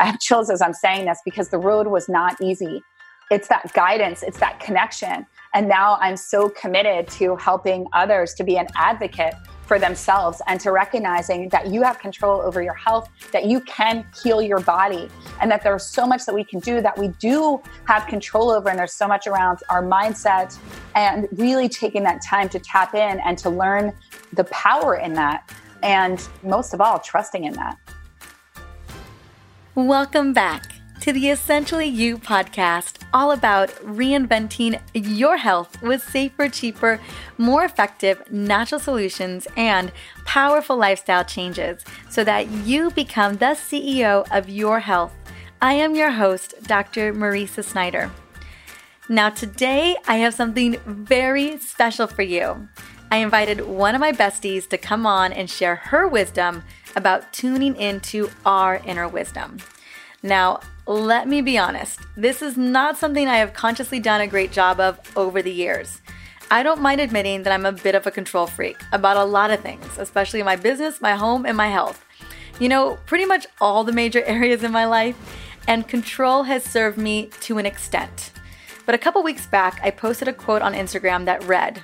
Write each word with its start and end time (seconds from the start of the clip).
I 0.00 0.06
have 0.06 0.18
chills 0.18 0.48
as 0.48 0.62
I'm 0.62 0.72
saying 0.72 1.04
this 1.04 1.20
because 1.26 1.50
the 1.50 1.58
road 1.58 1.86
was 1.86 2.08
not 2.08 2.40
easy. 2.40 2.82
It's 3.30 3.48
that 3.48 3.70
guidance, 3.74 4.22
it's 4.22 4.38
that 4.38 4.58
connection. 4.58 5.26
And 5.54 5.68
now 5.68 5.98
I'm 6.00 6.16
so 6.16 6.48
committed 6.48 7.06
to 7.08 7.36
helping 7.36 7.86
others 7.92 8.32
to 8.34 8.44
be 8.44 8.56
an 8.56 8.66
advocate 8.76 9.34
for 9.66 9.78
themselves 9.78 10.40
and 10.48 10.58
to 10.60 10.72
recognizing 10.72 11.50
that 11.50 11.68
you 11.68 11.82
have 11.82 11.98
control 11.98 12.40
over 12.40 12.62
your 12.62 12.74
health, 12.74 13.10
that 13.30 13.44
you 13.44 13.60
can 13.60 14.06
heal 14.22 14.40
your 14.40 14.60
body, 14.60 15.08
and 15.40 15.50
that 15.50 15.62
there's 15.62 15.84
so 15.84 16.06
much 16.06 16.24
that 16.24 16.34
we 16.34 16.44
can 16.44 16.60
do 16.60 16.80
that 16.80 16.96
we 16.96 17.08
do 17.20 17.62
have 17.84 18.06
control 18.06 18.50
over. 18.50 18.70
And 18.70 18.78
there's 18.78 18.94
so 18.94 19.06
much 19.06 19.26
around 19.26 19.58
our 19.68 19.82
mindset 19.82 20.58
and 20.96 21.28
really 21.32 21.68
taking 21.68 22.02
that 22.04 22.22
time 22.22 22.48
to 22.48 22.58
tap 22.58 22.94
in 22.94 23.20
and 23.20 23.36
to 23.38 23.50
learn 23.50 23.92
the 24.32 24.44
power 24.44 24.96
in 24.96 25.12
that. 25.12 25.54
And 25.82 26.26
most 26.42 26.72
of 26.72 26.80
all, 26.80 26.98
trusting 26.98 27.44
in 27.44 27.52
that. 27.52 27.78
Welcome 29.86 30.34
back 30.34 30.74
to 31.00 31.10
the 31.10 31.30
Essentially 31.30 31.86
You 31.86 32.18
podcast, 32.18 33.02
all 33.14 33.32
about 33.32 33.70
reinventing 33.76 34.78
your 34.92 35.38
health 35.38 35.80
with 35.80 36.02
safer, 36.02 36.50
cheaper, 36.50 37.00
more 37.38 37.64
effective 37.64 38.22
natural 38.30 38.78
solutions 38.78 39.48
and 39.56 39.90
powerful 40.26 40.76
lifestyle 40.76 41.24
changes 41.24 41.82
so 42.10 42.22
that 42.24 42.46
you 42.50 42.90
become 42.90 43.38
the 43.38 43.56
CEO 43.56 44.26
of 44.30 44.50
your 44.50 44.80
health. 44.80 45.14
I 45.62 45.72
am 45.72 45.94
your 45.94 46.10
host, 46.10 46.52
Dr. 46.64 47.14
Mariza 47.14 47.64
Snyder. 47.64 48.10
Now, 49.08 49.30
today 49.30 49.96
I 50.06 50.16
have 50.16 50.34
something 50.34 50.76
very 50.84 51.56
special 51.56 52.06
for 52.06 52.22
you. 52.22 52.68
I 53.10 53.16
invited 53.16 53.62
one 53.66 53.94
of 53.94 54.00
my 54.00 54.12
besties 54.12 54.68
to 54.68 54.78
come 54.78 55.06
on 55.06 55.32
and 55.32 55.48
share 55.48 55.76
her 55.76 56.06
wisdom 56.06 56.64
about 56.96 57.32
tuning 57.32 57.76
into 57.76 58.30
our 58.44 58.76
inner 58.84 59.08
wisdom. 59.08 59.58
Now, 60.22 60.60
let 60.86 61.28
me 61.28 61.40
be 61.40 61.56
honest, 61.56 62.00
this 62.16 62.42
is 62.42 62.56
not 62.56 62.96
something 62.96 63.28
I 63.28 63.36
have 63.36 63.52
consciously 63.52 64.00
done 64.00 64.20
a 64.20 64.26
great 64.26 64.52
job 64.52 64.80
of 64.80 64.98
over 65.16 65.40
the 65.40 65.52
years. 65.52 66.00
I 66.50 66.62
don't 66.62 66.80
mind 66.80 67.00
admitting 67.00 67.44
that 67.44 67.52
I'm 67.52 67.64
a 67.64 67.72
bit 67.72 67.94
of 67.94 68.06
a 68.06 68.10
control 68.10 68.46
freak 68.46 68.76
about 68.92 69.16
a 69.16 69.24
lot 69.24 69.50
of 69.50 69.60
things, 69.60 69.86
especially 69.98 70.42
my 70.42 70.56
business, 70.56 71.00
my 71.00 71.14
home, 71.14 71.46
and 71.46 71.56
my 71.56 71.68
health. 71.68 72.04
You 72.58 72.68
know, 72.68 72.98
pretty 73.06 73.24
much 73.24 73.46
all 73.60 73.84
the 73.84 73.92
major 73.92 74.22
areas 74.26 74.64
in 74.64 74.72
my 74.72 74.84
life, 74.84 75.16
and 75.68 75.86
control 75.86 76.42
has 76.44 76.64
served 76.64 76.98
me 76.98 77.30
to 77.42 77.58
an 77.58 77.66
extent. 77.66 78.32
But 78.84 78.96
a 78.96 78.98
couple 78.98 79.22
weeks 79.22 79.46
back, 79.46 79.80
I 79.84 79.90
posted 79.90 80.26
a 80.26 80.32
quote 80.32 80.62
on 80.62 80.74
Instagram 80.74 81.24
that 81.26 81.44
read, 81.44 81.82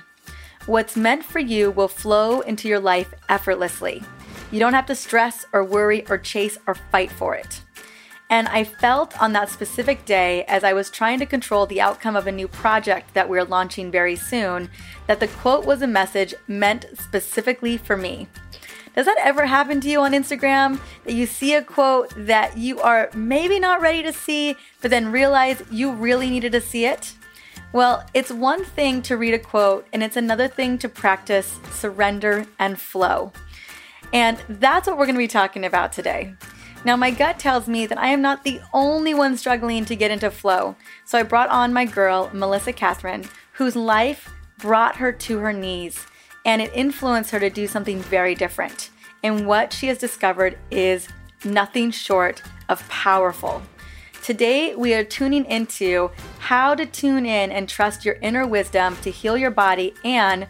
What's 0.65 0.97
meant 0.97 1.23
for 1.23 1.39
you 1.39 1.71
will 1.71 1.87
flow 1.87 2.41
into 2.41 2.67
your 2.67 2.81
life 2.81 3.13
effortlessly. 3.29 4.03
You 4.51 4.59
don't 4.59 4.73
have 4.73 4.85
to 4.87 4.95
stress 4.95 5.45
or 5.51 5.63
worry 5.63 6.05
or 6.09 6.17
chase 6.17 6.57
or 6.67 6.75
fight 6.75 7.11
for 7.11 7.35
it. 7.35 7.61
And 8.29 8.47
I 8.49 8.65
felt 8.65 9.19
on 9.21 9.31
that 9.33 9.49
specific 9.49 10.03
day, 10.03 10.43
as 10.45 10.63
I 10.63 10.73
was 10.73 10.89
trying 10.89 11.19
to 11.19 11.25
control 11.25 11.65
the 11.65 11.79
outcome 11.79 12.15
of 12.15 12.27
a 12.27 12.31
new 12.31 12.47
project 12.47 13.13
that 13.13 13.29
we're 13.29 13.45
launching 13.45 13.89
very 13.89 14.17
soon, 14.17 14.69
that 15.07 15.21
the 15.21 15.27
quote 15.27 15.65
was 15.65 15.81
a 15.81 15.87
message 15.87 16.35
meant 16.47 16.85
specifically 16.93 17.77
for 17.77 17.95
me. 17.95 18.27
Does 18.95 19.05
that 19.05 19.19
ever 19.21 19.45
happen 19.45 19.79
to 19.81 19.89
you 19.89 20.01
on 20.01 20.11
Instagram? 20.11 20.79
That 21.05 21.13
you 21.13 21.25
see 21.25 21.53
a 21.53 21.61
quote 21.61 22.11
that 22.17 22.57
you 22.57 22.81
are 22.81 23.09
maybe 23.13 23.59
not 23.59 23.79
ready 23.79 24.01
to 24.03 24.11
see, 24.11 24.55
but 24.81 24.91
then 24.91 25.11
realize 25.11 25.63
you 25.71 25.91
really 25.91 26.29
needed 26.29 26.51
to 26.53 26.61
see 26.61 26.85
it? 26.85 27.13
Well, 27.73 28.05
it's 28.13 28.31
one 28.31 28.65
thing 28.65 29.01
to 29.03 29.15
read 29.15 29.35
a 29.35 29.39
quote, 29.39 29.87
and 29.93 30.01
it's 30.01 30.17
another 30.17 30.47
thing 30.47 30.77
to 30.79 30.89
practice 30.89 31.59
surrender 31.71 32.45
and 32.57 32.79
flow. 32.79 33.31
And 34.13 34.37
that's 34.47 34.87
what 34.87 34.97
we're 34.97 35.05
going 35.05 35.15
to 35.15 35.19
be 35.19 35.27
talking 35.27 35.65
about 35.65 35.91
today. 35.91 36.35
Now, 36.85 36.95
my 36.95 37.11
gut 37.11 37.39
tells 37.39 37.67
me 37.67 37.85
that 37.87 37.97
I 37.97 38.07
am 38.09 38.21
not 38.21 38.43
the 38.43 38.61
only 38.73 39.13
one 39.13 39.35
struggling 39.35 39.83
to 39.85 39.95
get 39.95 40.11
into 40.11 40.31
flow, 40.31 40.75
so 41.05 41.17
I 41.17 41.23
brought 41.23 41.49
on 41.49 41.73
my 41.73 41.85
girl, 41.85 42.29
Melissa 42.33 42.71
Kathryn, 42.71 43.29
whose 43.53 43.75
life 43.75 44.29
brought 44.57 44.95
her 44.97 45.11
to 45.11 45.39
her 45.39 45.53
knees 45.53 46.05
and 46.47 46.61
it 46.61 46.71
influenced 46.73 47.31
her 47.31 47.39
to 47.39 47.49
do 47.49 47.67
something 47.67 47.99
very 47.99 48.33
different. 48.33 48.89
And 49.21 49.45
what 49.45 49.73
she 49.73 49.87
has 49.87 49.97
discovered 49.97 50.57
is 50.71 51.09
nothing 51.43 51.91
short 51.91 52.41
of 52.69 52.87
powerful. 52.87 53.61
Today, 54.23 54.73
we 54.73 54.93
are 54.93 55.03
tuning 55.03 55.45
into 55.45 56.09
how 56.39 56.73
to 56.73 56.85
tune 56.85 57.25
in 57.25 57.51
and 57.51 57.67
trust 57.67 58.05
your 58.05 58.15
inner 58.21 58.47
wisdom 58.47 58.95
to 59.01 59.11
heal 59.11 59.37
your 59.37 59.51
body 59.51 59.93
and 60.03 60.47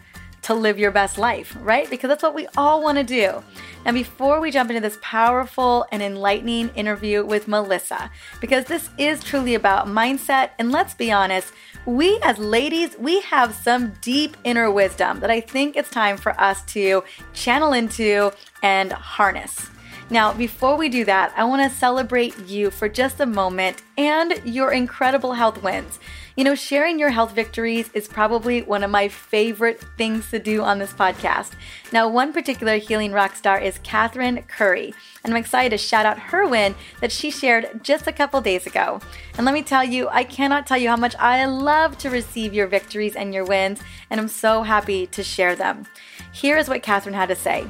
to 0.48 0.54
live 0.54 0.78
your 0.78 0.90
best 0.90 1.18
life, 1.18 1.54
right? 1.60 1.90
Because 1.90 2.08
that's 2.08 2.22
what 2.22 2.34
we 2.34 2.48
all 2.56 2.82
want 2.82 2.96
to 2.96 3.04
do. 3.04 3.42
Now, 3.84 3.92
before 3.92 4.40
we 4.40 4.50
jump 4.50 4.70
into 4.70 4.80
this 4.80 4.98
powerful 5.02 5.84
and 5.92 6.02
enlightening 6.02 6.70
interview 6.70 7.22
with 7.22 7.48
Melissa, 7.48 8.10
because 8.40 8.64
this 8.64 8.88
is 8.96 9.22
truly 9.22 9.54
about 9.54 9.88
mindset, 9.88 10.52
and 10.58 10.72
let's 10.72 10.94
be 10.94 11.12
honest, 11.12 11.52
we 11.84 12.18
as 12.22 12.38
ladies, 12.38 12.96
we 12.98 13.20
have 13.20 13.54
some 13.54 13.92
deep 14.00 14.38
inner 14.42 14.70
wisdom 14.70 15.20
that 15.20 15.30
I 15.30 15.42
think 15.42 15.76
it's 15.76 15.90
time 15.90 16.16
for 16.16 16.32
us 16.40 16.64
to 16.72 17.04
channel 17.34 17.74
into 17.74 18.32
and 18.62 18.90
harness. 18.90 19.68
Now, 20.10 20.32
before 20.32 20.76
we 20.76 20.88
do 20.88 21.04
that, 21.04 21.34
I 21.36 21.44
want 21.44 21.70
to 21.70 21.78
celebrate 21.78 22.38
you 22.46 22.70
for 22.70 22.88
just 22.88 23.20
a 23.20 23.26
moment 23.26 23.82
and 23.98 24.40
your 24.44 24.72
incredible 24.72 25.34
health 25.34 25.62
wins. 25.62 25.98
You 26.34 26.44
know, 26.44 26.54
sharing 26.54 26.98
your 26.98 27.10
health 27.10 27.32
victories 27.32 27.90
is 27.92 28.08
probably 28.08 28.62
one 28.62 28.84
of 28.84 28.90
my 28.90 29.08
favorite 29.08 29.84
things 29.98 30.30
to 30.30 30.38
do 30.38 30.62
on 30.62 30.78
this 30.78 30.92
podcast. 30.92 31.50
Now, 31.92 32.08
one 32.08 32.32
particular 32.32 32.76
healing 32.76 33.12
rock 33.12 33.36
star 33.36 33.60
is 33.60 33.78
Catherine 33.82 34.44
Curry, 34.44 34.94
and 35.24 35.34
I'm 35.34 35.40
excited 35.40 35.70
to 35.70 35.78
shout 35.78 36.06
out 36.06 36.18
her 36.18 36.46
win 36.46 36.74
that 37.00 37.12
she 37.12 37.30
shared 37.30 37.82
just 37.82 38.06
a 38.06 38.12
couple 38.12 38.40
days 38.40 38.66
ago. 38.66 39.00
And 39.36 39.44
let 39.44 39.52
me 39.52 39.62
tell 39.62 39.84
you, 39.84 40.08
I 40.08 40.24
cannot 40.24 40.66
tell 40.66 40.78
you 40.78 40.88
how 40.88 40.96
much 40.96 41.16
I 41.16 41.44
love 41.44 41.98
to 41.98 42.08
receive 42.08 42.54
your 42.54 42.68
victories 42.68 43.16
and 43.16 43.34
your 43.34 43.44
wins, 43.44 43.80
and 44.08 44.20
I'm 44.20 44.28
so 44.28 44.62
happy 44.62 45.06
to 45.08 45.22
share 45.22 45.56
them. 45.56 45.86
Here 46.32 46.56
is 46.56 46.68
what 46.68 46.82
Catherine 46.82 47.16
had 47.16 47.28
to 47.30 47.36
say. 47.36 47.66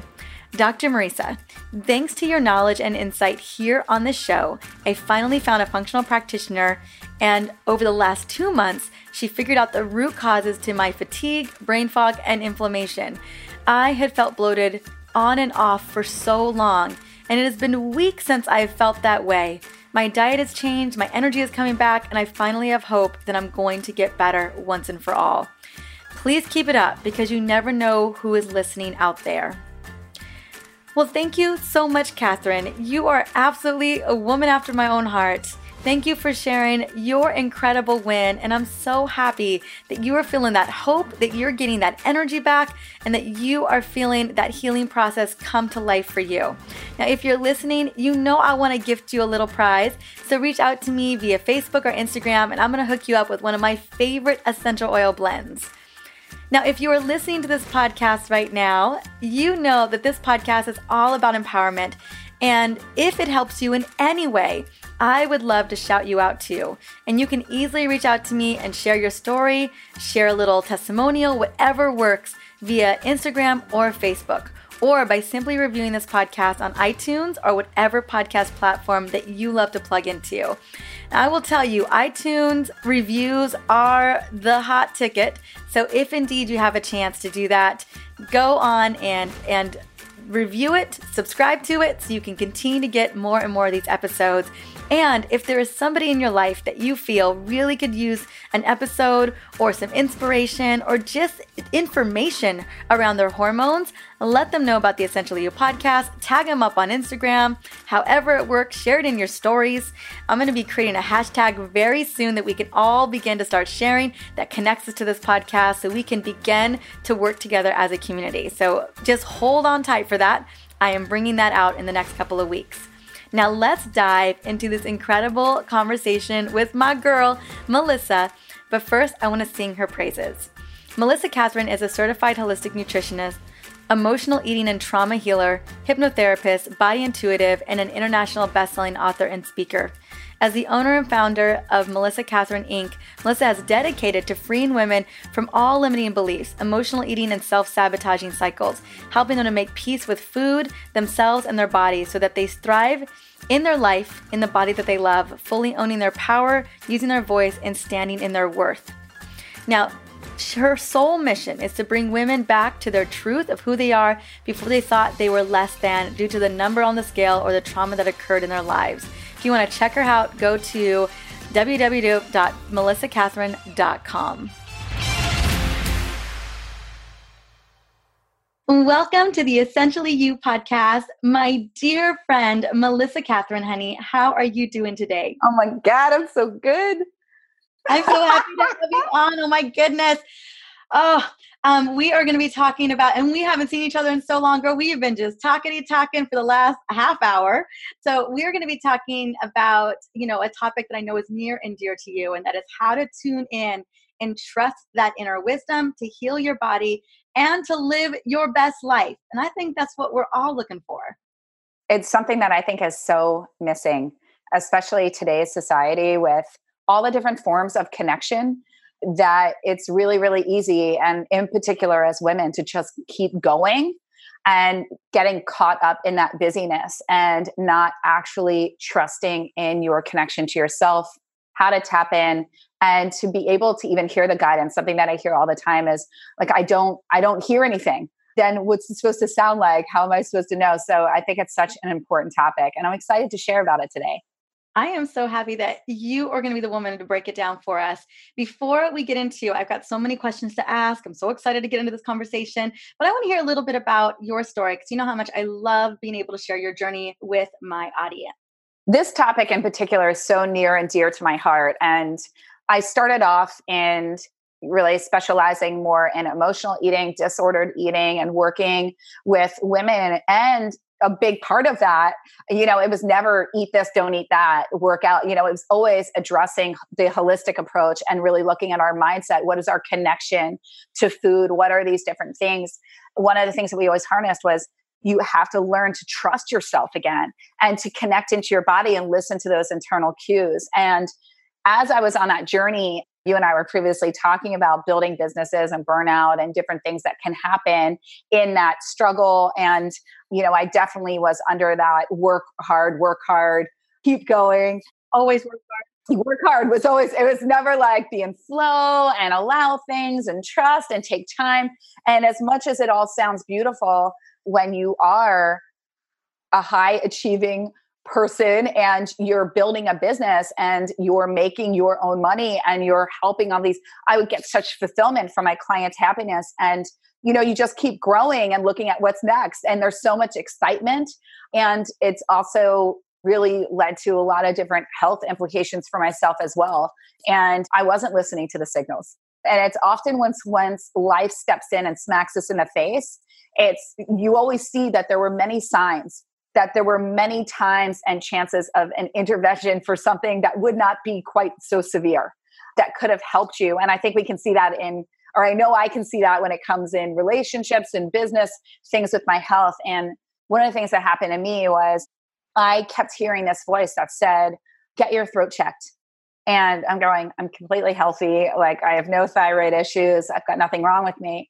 Dr. 0.51 0.89
Mariza, 0.89 1.37
thanks 1.83 2.15
to 2.15 2.25
your 2.25 2.39
knowledge 2.39 2.81
and 2.81 2.95
insight 2.95 3.39
here 3.39 3.85
on 3.87 4.03
the 4.03 4.11
show, 4.11 4.59
I 4.85 4.93
finally 4.93 5.39
found 5.39 5.61
a 5.61 5.67
functional 5.67 6.03
practitioner, 6.03 6.81
and 7.21 7.51
over 7.67 7.83
the 7.83 7.91
last 7.91 8.27
two 8.27 8.51
months, 8.51 8.89
she 9.11 9.27
figured 9.27 9.57
out 9.57 9.73
the 9.73 9.85
root 9.85 10.15
causes 10.15 10.57
to 10.59 10.73
my 10.73 10.91
fatigue, 10.91 11.51
brain 11.61 11.87
fog, 11.87 12.19
and 12.25 12.41
inflammation. 12.41 13.19
I 13.67 13.93
had 13.93 14.15
felt 14.15 14.37
bloated 14.37 14.81
on 15.13 15.37
and 15.37 15.53
off 15.53 15.89
for 15.91 16.03
so 16.03 16.49
long, 16.49 16.97
and 17.29 17.39
it 17.39 17.43
has 17.43 17.55
been 17.55 17.91
weeks 17.91 18.25
since 18.25 18.47
I 18.47 18.61
have 18.61 18.71
felt 18.71 19.01
that 19.03 19.23
way. 19.23 19.61
My 19.93 20.07
diet 20.07 20.39
has 20.39 20.53
changed, 20.53 20.97
my 20.97 21.09
energy 21.13 21.41
is 21.41 21.51
coming 21.51 21.75
back, 21.75 22.09
and 22.09 22.17
I 22.17 22.25
finally 22.25 22.69
have 22.69 22.85
hope 22.85 23.17
that 23.25 23.35
I'm 23.35 23.51
going 23.51 23.83
to 23.83 23.91
get 23.91 24.17
better 24.17 24.51
once 24.57 24.89
and 24.89 25.01
for 25.01 25.13
all. 25.13 25.47
Please 26.09 26.47
keep 26.47 26.67
it 26.67 26.75
up 26.75 27.01
because 27.03 27.31
you 27.31 27.39
never 27.39 27.71
know 27.71 28.13
who 28.13 28.35
is 28.35 28.51
listening 28.51 28.95
out 28.95 29.23
there. 29.23 29.55
Well, 30.99 31.07
thank 31.07 31.37
you 31.37 31.55
so 31.55 31.87
much, 31.87 32.15
Catherine. 32.15 32.73
You 32.77 33.07
are 33.07 33.25
absolutely 33.33 34.01
a 34.01 34.13
woman 34.13 34.49
after 34.49 34.73
my 34.73 34.89
own 34.89 35.05
heart. 35.05 35.45
Thank 35.81 36.05
you 36.05 36.13
for 36.13 36.33
sharing 36.33 36.87
your 36.93 37.31
incredible 37.31 37.99
win. 37.99 38.37
And 38.39 38.53
I'm 38.53 38.65
so 38.65 39.05
happy 39.05 39.63
that 39.87 40.03
you 40.03 40.15
are 40.15 40.25
feeling 40.25 40.51
that 40.51 40.69
hope, 40.69 41.19
that 41.19 41.33
you're 41.33 41.53
getting 41.53 41.79
that 41.79 42.01
energy 42.03 42.39
back, 42.39 42.75
and 43.05 43.15
that 43.15 43.23
you 43.23 43.65
are 43.65 43.81
feeling 43.81 44.33
that 44.33 44.51
healing 44.51 44.89
process 44.89 45.35
come 45.35 45.69
to 45.69 45.79
life 45.79 46.07
for 46.07 46.19
you. 46.19 46.57
Now, 46.97 47.07
if 47.07 47.23
you're 47.23 47.37
listening, 47.37 47.91
you 47.95 48.13
know 48.13 48.39
I 48.39 48.53
want 48.55 48.73
to 48.73 48.85
gift 48.85 49.13
you 49.13 49.23
a 49.23 49.31
little 49.31 49.47
prize. 49.47 49.93
So 50.25 50.37
reach 50.37 50.59
out 50.59 50.81
to 50.81 50.91
me 50.91 51.15
via 51.15 51.39
Facebook 51.39 51.85
or 51.85 51.93
Instagram, 51.93 52.51
and 52.51 52.59
I'm 52.59 52.73
going 52.73 52.85
to 52.85 52.93
hook 52.93 53.07
you 53.07 53.15
up 53.15 53.29
with 53.29 53.41
one 53.41 53.55
of 53.55 53.61
my 53.61 53.77
favorite 53.77 54.41
essential 54.45 54.91
oil 54.91 55.13
blends. 55.13 55.69
Now, 56.51 56.65
if 56.65 56.81
you 56.81 56.89
are 56.89 56.99
listening 56.99 57.43
to 57.43 57.47
this 57.47 57.63
podcast 57.65 58.31
right 58.31 58.51
now, 58.51 59.01
you 59.21 59.55
know 59.55 59.87
that 59.87 60.01
this 60.01 60.17
podcast 60.17 60.67
is 60.67 60.79
all 60.89 61.13
about 61.13 61.35
empowerment. 61.35 61.93
And 62.41 62.79
if 62.95 63.19
it 63.19 63.27
helps 63.27 63.61
you 63.61 63.73
in 63.73 63.85
any 63.99 64.25
way, 64.25 64.65
I 64.99 65.27
would 65.27 65.43
love 65.43 65.67
to 65.67 65.75
shout 65.75 66.07
you 66.07 66.19
out 66.19 66.39
too. 66.39 66.77
And 67.05 67.19
you 67.19 67.27
can 67.27 67.45
easily 67.51 67.87
reach 67.87 68.03
out 68.03 68.25
to 68.25 68.33
me 68.33 68.57
and 68.57 68.75
share 68.75 68.95
your 68.95 69.11
story, 69.11 69.69
share 69.99 70.27
a 70.27 70.33
little 70.33 70.63
testimonial, 70.63 71.37
whatever 71.37 71.93
works 71.93 72.35
via 72.61 72.97
Instagram 73.03 73.61
or 73.71 73.91
Facebook 73.91 74.49
or 74.81 75.05
by 75.05 75.19
simply 75.19 75.57
reviewing 75.57 75.91
this 75.91 76.05
podcast 76.05 76.61
on 76.61 76.73
iTunes 76.73 77.37
or 77.43 77.55
whatever 77.55 78.01
podcast 78.01 78.49
platform 78.55 79.07
that 79.07 79.27
you 79.27 79.51
love 79.51 79.71
to 79.71 79.79
plug 79.79 80.07
into. 80.07 80.57
I 81.11 81.27
will 81.27 81.41
tell 81.41 81.65
you, 81.65 81.85
iTunes 81.85 82.69
reviews 82.85 83.55
are 83.69 84.23
the 84.31 84.61
hot 84.61 84.95
ticket. 84.95 85.39
So 85.69 85.87
if 85.93 86.13
indeed 86.13 86.49
you 86.49 86.57
have 86.57 86.75
a 86.75 86.81
chance 86.81 87.19
to 87.19 87.29
do 87.29 87.47
that, 87.47 87.85
go 88.31 88.57
on 88.57 88.95
and 88.97 89.31
and 89.47 89.77
review 90.27 90.75
it, 90.75 90.99
subscribe 91.11 91.63
to 91.63 91.81
it 91.81 92.01
so 92.01 92.13
you 92.13 92.21
can 92.21 92.35
continue 92.35 92.79
to 92.79 92.87
get 92.87 93.15
more 93.15 93.39
and 93.39 93.51
more 93.51 93.65
of 93.65 93.73
these 93.73 93.87
episodes 93.87 94.51
And 94.89 95.27
if 95.29 95.45
there 95.45 95.59
is 95.59 95.69
somebody 95.69 96.09
in 96.09 96.19
your 96.19 96.31
life 96.31 96.63
that 96.63 96.77
you 96.77 96.95
feel 96.95 97.35
really 97.35 97.77
could 97.77 97.93
use 97.93 98.25
an 98.53 98.63
episode 98.65 99.35
or 99.59 99.71
some 99.71 99.91
inspiration 99.91 100.81
or 100.87 100.97
just 100.97 101.41
information 101.71 102.65
around 102.89 103.17
their 103.17 103.29
hormones, 103.29 103.93
let 104.19 104.51
them 104.51 104.65
know 104.65 104.77
about 104.77 104.97
the 104.97 105.03
Essentially 105.03 105.43
You 105.43 105.51
podcast. 105.51 106.09
Tag 106.21 106.47
them 106.47 106.63
up 106.63 106.77
on 106.77 106.89
Instagram. 106.89 107.57
However, 107.85 108.35
it 108.37 108.47
works, 108.47 108.81
share 108.81 108.99
it 108.99 109.05
in 109.05 109.19
your 109.19 109.27
stories. 109.27 109.93
I'm 110.27 110.39
going 110.39 110.47
to 110.47 110.53
be 110.53 110.63
creating 110.63 110.95
a 110.95 111.01
hashtag 111.01 111.69
very 111.69 112.03
soon 112.03 112.33
that 112.35 112.45
we 112.45 112.55
can 112.55 112.69
all 112.73 113.05
begin 113.05 113.37
to 113.37 113.45
start 113.45 113.67
sharing 113.67 114.13
that 114.35 114.49
connects 114.49 114.87
us 114.87 114.95
to 114.95 115.05
this 115.05 115.19
podcast 115.19 115.81
so 115.81 115.89
we 115.89 116.03
can 116.03 116.21
begin 116.21 116.79
to 117.03 117.13
work 117.13 117.39
together 117.39 117.71
as 117.73 117.91
a 117.91 117.97
community. 117.97 118.49
So 118.49 118.89
just 119.03 119.23
hold 119.23 119.67
on 119.67 119.83
tight 119.83 120.09
for 120.09 120.17
that. 120.17 120.47
I 120.81 120.91
am 120.91 121.05
bringing 121.05 121.35
that 121.35 121.53
out 121.53 121.77
in 121.77 121.85
the 121.85 121.91
next 121.91 122.13
couple 122.13 122.39
of 122.39 122.49
weeks. 122.49 122.87
Now, 123.31 123.49
let's 123.49 123.85
dive 123.85 124.37
into 124.43 124.69
this 124.69 124.85
incredible 124.85 125.63
conversation 125.63 126.51
with 126.51 126.73
my 126.73 126.95
girl, 126.95 127.39
Melissa. 127.67 128.31
But 128.69 128.81
first, 128.81 129.13
I 129.21 129.27
want 129.27 129.41
to 129.41 129.47
sing 129.47 129.75
her 129.75 129.87
praises. 129.87 130.49
Melissa 130.97 131.29
Kathryn 131.29 131.71
is 131.71 131.81
a 131.81 131.89
certified 131.89 132.37
holistic 132.37 132.71
nutritionist, 132.71 133.37
emotional 133.89 134.41
eating 134.43 134.67
and 134.67 134.81
trauma 134.81 135.15
healer, 135.15 135.61
hypnotherapist, 135.87 136.77
body 136.77 137.03
intuitive, 137.03 137.63
and 137.67 137.79
an 137.79 137.89
international 137.89 138.47
best-selling 138.47 138.97
author 138.97 139.25
and 139.25 139.45
speaker. 139.45 139.91
As 140.41 140.53
the 140.53 140.67
owner 140.67 140.97
and 140.97 141.09
founder 141.09 141.63
of 141.69 141.89
Melissa 141.89 142.23
Kathryn 142.23 142.69
Inc., 142.69 142.93
Melissa 143.25 143.45
has 143.45 143.61
dedicated 143.63 144.25
to 144.27 144.35
freeing 144.35 144.73
women 144.73 145.05
from 145.33 145.49
all 145.51 145.81
limiting 145.81 146.13
beliefs, 146.13 146.55
emotional 146.61 147.03
eating, 147.03 147.33
and 147.33 147.43
self 147.43 147.67
sabotaging 147.67 148.31
cycles, 148.31 148.81
helping 149.09 149.35
them 149.35 149.45
to 149.45 149.51
make 149.51 149.73
peace 149.73 150.07
with 150.07 150.21
food, 150.21 150.71
themselves, 150.93 151.45
and 151.45 151.59
their 151.59 151.67
bodies 151.67 152.09
so 152.09 152.19
that 152.19 152.35
they 152.35 152.47
thrive 152.47 153.09
in 153.49 153.63
their 153.63 153.77
life, 153.77 154.21
in 154.31 154.39
the 154.39 154.47
body 154.47 154.71
that 154.71 154.85
they 154.85 154.97
love, 154.97 155.41
fully 155.41 155.75
owning 155.75 155.99
their 155.99 156.11
power, 156.11 156.65
using 156.87 157.09
their 157.09 157.21
voice, 157.21 157.59
and 157.61 157.75
standing 157.75 158.21
in 158.21 158.31
their 158.31 158.47
worth. 158.47 158.93
Now, 159.67 159.91
her 160.53 160.77
sole 160.77 161.17
mission 161.17 161.61
is 161.61 161.73
to 161.73 161.83
bring 161.83 162.11
women 162.11 162.43
back 162.43 162.79
to 162.81 162.91
their 162.91 163.05
truth 163.05 163.49
of 163.49 163.61
who 163.61 163.75
they 163.75 163.91
are 163.91 164.21
before 164.45 164.69
they 164.69 164.81
thought 164.81 165.17
they 165.17 165.29
were 165.29 165.43
less 165.43 165.75
than 165.75 166.13
due 166.13 166.27
to 166.27 166.39
the 166.39 166.49
number 166.49 166.81
on 166.81 166.95
the 166.95 167.03
scale 167.03 167.41
or 167.43 167.51
the 167.51 167.61
trauma 167.61 167.95
that 167.95 168.07
occurred 168.07 168.43
in 168.43 168.49
their 168.49 168.61
lives. 168.61 169.05
If 169.37 169.45
you 169.45 169.51
want 169.51 169.69
to 169.69 169.77
check 169.77 169.93
her 169.93 170.01
out, 170.01 170.37
go 170.37 170.57
to 170.57 171.07
www.melissakathryn.com. 171.53 174.49
Welcome 178.67 179.31
to 179.31 179.43
the 179.43 179.59
Essentially 179.59 180.11
You 180.11 180.37
podcast, 180.37 181.05
my 181.23 181.69
dear 181.73 182.19
friend 182.25 182.67
Melissa 182.73 183.21
Kathryn 183.21 183.63
Honey. 183.63 183.97
How 183.99 184.33
are 184.33 184.43
you 184.43 184.69
doing 184.69 184.95
today? 184.95 185.37
Oh 185.43 185.51
my 185.51 185.73
God, 185.83 186.13
I'm 186.13 186.27
so 186.27 186.51
good. 186.51 186.99
I'm 187.89 188.03
so 188.03 188.13
happy 188.13 188.55
to 188.55 188.63
have 188.63 188.77
you 188.91 189.03
on. 189.13 189.39
Oh 189.39 189.47
my 189.47 189.63
goodness. 189.63 190.19
Oh, 190.93 191.27
um, 191.63 191.95
we 191.95 192.11
are 192.13 192.23
going 192.23 192.33
to 192.33 192.39
be 192.39 192.49
talking 192.49 192.91
about, 192.91 193.17
and 193.17 193.31
we 193.31 193.41
haven't 193.41 193.69
seen 193.69 193.83
each 193.83 193.95
other 193.95 194.09
in 194.09 194.21
so 194.21 194.39
long, 194.39 194.61
girl. 194.61 194.75
We 194.75 194.89
have 194.89 194.99
been 194.99 195.15
just 195.15 195.41
talking, 195.41 195.83
talking 195.85 196.25
for 196.25 196.35
the 196.35 196.43
last 196.43 196.77
half 196.89 197.17
hour. 197.21 197.67
So 197.99 198.29
we 198.31 198.43
are 198.43 198.51
going 198.51 198.61
to 198.61 198.67
be 198.67 198.79
talking 198.79 199.35
about, 199.43 199.95
you 200.13 200.25
know, 200.25 200.41
a 200.41 200.49
topic 200.49 200.87
that 200.89 200.97
I 200.97 201.01
know 201.01 201.17
is 201.17 201.25
near 201.29 201.59
and 201.63 201.77
dear 201.77 201.95
to 202.05 202.11
you, 202.11 202.33
and 202.33 202.45
that 202.45 202.55
is 202.55 202.63
how 202.79 202.95
to 202.95 203.07
tune 203.21 203.45
in 203.51 203.83
and 204.21 204.37
trust 204.37 204.87
that 204.95 205.13
inner 205.17 205.41
wisdom 205.41 205.93
to 205.99 206.07
heal 206.07 206.39
your 206.39 206.55
body 206.55 207.03
and 207.35 207.63
to 207.65 207.75
live 207.75 208.15
your 208.25 208.51
best 208.51 208.77
life. 208.83 209.17
And 209.33 209.45
I 209.45 209.49
think 209.49 209.75
that's 209.77 209.93
what 209.95 210.13
we're 210.13 210.25
all 210.33 210.55
looking 210.55 210.81
for. 210.87 211.01
It's 211.89 212.09
something 212.09 212.39
that 212.39 212.51
I 212.51 212.61
think 212.61 212.81
is 212.81 212.97
so 212.97 213.47
missing, 213.59 214.11
especially 214.53 215.09
today's 215.09 215.53
society 215.53 216.17
with 216.17 216.45
all 216.89 217.03
the 217.03 217.11
different 217.11 217.39
forms 217.39 217.77
of 217.77 217.91
connection 217.91 218.61
that 219.15 219.53
it's 219.63 219.87
really, 219.87 220.17
really 220.17 220.41
easy, 220.41 220.97
and 220.97 221.25
in 221.31 221.47
particular 221.47 222.03
as 222.03 222.19
women, 222.19 222.51
to 222.51 222.63
just 222.63 222.99
keep 223.07 223.31
going 223.39 223.93
and 224.45 224.85
getting 225.13 225.41
caught 225.47 225.77
up 225.83 225.99
in 226.03 226.15
that 226.15 226.37
busyness 226.39 227.01
and 227.07 227.49
not 227.57 227.93
actually 228.03 228.75
trusting 228.81 229.51
in 229.55 229.83
your 229.83 230.01
connection 230.01 230.47
to 230.47 230.59
yourself, 230.59 231.07
how 231.53 231.69
to 231.69 231.79
tap 231.79 232.11
in 232.11 232.45
and 232.81 233.11
to 233.11 233.31
be 233.31 233.47
able 233.47 233.75
to 233.75 233.87
even 233.87 234.09
hear 234.09 234.27
the 234.27 234.35
guidance. 234.35 234.73
Something 234.73 234.97
that 234.97 235.09
i 235.09 235.15
hear 235.15 235.33
all 235.33 235.45
the 235.45 235.55
time 235.55 235.87
is 235.87 236.07
like 236.39 236.49
i 236.55 236.63
don't 236.63 236.99
i 237.11 237.21
don't 237.21 237.43
hear 237.43 237.63
anything. 237.63 238.09
Then 238.37 238.65
what's 238.65 238.89
it 238.89 238.95
supposed 238.95 239.19
to 239.19 239.27
sound 239.27 239.59
like? 239.59 239.85
How 239.91 240.05
am 240.05 240.11
i 240.11 240.21
supposed 240.21 240.49
to 240.49 240.55
know? 240.55 240.77
So 240.83 241.05
i 241.05 241.21
think 241.21 241.37
it's 241.37 241.53
such 241.53 241.73
an 241.83 241.91
important 241.91 242.33
topic 242.35 242.73
and 242.75 242.87
i'm 242.87 242.93
excited 242.93 243.29
to 243.31 243.37
share 243.37 243.61
about 243.61 243.83
it 243.83 243.91
today 243.93 244.21
I 244.75 244.87
am 244.87 245.05
so 245.05 245.27
happy 245.27 245.55
that 245.55 245.79
you 245.87 246.29
are 246.29 246.41
going 246.41 246.53
to 246.53 246.55
be 246.55 246.65
the 246.65 246.69
woman 246.69 246.97
to 246.97 247.05
break 247.05 247.27
it 247.27 247.35
down 247.35 247.59
for 247.63 247.79
us. 247.79 248.05
Before 248.37 248.93
we 248.93 249.03
get 249.03 249.17
into, 249.17 249.51
I've 249.51 249.67
got 249.67 249.85
so 249.85 249.99
many 249.99 250.15
questions 250.15 250.55
to 250.55 250.69
ask. 250.69 251.05
I'm 251.05 251.13
so 251.13 251.31
excited 251.31 251.63
to 251.63 251.69
get 251.69 251.79
into 251.79 251.91
this 251.91 252.01
conversation, 252.01 252.71
but 252.97 253.07
I 253.07 253.11
want 253.11 253.23
to 253.23 253.29
hear 253.29 253.41
a 253.41 253.45
little 253.45 253.65
bit 253.65 253.75
about 253.75 254.15
your 254.21 254.43
story 254.43 254.75
because 254.75 254.91
you 254.91 254.97
know 254.97 255.05
how 255.05 255.15
much 255.15 255.29
I 255.35 255.43
love 255.43 255.97
being 256.01 256.15
able 256.15 256.33
to 256.35 256.41
share 256.41 256.57
your 256.57 256.73
journey 256.73 257.17
with 257.21 257.49
my 257.61 257.91
audience. 257.99 258.35
This 258.87 259.11
topic 259.11 259.51
in 259.51 259.61
particular 259.61 260.09
is 260.09 260.21
so 260.21 260.45
near 260.45 260.75
and 260.75 260.89
dear 260.89 261.11
to 261.11 261.23
my 261.23 261.35
heart. 261.35 261.75
And 261.81 262.17
I 262.69 262.79
started 262.79 263.21
off 263.21 263.61
in 263.67 264.17
really 264.61 264.97
specializing 264.97 265.83
more 265.83 266.11
in 266.15 266.25
emotional 266.25 266.77
eating, 266.81 267.13
disordered 267.17 267.73
eating, 267.77 268.19
and 268.19 268.33
working 268.33 268.93
with 269.25 269.53
women 269.61 270.19
and 270.27 270.73
a 271.01 271.09
big 271.09 271.41
part 271.41 271.65
of 271.67 271.79
that. 271.79 272.13
You 272.49 272.65
know 272.65 272.79
it 272.79 272.89
was 272.89 273.03
never 273.03 273.49
eat 273.55 273.69
this 273.73 273.89
don't 273.93 274.13
eat 274.13 274.27
that 274.29 274.65
workout. 274.71 275.27
You 275.27 275.35
know 275.35 275.45
it 275.45 275.51
was 275.51 275.65
always 275.69 276.11
addressing 276.15 276.75
the 276.97 277.05
holistic 277.05 277.57
approach 277.57 278.01
and 278.09 278.23
really 278.23 278.43
looking 278.43 278.71
at 278.71 278.79
our 278.79 278.97
mindset. 278.97 279.45
What 279.45 279.59
is 279.59 279.67
our 279.67 279.81
connection 279.89 280.59
to 280.97 281.09
food? 281.09 281.51
What 281.51 281.71
are 281.71 281.85
these 281.85 282.03
different 282.03 282.37
things? 282.37 282.79
One 283.15 283.37
of 283.37 283.45
the 283.45 283.53
things 283.53 283.71
that 283.71 283.77
we 283.77 283.87
always 283.87 284.05
harnessed 284.05 284.41
was 284.43 284.67
you 285.01 285.19
have 285.19 285.49
to 285.49 285.61
learn 285.61 285.93
to 285.93 286.05
trust 286.09 286.51
yourself 286.51 286.89
again 286.93 287.31
and 287.61 287.77
to 287.77 287.89
connect 287.91 288.33
into 288.33 288.49
your 288.51 288.63
body 288.63 288.95
and 288.95 289.09
listen 289.09 289.39
to 289.39 289.49
those 289.49 289.71
internal 289.71 290.13
cues. 290.25 290.67
And 290.75 291.07
as 291.65 291.91
i 291.91 291.99
was 291.99 292.15
on 292.15 292.29
that 292.29 292.45
journey 292.45 293.05
you 293.29 293.35
and 293.35 293.45
I 293.45 293.53
were 293.53 293.63
previously 293.63 294.11
talking 294.11 294.53
about 294.53 294.85
building 294.85 295.15
businesses 295.17 295.71
and 295.71 295.85
burnout 295.85 296.41
and 296.41 296.53
different 296.53 296.81
things 296.83 297.03
that 297.03 297.15
can 297.23 297.33
happen 297.33 297.97
in 298.31 298.55
that 298.55 298.77
struggle. 298.81 299.51
And, 299.57 299.91
you 300.31 300.43
know, 300.43 300.51
I 300.53 300.65
definitely 300.65 301.19
was 301.19 301.41
under 301.49 301.75
that 301.75 302.05
work 302.11 302.43
hard, 302.59 302.99
work 302.99 303.19
hard, 303.25 303.67
keep 304.03 304.27
going, 304.27 304.81
always 305.13 305.45
work 305.45 305.61
hard. 305.71 305.85
Work 306.25 306.39
hard 306.43 306.71
was 306.71 306.85
always, 306.85 307.13
it 307.13 307.23
was 307.23 307.43
never 307.43 307.75
like 307.75 308.09
be 308.09 308.23
in 308.23 308.33
flow 308.33 309.11
and 309.19 309.31
allow 309.31 309.79
things 309.87 310.25
and 310.25 310.43
trust 310.43 310.89
and 310.89 311.03
take 311.03 311.27
time. 311.39 311.69
And 312.07 312.25
as 312.25 312.37
much 312.41 312.65
as 312.65 312.79
it 312.79 312.89
all 312.89 313.05
sounds 313.05 313.43
beautiful, 313.43 314.13
when 314.43 314.73
you 314.73 314.95
are 314.99 315.61
a 316.51 316.63
high 316.63 316.99
achieving 317.03 317.71
person 318.11 318.67
and 318.67 319.13
you're 319.19 319.51
building 319.55 319.87
a 319.87 319.93
business 319.93 320.51
and 320.57 320.91
you're 320.97 321.27
making 321.27 321.73
your 321.73 322.03
own 322.03 322.21
money 322.21 322.61
and 322.67 322.83
you're 322.83 323.07
helping 323.21 323.51
all 323.51 323.61
these 323.61 323.79
i 324.07 324.17
would 324.17 324.29
get 324.29 324.45
such 324.45 324.77
fulfillment 324.77 325.31
from 325.33 325.45
my 325.45 325.55
clients 325.55 325.97
happiness. 325.97 326.53
And 326.59 326.85
you 327.21 327.33
know 327.33 327.41
you 327.41 327.53
just 327.53 327.77
keep 327.77 327.99
growing 327.99 328.53
and 328.53 328.63
looking 328.63 328.89
at 328.89 329.01
what's 329.01 329.23
next. 329.23 329.65
And 329.67 329.81
there's 329.81 330.01
so 330.01 330.15
much 330.15 330.35
excitement. 330.35 331.09
And 331.53 331.85
it's 332.01 332.23
also 332.29 332.95
really 333.23 333.67
led 333.69 333.97
to 333.97 334.11
a 334.11 334.23
lot 334.23 334.45
of 334.45 334.55
different 334.55 334.87
health 334.97 335.19
implications 335.29 335.87
for 335.91 335.99
myself 335.99 336.37
as 336.41 336.53
well. 336.55 336.93
And 337.27 337.65
i 337.75 337.83
wasn't 337.83 338.13
listening 338.13 338.47
to 338.49 338.57
the 338.57 338.65
signals. 338.65 339.17
And 339.45 339.65
it's 339.65 339.77
often 339.83 340.17
once 340.17 340.41
once 340.45 340.89
life 340.95 341.31
steps 341.31 341.67
in 341.71 341.85
and 341.85 341.99
smacks 341.99 342.35
us 342.37 342.49
in 342.49 342.57
the 342.57 342.67
face 342.73 343.19
it's 343.55 343.95
you 344.17 344.35
always 344.35 344.61
see 344.61 344.89
that 344.91 345.07
there 345.09 345.17
were 345.19 345.29
many 345.29 345.59
signs 345.59 346.23
that 346.55 346.71
there 346.73 346.83
were 346.83 346.99
many 346.99 347.45
times 347.45 348.01
and 348.07 348.21
chances 348.21 348.69
of 348.75 348.89
an 348.97 349.09
intervention 349.15 349.81
for 349.85 349.95
something 349.95 350.41
that 350.41 350.59
would 350.59 350.75
not 350.75 350.97
be 351.05 351.23
quite 351.25 351.51
so 351.59 351.81
severe 351.81 352.33
that 352.77 352.91
could 352.99 353.09
have 353.09 353.21
helped 353.29 353.59
you. 353.59 353.77
And 353.77 353.91
I 353.91 353.97
think 353.97 354.15
we 354.15 354.23
can 354.23 354.37
see 354.37 354.53
that 354.53 354.79
in, 354.79 355.05
or 355.35 355.45
I 355.45 355.53
know 355.53 355.73
I 355.73 355.87
can 355.87 356.03
see 356.03 356.21
that 356.21 356.41
when 356.41 356.51
it 356.51 356.59
comes 356.65 356.93
in 356.93 357.15
relationships 357.15 357.93
and 357.93 358.11
business, 358.11 358.51
things 358.89 359.13
with 359.13 359.23
my 359.27 359.37
health. 359.37 359.75
And 359.85 360.11
one 360.47 360.61
of 360.61 360.73
the 360.73 360.79
things 360.79 360.91
that 360.91 361.03
happened 361.03 361.31
to 361.31 361.37
me 361.37 361.69
was 361.69 362.07
I 362.55 362.83
kept 362.83 363.11
hearing 363.15 363.45
this 363.45 363.63
voice 363.65 363.93
that 363.95 364.11
said, 364.11 364.53
get 364.97 365.13
your 365.13 365.25
throat 365.25 365.51
checked. 365.51 365.91
And 366.47 366.83
I'm 366.89 366.99
going, 366.99 367.31
I'm 367.37 367.49
completely 367.49 367.93
healthy. 367.93 368.47
Like 368.57 368.81
I 368.83 368.95
have 368.95 369.07
no 369.07 369.27
thyroid 369.27 369.73
issues. 369.73 370.29
I've 370.31 370.47
got 370.47 370.57
nothing 370.57 370.81
wrong 370.81 371.05
with 371.05 371.19
me. 371.19 371.49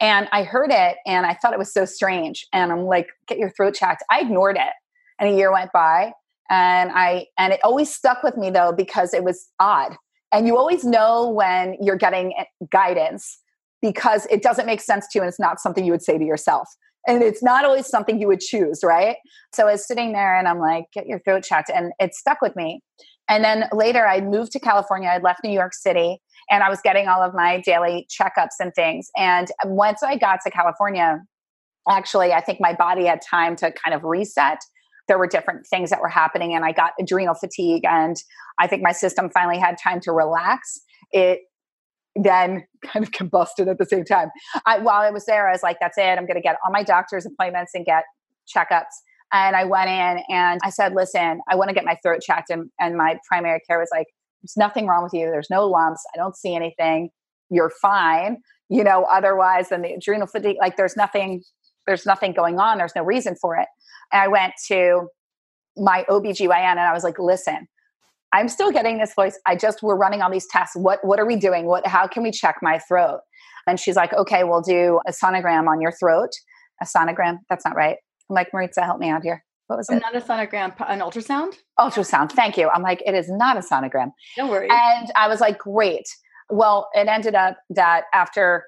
And 0.00 0.28
I 0.30 0.44
heard 0.44 0.70
it 0.70 0.96
and 1.06 1.26
I 1.26 1.34
thought 1.34 1.52
it 1.52 1.58
was 1.58 1.72
so 1.72 1.84
strange. 1.84 2.46
And 2.52 2.70
I'm 2.70 2.84
like, 2.84 3.08
get 3.26 3.38
your 3.38 3.50
throat 3.50 3.74
checked. 3.74 4.04
I 4.10 4.20
ignored 4.20 4.56
it. 4.56 4.72
And 5.18 5.28
a 5.28 5.36
year 5.36 5.52
went 5.52 5.72
by 5.72 6.12
and 6.50 6.90
I 6.94 7.26
and 7.36 7.52
it 7.52 7.60
always 7.64 7.92
stuck 7.92 8.22
with 8.22 8.36
me 8.36 8.50
though 8.50 8.72
because 8.72 9.12
it 9.12 9.24
was 9.24 9.48
odd. 9.58 9.96
And 10.32 10.46
you 10.46 10.56
always 10.56 10.84
know 10.84 11.28
when 11.28 11.76
you're 11.80 11.96
getting 11.96 12.34
eh, 12.38 12.44
guidance 12.70 13.38
because 13.80 14.26
it 14.30 14.42
doesn't 14.42 14.66
make 14.66 14.80
sense 14.80 15.06
to 15.08 15.18
you 15.18 15.22
and 15.22 15.28
it's 15.28 15.40
not 15.40 15.60
something 15.60 15.84
you 15.84 15.92
would 15.92 16.02
say 16.02 16.18
to 16.18 16.24
yourself. 16.24 16.68
and 17.06 17.22
it's 17.22 17.42
not 17.42 17.64
always 17.64 17.86
something 17.86 18.20
you 18.20 18.26
would 18.26 18.40
choose, 18.40 18.80
right? 18.84 19.16
So 19.54 19.66
I 19.66 19.72
was 19.72 19.86
sitting 19.86 20.12
there 20.12 20.36
and 20.36 20.46
I'm 20.46 20.58
like, 20.58 20.86
get 20.92 21.06
your 21.06 21.20
throat 21.20 21.42
checked. 21.42 21.70
And 21.74 21.92
it 21.98 22.14
stuck 22.14 22.42
with 22.42 22.54
me. 22.54 22.82
And 23.28 23.42
then 23.44 23.68
later 23.72 24.06
I 24.06 24.20
moved 24.20 24.52
to 24.52 24.60
California. 24.60 25.08
I'd 25.08 25.22
left 25.22 25.40
New 25.44 25.50
York 25.50 25.74
City 25.74 26.20
and 26.50 26.62
I 26.62 26.68
was 26.68 26.80
getting 26.82 27.08
all 27.08 27.22
of 27.22 27.34
my 27.34 27.60
daily 27.60 28.06
checkups 28.08 28.56
and 28.60 28.74
things. 28.74 29.08
And 29.16 29.48
once 29.64 30.02
I 30.02 30.16
got 30.16 30.40
to 30.44 30.50
California, 30.50 31.20
actually, 31.88 32.32
I 32.32 32.40
think 32.40 32.60
my 32.60 32.74
body 32.74 33.04
had 33.06 33.20
time 33.20 33.56
to 33.56 33.72
kind 33.72 33.94
of 33.94 34.04
reset. 34.04 34.58
There 35.08 35.18
were 35.18 35.26
different 35.26 35.66
things 35.66 35.90
that 35.90 36.00
were 36.00 36.08
happening, 36.08 36.54
and 36.54 36.64
I 36.64 36.72
got 36.72 36.92
adrenal 37.00 37.34
fatigue, 37.34 37.84
and 37.84 38.16
I 38.58 38.66
think 38.66 38.82
my 38.82 38.92
system 38.92 39.30
finally 39.30 39.58
had 39.58 39.76
time 39.82 40.00
to 40.00 40.12
relax. 40.12 40.80
It 41.12 41.40
then 42.14 42.64
kind 42.84 43.04
of 43.04 43.12
combusted 43.12 43.68
at 43.68 43.78
the 43.78 43.86
same 43.86 44.04
time. 44.04 44.30
I, 44.66 44.78
while 44.78 45.00
I 45.00 45.10
was 45.10 45.26
there, 45.26 45.48
I 45.48 45.52
was 45.52 45.62
like, 45.62 45.78
that's 45.80 45.98
it. 45.98 46.18
I'm 46.18 46.26
going 46.26 46.36
to 46.36 46.42
get 46.42 46.56
all 46.64 46.72
my 46.72 46.82
doctor's 46.82 47.26
appointments 47.26 47.72
and 47.74 47.84
get 47.84 48.04
checkups. 48.54 48.84
And 49.32 49.54
I 49.54 49.64
went 49.64 49.90
in 49.90 50.22
and 50.34 50.58
I 50.64 50.70
said, 50.70 50.94
listen, 50.94 51.40
I 51.48 51.54
want 51.54 51.68
to 51.68 51.74
get 51.74 51.84
my 51.84 51.98
throat 52.02 52.20
checked. 52.22 52.50
And, 52.50 52.70
and 52.80 52.96
my 52.96 53.18
primary 53.28 53.60
care 53.68 53.78
was 53.78 53.90
like, 53.92 54.06
there's 54.42 54.56
nothing 54.56 54.86
wrong 54.86 55.02
with 55.02 55.12
you. 55.12 55.30
There's 55.30 55.50
no 55.50 55.66
lumps. 55.66 56.04
I 56.14 56.18
don't 56.18 56.36
see 56.36 56.54
anything. 56.54 57.10
You're 57.50 57.72
fine. 57.82 58.38
You 58.68 58.84
know, 58.84 59.04
otherwise 59.04 59.70
than 59.70 59.82
the 59.82 59.92
adrenal 59.94 60.26
fatigue, 60.26 60.56
like 60.60 60.76
there's 60.76 60.96
nothing, 60.96 61.42
there's 61.86 62.04
nothing 62.04 62.32
going 62.32 62.58
on. 62.58 62.78
There's 62.78 62.94
no 62.94 63.02
reason 63.02 63.34
for 63.40 63.56
it. 63.56 63.66
And 64.12 64.22
I 64.22 64.28
went 64.28 64.52
to 64.68 65.08
my 65.76 66.04
OBGYN 66.08 66.50
and 66.50 66.80
I 66.80 66.92
was 66.92 67.04
like, 67.04 67.18
listen, 67.18 67.66
I'm 68.32 68.48
still 68.48 68.70
getting 68.70 68.98
this 68.98 69.14
voice. 69.14 69.38
I 69.46 69.56
just 69.56 69.82
we're 69.82 69.96
running 69.96 70.20
all 70.20 70.30
these 70.30 70.46
tests. 70.46 70.76
What 70.76 71.02
what 71.02 71.18
are 71.18 71.26
we 71.26 71.36
doing? 71.36 71.66
What 71.66 71.86
how 71.86 72.06
can 72.06 72.22
we 72.22 72.30
check 72.30 72.56
my 72.60 72.78
throat? 72.78 73.20
And 73.66 73.80
she's 73.80 73.96
like, 73.96 74.12
okay, 74.12 74.44
we'll 74.44 74.62
do 74.62 75.00
a 75.06 75.12
sonogram 75.12 75.68
on 75.68 75.80
your 75.80 75.92
throat. 75.92 76.30
A 76.82 76.84
sonogram? 76.84 77.38
That's 77.48 77.64
not 77.64 77.74
right. 77.74 77.96
I'm 78.28 78.34
like, 78.34 78.48
Maritza, 78.52 78.82
help 78.82 78.98
me 78.98 79.08
out 79.08 79.22
here. 79.22 79.44
What 79.68 79.76
was 79.76 79.88
it? 79.90 80.00
Not 80.00 80.16
a 80.16 80.20
sonogram, 80.20 80.74
an 80.88 81.00
ultrasound? 81.00 81.54
Ultrasound. 81.78 82.32
Thank 82.32 82.56
you. 82.56 82.68
I'm 82.70 82.82
like, 82.82 83.02
it 83.06 83.14
is 83.14 83.30
not 83.30 83.56
a 83.56 83.60
sonogram. 83.60 84.12
No 84.36 84.48
worries. 84.48 84.70
And 84.72 85.12
I 85.14 85.28
was 85.28 85.40
like, 85.40 85.58
great. 85.58 86.08
Well, 86.50 86.88
it 86.94 87.06
ended 87.06 87.34
up 87.34 87.58
that 87.70 88.04
after 88.14 88.64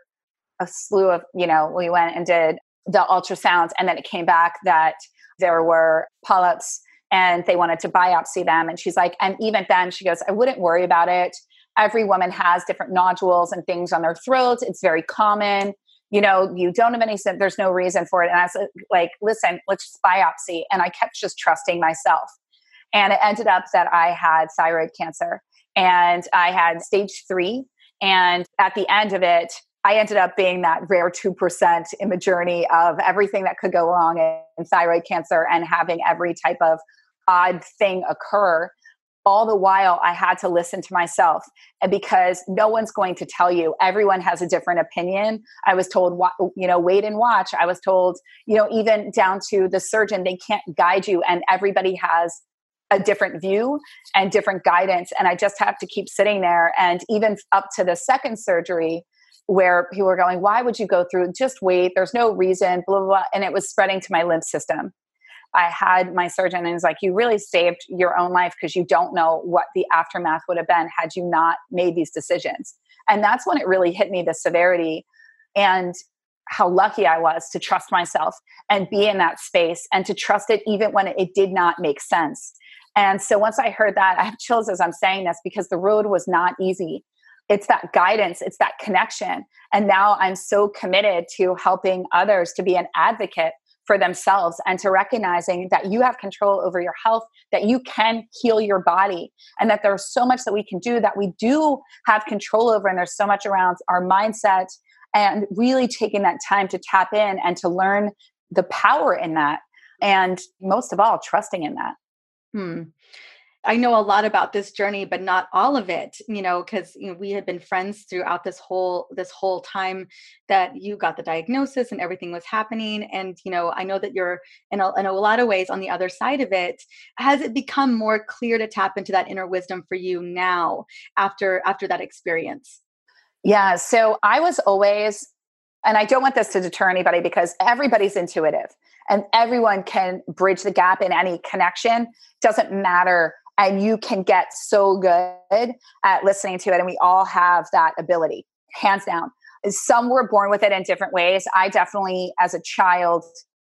a 0.60 0.66
slew 0.66 1.10
of, 1.10 1.22
you 1.34 1.46
know, 1.46 1.72
we 1.74 1.88
went 1.88 2.14
and 2.14 2.26
did 2.26 2.58
the 2.86 3.04
ultrasounds, 3.08 3.70
and 3.78 3.88
then 3.88 3.96
it 3.96 4.04
came 4.04 4.26
back 4.26 4.56
that 4.64 4.94
there 5.38 5.62
were 5.62 6.06
polyps 6.24 6.80
and 7.10 7.44
they 7.46 7.56
wanted 7.56 7.80
to 7.80 7.88
biopsy 7.88 8.44
them. 8.44 8.68
And 8.68 8.78
she's 8.78 8.96
like, 8.96 9.16
and 9.22 9.36
even 9.40 9.64
then, 9.68 9.90
she 9.90 10.04
goes, 10.04 10.22
I 10.28 10.32
wouldn't 10.32 10.60
worry 10.60 10.84
about 10.84 11.08
it. 11.08 11.34
Every 11.78 12.04
woman 12.04 12.30
has 12.30 12.62
different 12.66 12.92
nodules 12.92 13.52
and 13.52 13.64
things 13.64 13.92
on 13.92 14.02
their 14.02 14.14
throats. 14.14 14.62
It's 14.62 14.82
very 14.82 15.02
common. 15.02 15.72
You 16.10 16.20
know, 16.20 16.52
you 16.56 16.72
don't 16.72 16.92
have 16.92 17.02
any, 17.02 17.16
there's 17.38 17.58
no 17.58 17.70
reason 17.70 18.06
for 18.06 18.24
it. 18.24 18.30
And 18.30 18.40
I 18.40 18.44
was 18.44 18.68
like, 18.90 19.10
listen, 19.22 19.60
let's 19.68 19.84
just 19.84 20.00
biopsy. 20.04 20.62
And 20.72 20.82
I 20.82 20.88
kept 20.88 21.14
just 21.14 21.38
trusting 21.38 21.78
myself. 21.80 22.28
And 22.92 23.12
it 23.12 23.20
ended 23.22 23.46
up 23.46 23.64
that 23.72 23.92
I 23.92 24.08
had 24.08 24.46
thyroid 24.56 24.90
cancer 24.98 25.40
and 25.76 26.24
I 26.32 26.50
had 26.50 26.82
stage 26.82 27.24
three. 27.28 27.64
And 28.02 28.44
at 28.58 28.74
the 28.74 28.88
end 28.92 29.12
of 29.12 29.22
it, 29.22 29.52
I 29.84 29.94
ended 29.94 30.16
up 30.16 30.36
being 30.36 30.62
that 30.62 30.82
rare 30.88 31.10
2% 31.10 31.84
in 32.00 32.10
the 32.10 32.16
journey 32.16 32.66
of 32.70 32.98
everything 32.98 33.44
that 33.44 33.56
could 33.58 33.72
go 33.72 33.86
wrong 33.86 34.18
in 34.58 34.64
thyroid 34.66 35.04
cancer 35.06 35.46
and 35.50 35.64
having 35.64 36.00
every 36.06 36.34
type 36.34 36.58
of 36.60 36.78
odd 37.28 37.62
thing 37.78 38.02
occur 38.08 38.70
all 39.30 39.46
the 39.46 39.60
while 39.66 40.00
i 40.02 40.12
had 40.12 40.36
to 40.38 40.48
listen 40.48 40.80
to 40.82 40.92
myself 40.92 41.44
and 41.82 41.90
because 41.90 42.42
no 42.48 42.68
one's 42.68 42.92
going 42.92 43.14
to 43.14 43.26
tell 43.26 43.50
you. 43.50 43.74
Everyone 43.80 44.20
has 44.20 44.42
a 44.42 44.46
different 44.46 44.80
opinion. 44.80 45.42
I 45.66 45.74
was 45.74 45.88
told 45.88 46.20
you 46.56 46.66
know 46.66 46.78
wait 46.78 47.04
and 47.04 47.16
watch. 47.16 47.50
I 47.58 47.66
was 47.66 47.80
told 47.80 48.18
you 48.46 48.56
know 48.56 48.68
even 48.70 49.10
down 49.10 49.40
to 49.50 49.68
the 49.68 49.80
surgeon 49.80 50.24
they 50.24 50.36
can't 50.36 50.62
guide 50.76 51.06
you 51.08 51.22
and 51.22 51.42
everybody 51.50 51.94
has 51.94 52.40
a 52.90 52.98
different 52.98 53.40
view 53.40 53.78
and 54.16 54.32
different 54.32 54.64
guidance 54.64 55.12
and 55.16 55.28
i 55.28 55.36
just 55.36 55.56
have 55.60 55.78
to 55.78 55.86
keep 55.86 56.08
sitting 56.08 56.40
there. 56.40 56.72
And 56.78 57.00
even 57.08 57.36
up 57.52 57.68
to 57.76 57.84
the 57.84 57.96
second 57.96 58.38
surgery 58.38 59.02
where 59.46 59.88
people 59.92 60.06
were 60.06 60.16
going 60.16 60.40
why 60.40 60.62
would 60.62 60.78
you 60.78 60.86
go 60.86 61.06
through? 61.10 61.32
Just 61.36 61.58
wait. 61.62 61.92
There's 61.94 62.14
no 62.14 62.32
reason 62.32 62.82
blah 62.86 62.98
blah 62.98 63.06
blah 63.06 63.22
and 63.34 63.44
it 63.44 63.52
was 63.52 63.68
spreading 63.68 64.00
to 64.00 64.08
my 64.10 64.22
lymph 64.22 64.44
system 64.44 64.92
I 65.54 65.68
had 65.68 66.14
my 66.14 66.28
surgeon 66.28 66.60
and 66.60 66.68
he's 66.68 66.82
like, 66.82 66.98
You 67.02 67.12
really 67.12 67.38
saved 67.38 67.84
your 67.88 68.16
own 68.16 68.32
life 68.32 68.54
because 68.60 68.76
you 68.76 68.84
don't 68.84 69.14
know 69.14 69.40
what 69.44 69.66
the 69.74 69.86
aftermath 69.92 70.42
would 70.48 70.56
have 70.56 70.66
been 70.66 70.88
had 70.96 71.16
you 71.16 71.24
not 71.24 71.56
made 71.70 71.94
these 71.94 72.10
decisions. 72.10 72.74
And 73.08 73.22
that's 73.22 73.46
when 73.46 73.58
it 73.58 73.66
really 73.66 73.92
hit 73.92 74.10
me 74.10 74.22
the 74.22 74.34
severity 74.34 75.04
and 75.56 75.94
how 76.48 76.68
lucky 76.68 77.06
I 77.06 77.18
was 77.18 77.48
to 77.50 77.58
trust 77.58 77.92
myself 77.92 78.36
and 78.68 78.88
be 78.90 79.06
in 79.06 79.18
that 79.18 79.38
space 79.38 79.86
and 79.92 80.04
to 80.06 80.14
trust 80.14 80.50
it 80.50 80.62
even 80.66 80.92
when 80.92 81.06
it 81.06 81.34
did 81.34 81.50
not 81.50 81.76
make 81.78 82.00
sense. 82.00 82.52
And 82.96 83.22
so 83.22 83.38
once 83.38 83.58
I 83.58 83.70
heard 83.70 83.94
that, 83.94 84.18
I 84.18 84.24
have 84.24 84.38
chills 84.38 84.68
as 84.68 84.80
I'm 84.80 84.92
saying 84.92 85.24
this 85.24 85.38
because 85.44 85.68
the 85.68 85.76
road 85.76 86.06
was 86.06 86.26
not 86.26 86.54
easy. 86.60 87.04
It's 87.48 87.66
that 87.68 87.92
guidance, 87.92 88.42
it's 88.42 88.58
that 88.58 88.78
connection. 88.80 89.44
And 89.72 89.86
now 89.86 90.16
I'm 90.20 90.36
so 90.36 90.68
committed 90.68 91.26
to 91.36 91.54
helping 91.54 92.04
others 92.12 92.52
to 92.54 92.62
be 92.62 92.76
an 92.76 92.86
advocate 92.96 93.52
for 93.90 93.98
themselves 93.98 94.60
and 94.66 94.78
to 94.78 94.88
recognizing 94.88 95.66
that 95.72 95.90
you 95.90 96.00
have 96.00 96.16
control 96.18 96.62
over 96.64 96.80
your 96.80 96.94
health, 97.04 97.24
that 97.50 97.64
you 97.64 97.80
can 97.80 98.22
heal 98.40 98.60
your 98.60 98.78
body, 98.78 99.32
and 99.58 99.68
that 99.68 99.80
there's 99.82 100.12
so 100.12 100.24
much 100.24 100.42
that 100.46 100.52
we 100.52 100.64
can 100.64 100.78
do 100.78 101.00
that 101.00 101.16
we 101.16 101.32
do 101.40 101.76
have 102.06 102.24
control 102.26 102.70
over. 102.70 102.86
And 102.86 102.96
there's 102.96 103.16
so 103.16 103.26
much 103.26 103.46
around 103.46 103.78
our 103.88 104.00
mindset 104.00 104.66
and 105.12 105.44
really 105.50 105.88
taking 105.88 106.22
that 106.22 106.36
time 106.48 106.68
to 106.68 106.78
tap 106.78 107.08
in 107.12 107.40
and 107.44 107.56
to 107.56 107.68
learn 107.68 108.12
the 108.52 108.62
power 108.62 109.12
in 109.12 109.34
that. 109.34 109.58
And 110.00 110.38
most 110.60 110.92
of 110.92 111.00
all, 111.00 111.18
trusting 111.18 111.64
in 111.64 111.74
that. 111.74 111.94
Hmm. 112.54 112.82
I 113.64 113.76
know 113.76 113.98
a 113.98 114.00
lot 114.00 114.24
about 114.24 114.54
this 114.54 114.72
journey, 114.72 115.04
but 115.04 115.20
not 115.20 115.48
all 115.52 115.76
of 115.76 115.90
it, 115.90 116.16
you 116.28 116.40
know, 116.40 116.62
because 116.62 116.96
you 116.96 117.08
know, 117.08 117.18
we 117.18 117.30
had 117.30 117.44
been 117.44 117.58
friends 117.58 118.06
throughout 118.08 118.42
this 118.42 118.58
whole 118.58 119.08
this 119.10 119.30
whole 119.30 119.60
time 119.60 120.08
that 120.48 120.76
you 120.80 120.96
got 120.96 121.18
the 121.18 121.22
diagnosis 121.22 121.92
and 121.92 122.00
everything 122.00 122.32
was 122.32 122.44
happening. 122.46 123.04
And 123.12 123.36
you 123.44 123.50
know, 123.50 123.70
I 123.72 123.84
know 123.84 123.98
that 123.98 124.14
you're 124.14 124.40
in 124.70 124.80
a, 124.80 124.94
in 124.98 125.04
a 125.04 125.12
lot 125.12 125.40
of 125.40 125.48
ways 125.48 125.68
on 125.68 125.80
the 125.80 125.90
other 125.90 126.08
side 126.08 126.40
of 126.40 126.52
it. 126.52 126.82
Has 127.16 127.42
it 127.42 127.52
become 127.52 127.94
more 127.94 128.24
clear 128.26 128.56
to 128.56 128.66
tap 128.66 128.96
into 128.96 129.12
that 129.12 129.28
inner 129.28 129.46
wisdom 129.46 129.84
for 129.88 129.94
you 129.94 130.22
now 130.22 130.86
after 131.18 131.60
after 131.66 131.86
that 131.88 132.00
experience? 132.00 132.80
Yeah. 133.44 133.76
So 133.76 134.18
I 134.22 134.40
was 134.40 134.58
always, 134.60 135.26
and 135.84 135.96
I 135.96 136.04
don't 136.04 136.22
want 136.22 136.34
this 136.34 136.48
to 136.52 136.60
deter 136.60 136.88
anybody 136.88 137.20
because 137.20 137.54
everybody's 137.60 138.16
intuitive 138.16 138.74
and 139.08 139.24
everyone 139.32 139.82
can 139.82 140.22
bridge 140.28 140.62
the 140.62 140.70
gap 140.70 141.02
in 141.02 141.12
any 141.12 141.40
connection. 141.48 142.06
Doesn't 142.40 142.72
matter 142.72 143.34
and 143.60 143.82
you 143.82 143.98
can 143.98 144.22
get 144.22 144.46
so 144.54 144.96
good 144.96 145.72
at 146.02 146.24
listening 146.24 146.58
to 146.58 146.70
it 146.70 146.78
and 146.78 146.86
we 146.86 146.96
all 147.02 147.26
have 147.26 147.66
that 147.72 147.92
ability 147.98 148.46
hands 148.72 149.04
down. 149.04 149.30
Some 149.68 150.08
were 150.08 150.26
born 150.26 150.48
with 150.48 150.62
it 150.62 150.72
in 150.72 150.82
different 150.84 151.12
ways. 151.12 151.44
I 151.54 151.68
definitely 151.68 152.32
as 152.40 152.54
a 152.54 152.60
child 152.64 153.24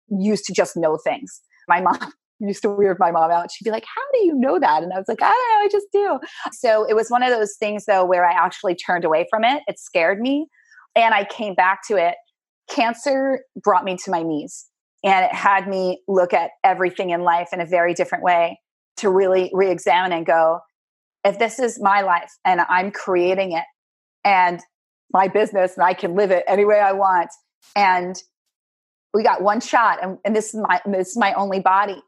used 0.09 0.45
to 0.47 0.53
just 0.53 0.77
know 0.77 0.99
things. 1.05 1.41
My 1.69 1.81
mom 1.81 2.13
used 2.41 2.63
to 2.63 2.71
weird 2.71 2.99
my 2.99 3.13
mom 3.13 3.31
out. 3.31 3.51
She'd 3.53 3.65
be 3.65 3.71
like 3.71 3.85
how 3.85 4.03
do 4.13 4.27
you 4.27 4.35
know 4.35 4.59
that? 4.59 4.83
And 4.83 4.93
i 4.93 4.99
was 4.99 5.07
like 5.07 5.23
i 5.23 5.29
don't 5.29 5.63
know 5.63 5.65
i 5.65 5.69
just 5.71 5.87
do. 5.93 6.19
So 6.53 6.85
it 6.85 6.95
was 6.95 7.09
one 7.09 7.23
of 7.23 7.31
those 7.31 7.55
things 7.57 7.85
though 7.87 8.05
where 8.05 8.27
i 8.29 8.33
actually 8.33 8.75
turned 8.75 9.05
away 9.05 9.27
from 9.31 9.45
it. 9.45 9.63
It 9.69 9.79
scared 9.79 10.21
me 10.21 10.49
and 10.97 11.15
i 11.15 11.25
came 11.25 11.55
back 11.55 11.87
to 11.89 11.97
it. 11.97 12.17
Cancer 12.69 13.45
brought 13.63 13.85
me 13.85 13.97
to 14.05 14.11
my 14.11 14.25
knees 14.25 14.67
and 15.05 15.25
it 15.25 15.33
had 15.33 15.69
me 15.69 16.03
look 16.09 16.33
at 16.33 16.51
everything 16.65 17.11
in 17.11 17.21
life 17.21 17.51
in 17.53 17.61
a 17.61 17.67
very 17.67 17.95
different 17.95 18.25
way 18.25 18.59
to 18.97 19.11
really 19.11 19.51
re-examine 19.53 20.13
and 20.13 20.27
go 20.27 20.61
if 21.25 21.39
this 21.39 21.59
is 21.59 21.81
my 21.81 22.03
life 22.03 22.33
and 22.45 22.61
i'm 22.69 22.91
creating 22.91 23.53
it 23.53 23.65
and 24.25 24.61
my 25.13 25.29
business 25.29 25.75
and 25.77 25.85
i 25.85 25.95
can 25.95 26.15
live 26.15 26.31
it 26.31 26.45
any 26.47 26.65
way 26.65 26.81
i 26.81 26.93
want 26.93 27.31
and 27.77 28.23
we 29.13 29.23
got 29.23 29.43
one 29.43 29.61
shot 29.61 29.99
and, 30.03 30.19
and 30.25 30.35
this 30.35 30.55
is 30.55 30.61
my 30.61 30.81
this 30.87 31.09
is 31.09 31.17
my 31.17 31.33
only 31.35 31.61
body 31.61 32.03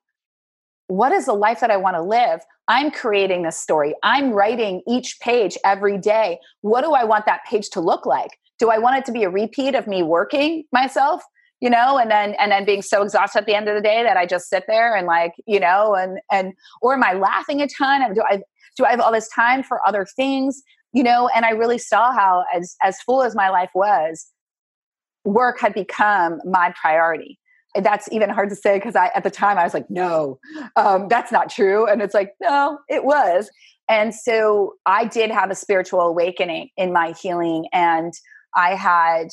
what 0.89 1.13
is 1.13 1.27
the 1.27 1.35
life 1.35 1.61
that 1.61 1.71
i 1.71 1.77
want 1.77 1.97
to 1.97 2.03
live? 2.03 2.41
I'm 2.69 2.91
creating 2.91 3.43
this 3.43 3.57
story. 3.57 3.95
I'm 4.03 4.31
writing 4.31 4.83
each 4.89 5.21
page 5.21 5.57
every 5.65 5.99
day. 5.99 6.39
What 6.63 6.83
do 6.83 6.93
i 6.93 7.05
want 7.05 7.27
that 7.27 7.45
page 7.45 7.71
to 7.71 7.81
look 7.81 8.07
like? 8.07 8.39
Do 8.59 8.71
i 8.71 8.79
want 8.79 8.99
it 8.99 9.05
to 9.07 9.13
be 9.13 9.25
a 9.25 9.31
repeat 9.31 9.75
of 9.75 9.87
me 9.87 10.03
working 10.03 10.65
myself 10.73 11.23
you 11.61 11.71
know 11.71 11.99
and 11.99 12.11
then 12.11 12.35
and 12.39 12.53
then 12.53 12.65
being 12.65 12.83
so 12.83 13.03
exhausted 13.03 13.41
at 13.41 13.47
the 13.47 13.55
end 13.55 13.69
of 13.69 13.75
the 13.75 13.81
day 13.81 14.03
that 14.03 14.17
i 14.17 14.27
just 14.27 14.49
sit 14.49 14.65
there 14.67 14.95
and 14.95 15.07
like 15.07 15.33
you 15.47 15.61
know 15.61 15.95
and 15.95 16.19
and 16.31 16.53
or 16.83 16.95
am 16.95 17.03
i 17.03 17.13
laughing 17.13 17.61
a 17.61 17.69
ton? 17.69 18.13
Do 18.15 18.23
i 18.29 18.43
do 18.77 18.85
i 18.85 18.91
have 18.91 19.01
all 19.01 19.13
this 19.13 19.29
time 19.29 19.63
for 19.63 19.87
other 19.87 20.07
things? 20.17 20.63
You 20.93 21.03
know 21.03 21.29
and 21.35 21.45
i 21.45 21.51
really 21.51 21.79
saw 21.79 22.13
how 22.13 22.45
as 22.55 22.77
as 22.83 23.01
full 23.03 23.23
as 23.23 23.35
my 23.35 23.49
life 23.49 23.71
was 23.75 24.27
work 25.25 25.59
had 25.59 25.75
become 25.75 26.41
my 26.45 26.73
priority. 26.81 27.39
That's 27.75 28.11
even 28.13 28.31
hard 28.31 28.49
to 28.51 28.57
say 28.57 28.77
because 28.79 28.97
i 28.97 29.11
at 29.15 29.25
the 29.25 29.31
time 29.31 29.59
i 29.59 29.65
was 29.65 29.75
like 29.75 29.91
no 29.91 30.39
um, 30.77 31.09
that's 31.09 31.33
not 31.33 31.51
true. 31.51 31.87
And 31.87 32.01
it's 32.01 32.15
like 32.15 32.33
no 32.41 32.79
it 32.89 33.05
was. 33.05 33.51
And 33.89 34.15
so 34.15 34.75
i 34.87 35.05
did 35.05 35.31
have 35.31 35.51
a 35.51 35.55
spiritual 35.55 36.01
awakening 36.01 36.71
in 36.77 36.93
my 36.93 37.15
healing 37.21 37.67
and 37.73 38.13
i 38.55 38.75
had 38.75 39.29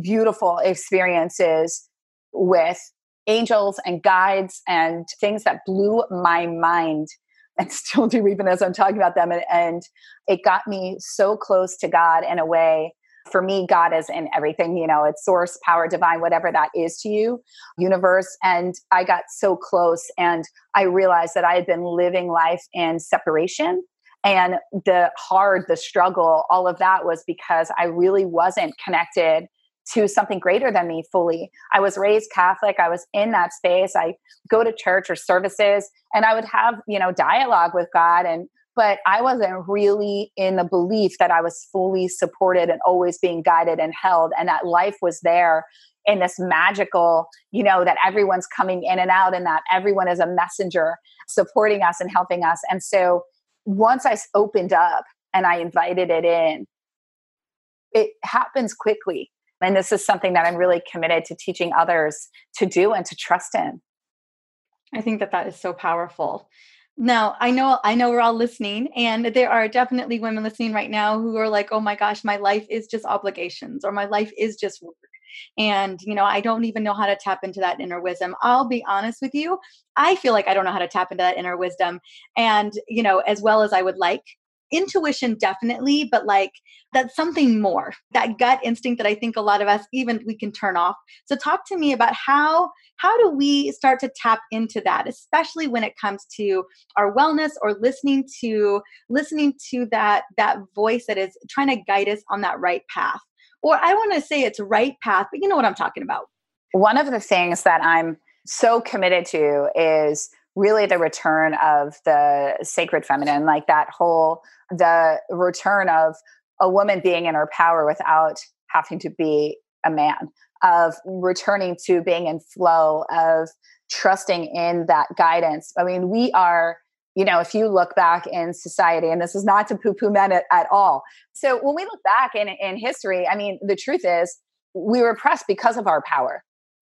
beautiful 0.00 0.58
experiences 0.58 1.88
with 2.32 2.78
angels 3.26 3.80
and 3.84 4.02
guides 4.02 4.62
and 4.68 5.06
things 5.20 5.44
that 5.44 5.60
blew 5.66 6.02
my 6.10 6.46
mind 6.46 7.08
and 7.58 7.70
still 7.70 8.06
do 8.06 8.26
even 8.26 8.48
as 8.48 8.62
I'm 8.62 8.72
talking 8.72 8.96
about 8.96 9.14
them. 9.14 9.30
And, 9.32 9.44
and 9.52 9.82
it 10.26 10.40
got 10.44 10.62
me 10.66 10.96
so 10.98 11.36
close 11.36 11.76
to 11.78 11.88
God 11.88 12.24
in 12.24 12.38
a 12.38 12.46
way 12.46 12.94
for 13.30 13.42
me, 13.42 13.66
God 13.68 13.92
is 13.92 14.08
in 14.08 14.28
everything, 14.34 14.76
you 14.76 14.86
know, 14.86 15.04
it's 15.04 15.24
source, 15.24 15.58
power, 15.64 15.88
divine, 15.88 16.20
whatever 16.20 16.50
that 16.52 16.70
is 16.74 16.98
to 16.98 17.08
you, 17.08 17.42
universe. 17.78 18.36
And 18.42 18.74
I 18.92 19.04
got 19.04 19.24
so 19.28 19.56
close 19.56 20.10
and 20.18 20.44
I 20.74 20.82
realized 20.82 21.34
that 21.34 21.44
I 21.44 21.54
had 21.54 21.66
been 21.66 21.84
living 21.84 22.28
life 22.28 22.62
in 22.72 22.98
separation. 22.98 23.82
And 24.24 24.56
the 24.72 25.10
hard, 25.16 25.64
the 25.68 25.76
struggle, 25.76 26.44
all 26.50 26.66
of 26.66 26.78
that 26.78 27.04
was 27.04 27.24
because 27.26 27.70
I 27.78 27.84
really 27.84 28.26
wasn't 28.26 28.74
connected 28.82 29.46
to 29.94 30.08
something 30.08 30.38
greater 30.38 30.70
than 30.70 30.88
me 30.88 31.04
fully. 31.10 31.50
I 31.72 31.80
was 31.80 31.96
raised 31.96 32.30
Catholic. 32.32 32.76
I 32.78 32.88
was 32.88 33.06
in 33.12 33.32
that 33.32 33.52
space. 33.52 33.94
I 33.96 34.14
go 34.48 34.62
to 34.62 34.72
church 34.72 35.10
or 35.10 35.16
services 35.16 35.88
and 36.14 36.24
I 36.24 36.34
would 36.34 36.44
have, 36.44 36.76
you 36.86 36.98
know, 36.98 37.12
dialogue 37.12 37.72
with 37.74 37.88
God 37.92 38.26
and 38.26 38.48
but 38.76 39.00
I 39.06 39.20
wasn't 39.20 39.68
really 39.68 40.32
in 40.36 40.56
the 40.56 40.64
belief 40.64 41.18
that 41.18 41.30
I 41.30 41.42
was 41.42 41.68
fully 41.72 42.08
supported 42.08 42.70
and 42.70 42.80
always 42.86 43.18
being 43.18 43.42
guided 43.42 43.78
and 43.78 43.92
held, 44.00 44.32
and 44.38 44.48
that 44.48 44.64
life 44.64 44.96
was 45.02 45.20
there 45.20 45.66
in 46.06 46.20
this 46.20 46.36
magical, 46.38 47.26
you 47.50 47.62
know, 47.62 47.84
that 47.84 47.98
everyone's 48.06 48.46
coming 48.46 48.84
in 48.84 48.98
and 48.98 49.10
out, 49.10 49.34
and 49.34 49.44
that 49.44 49.62
everyone 49.72 50.08
is 50.08 50.18
a 50.18 50.26
messenger 50.26 50.96
supporting 51.28 51.82
us 51.82 52.00
and 52.00 52.10
helping 52.10 52.42
us. 52.42 52.60
And 52.70 52.82
so 52.82 53.22
once 53.66 54.06
I 54.06 54.16
opened 54.34 54.72
up 54.72 55.04
and 55.34 55.46
I 55.46 55.56
invited 55.56 56.08
it 56.10 56.24
in, 56.24 56.66
it 57.92 58.12
happens 58.22 58.72
quickly. 58.72 59.30
And 59.62 59.76
this 59.76 59.92
is 59.92 60.04
something 60.04 60.32
that 60.32 60.46
I'm 60.46 60.56
really 60.56 60.82
committed 60.90 61.24
to 61.26 61.36
teaching 61.36 61.72
others 61.76 62.28
to 62.56 62.66
do 62.66 62.92
and 62.92 63.04
to 63.06 63.16
trust 63.16 63.54
in. 63.54 63.80
I 64.94 65.00
think 65.00 65.20
that 65.20 65.32
that 65.32 65.46
is 65.46 65.56
so 65.56 65.72
powerful. 65.72 66.48
Now, 66.96 67.36
I 67.40 67.50
know 67.50 67.78
I 67.84 67.94
know 67.94 68.10
we're 68.10 68.20
all 68.20 68.34
listening 68.34 68.88
and 68.94 69.26
there 69.26 69.50
are 69.50 69.68
definitely 69.68 70.18
women 70.18 70.42
listening 70.42 70.72
right 70.72 70.90
now 70.90 71.18
who 71.18 71.36
are 71.36 71.48
like, 71.48 71.68
"Oh 71.72 71.80
my 71.80 71.94
gosh, 71.94 72.24
my 72.24 72.36
life 72.36 72.66
is 72.68 72.88
just 72.88 73.04
obligations 73.06 73.84
or 73.84 73.92
my 73.92 74.04
life 74.06 74.32
is 74.36 74.56
just 74.56 74.82
work." 74.82 74.96
And, 75.58 76.00
you 76.02 76.14
know, 76.14 76.24
I 76.24 76.40
don't 76.40 76.64
even 76.64 76.82
know 76.82 76.92
how 76.92 77.06
to 77.06 77.16
tap 77.16 77.40
into 77.44 77.60
that 77.60 77.80
inner 77.80 78.00
wisdom. 78.00 78.34
I'll 78.42 78.68
be 78.68 78.84
honest 78.88 79.22
with 79.22 79.34
you, 79.34 79.58
I 79.96 80.16
feel 80.16 80.32
like 80.32 80.48
I 80.48 80.54
don't 80.54 80.64
know 80.64 80.72
how 80.72 80.78
to 80.78 80.88
tap 80.88 81.12
into 81.12 81.22
that 81.22 81.36
inner 81.38 81.56
wisdom 81.56 82.00
and, 82.36 82.72
you 82.88 83.02
know, 83.02 83.20
as 83.20 83.40
well 83.40 83.62
as 83.62 83.72
I 83.72 83.82
would 83.82 83.96
like 83.96 84.24
intuition 84.72 85.36
definitely 85.38 86.08
but 86.10 86.26
like 86.26 86.52
that's 86.92 87.14
something 87.14 87.60
more. 87.60 87.92
That 88.12 88.38
gut 88.38 88.60
instinct 88.64 88.98
that 88.98 89.06
i 89.06 89.14
think 89.14 89.36
a 89.36 89.40
lot 89.40 89.62
of 89.62 89.68
us 89.68 89.84
even 89.92 90.22
we 90.26 90.36
can 90.36 90.52
turn 90.52 90.76
off. 90.76 90.96
So 91.26 91.36
talk 91.36 91.66
to 91.68 91.76
me 91.76 91.92
about 91.92 92.14
how 92.14 92.70
how 92.96 93.16
do 93.18 93.30
we 93.30 93.72
start 93.72 94.00
to 94.00 94.10
tap 94.14 94.40
into 94.50 94.80
that 94.82 95.08
especially 95.08 95.68
when 95.68 95.84
it 95.84 95.94
comes 96.00 96.26
to 96.36 96.64
our 96.96 97.14
wellness 97.14 97.52
or 97.62 97.74
listening 97.74 98.28
to 98.40 98.82
listening 99.08 99.54
to 99.70 99.86
that 99.90 100.24
that 100.36 100.58
voice 100.74 101.04
that 101.06 101.18
is 101.18 101.36
trying 101.48 101.68
to 101.68 101.82
guide 101.86 102.08
us 102.08 102.22
on 102.30 102.40
that 102.42 102.58
right 102.60 102.82
path? 102.94 103.20
Or 103.62 103.76
i 103.76 103.94
want 103.94 104.14
to 104.14 104.20
say 104.20 104.42
it's 104.42 104.60
right 104.60 104.94
path 105.02 105.26
but 105.30 105.40
you 105.42 105.48
know 105.48 105.56
what 105.56 105.64
i'm 105.64 105.74
talking 105.74 106.02
about. 106.02 106.26
One 106.72 106.96
of 106.96 107.10
the 107.10 107.20
things 107.20 107.62
that 107.62 107.82
i'm 107.82 108.16
so 108.46 108.80
committed 108.80 109.26
to 109.26 109.70
is 109.74 110.30
really 110.56 110.86
the 110.86 110.98
return 110.98 111.54
of 111.62 111.94
the 112.04 112.56
sacred 112.62 113.06
feminine, 113.06 113.44
like 113.46 113.66
that 113.66 113.88
whole, 113.90 114.42
the 114.70 115.20
return 115.30 115.88
of 115.88 116.16
a 116.60 116.68
woman 116.68 117.00
being 117.02 117.26
in 117.26 117.34
her 117.34 117.48
power 117.56 117.86
without 117.86 118.40
having 118.68 118.98
to 119.00 119.10
be 119.10 119.58
a 119.84 119.90
man, 119.90 120.28
of 120.62 120.94
returning 121.04 121.76
to 121.86 122.02
being 122.02 122.26
in 122.26 122.40
flow, 122.40 123.04
of 123.10 123.48
trusting 123.90 124.44
in 124.54 124.86
that 124.86 125.06
guidance. 125.16 125.72
I 125.78 125.84
mean, 125.84 126.10
we 126.10 126.30
are, 126.32 126.76
you 127.14 127.24
know, 127.24 127.40
if 127.40 127.54
you 127.54 127.68
look 127.68 127.94
back 127.94 128.26
in 128.26 128.52
society, 128.52 129.08
and 129.08 129.20
this 129.20 129.34
is 129.34 129.44
not 129.44 129.68
to 129.68 129.76
poo 129.76 129.94
poo 129.94 130.10
men 130.10 130.32
at, 130.32 130.44
at 130.52 130.66
all. 130.70 131.02
So 131.32 131.58
when 131.62 131.74
we 131.74 131.84
look 131.84 132.02
back 132.04 132.34
in, 132.34 132.48
in 132.48 132.76
history, 132.76 133.26
I 133.26 133.36
mean, 133.36 133.58
the 133.66 133.76
truth 133.76 134.02
is 134.04 134.38
we 134.74 135.00
were 135.00 135.10
oppressed 135.10 135.46
because 135.48 135.76
of 135.76 135.86
our 135.86 136.02
power. 136.02 136.44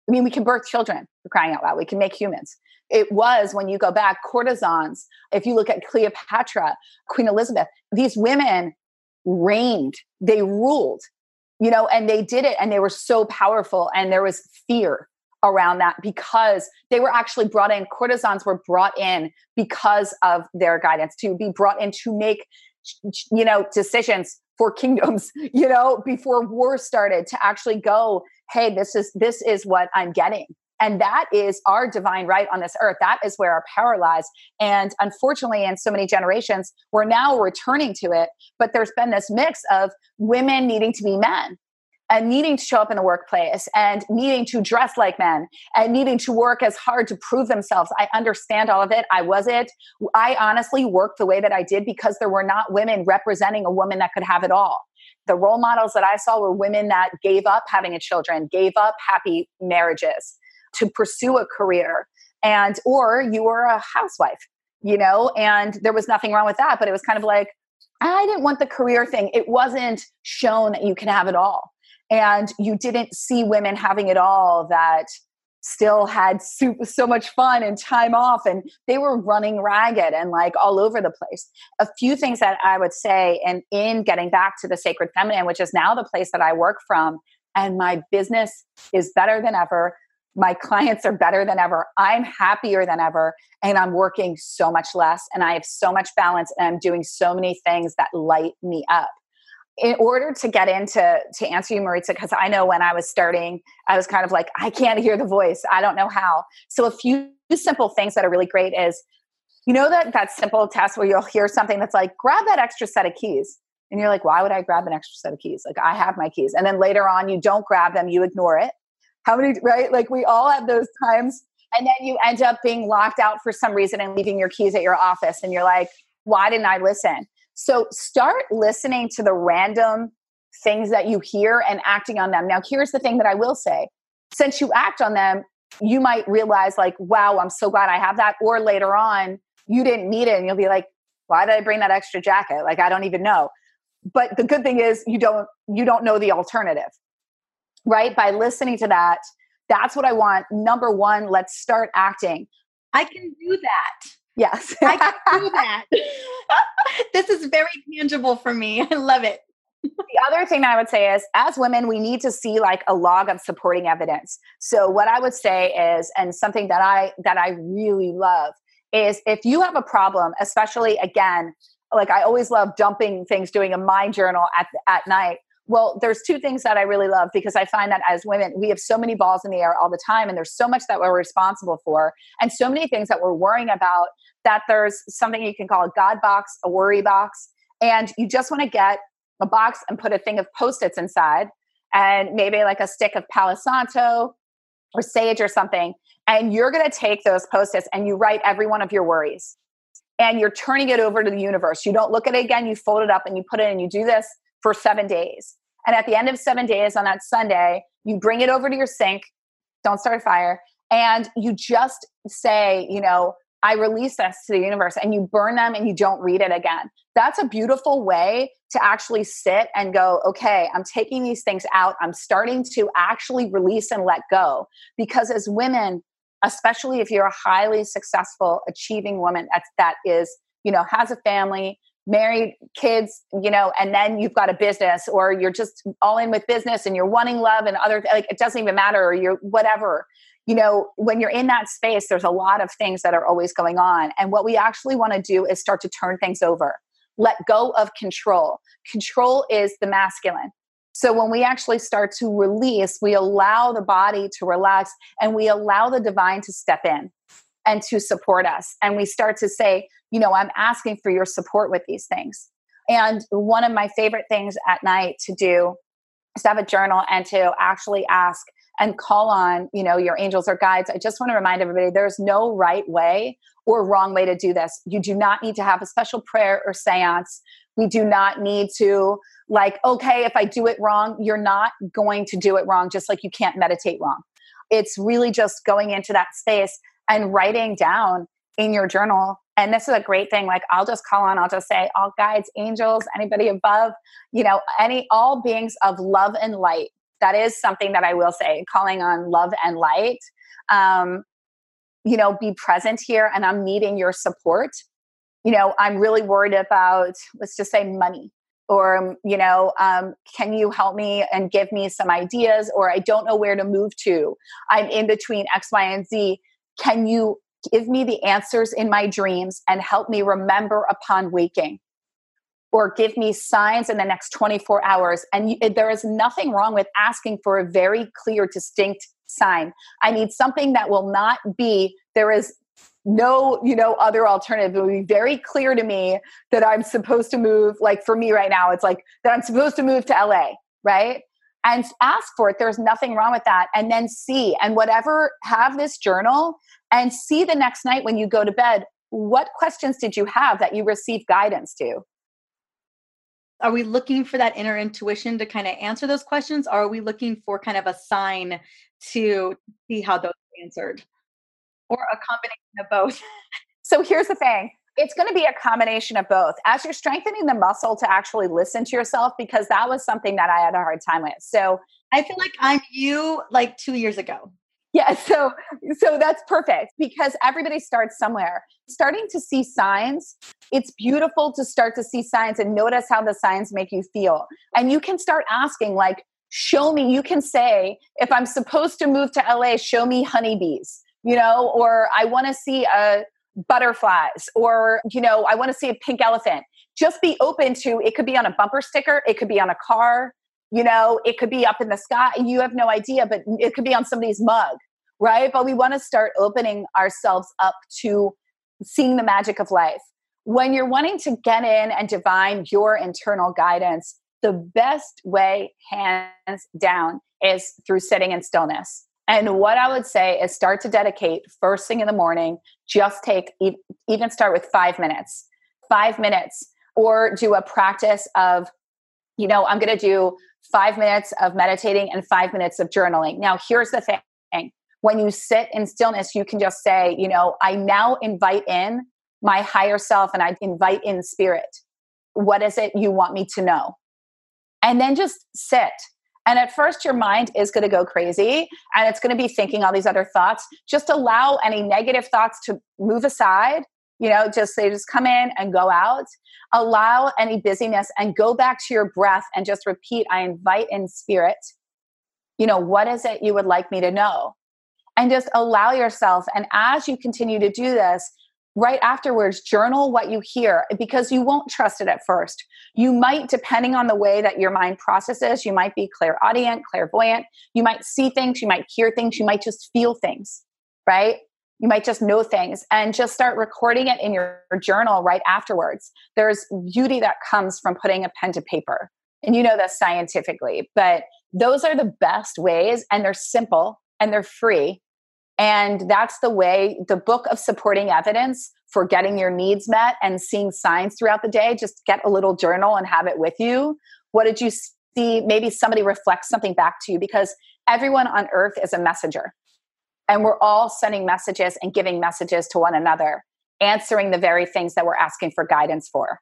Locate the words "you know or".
391.23-392.09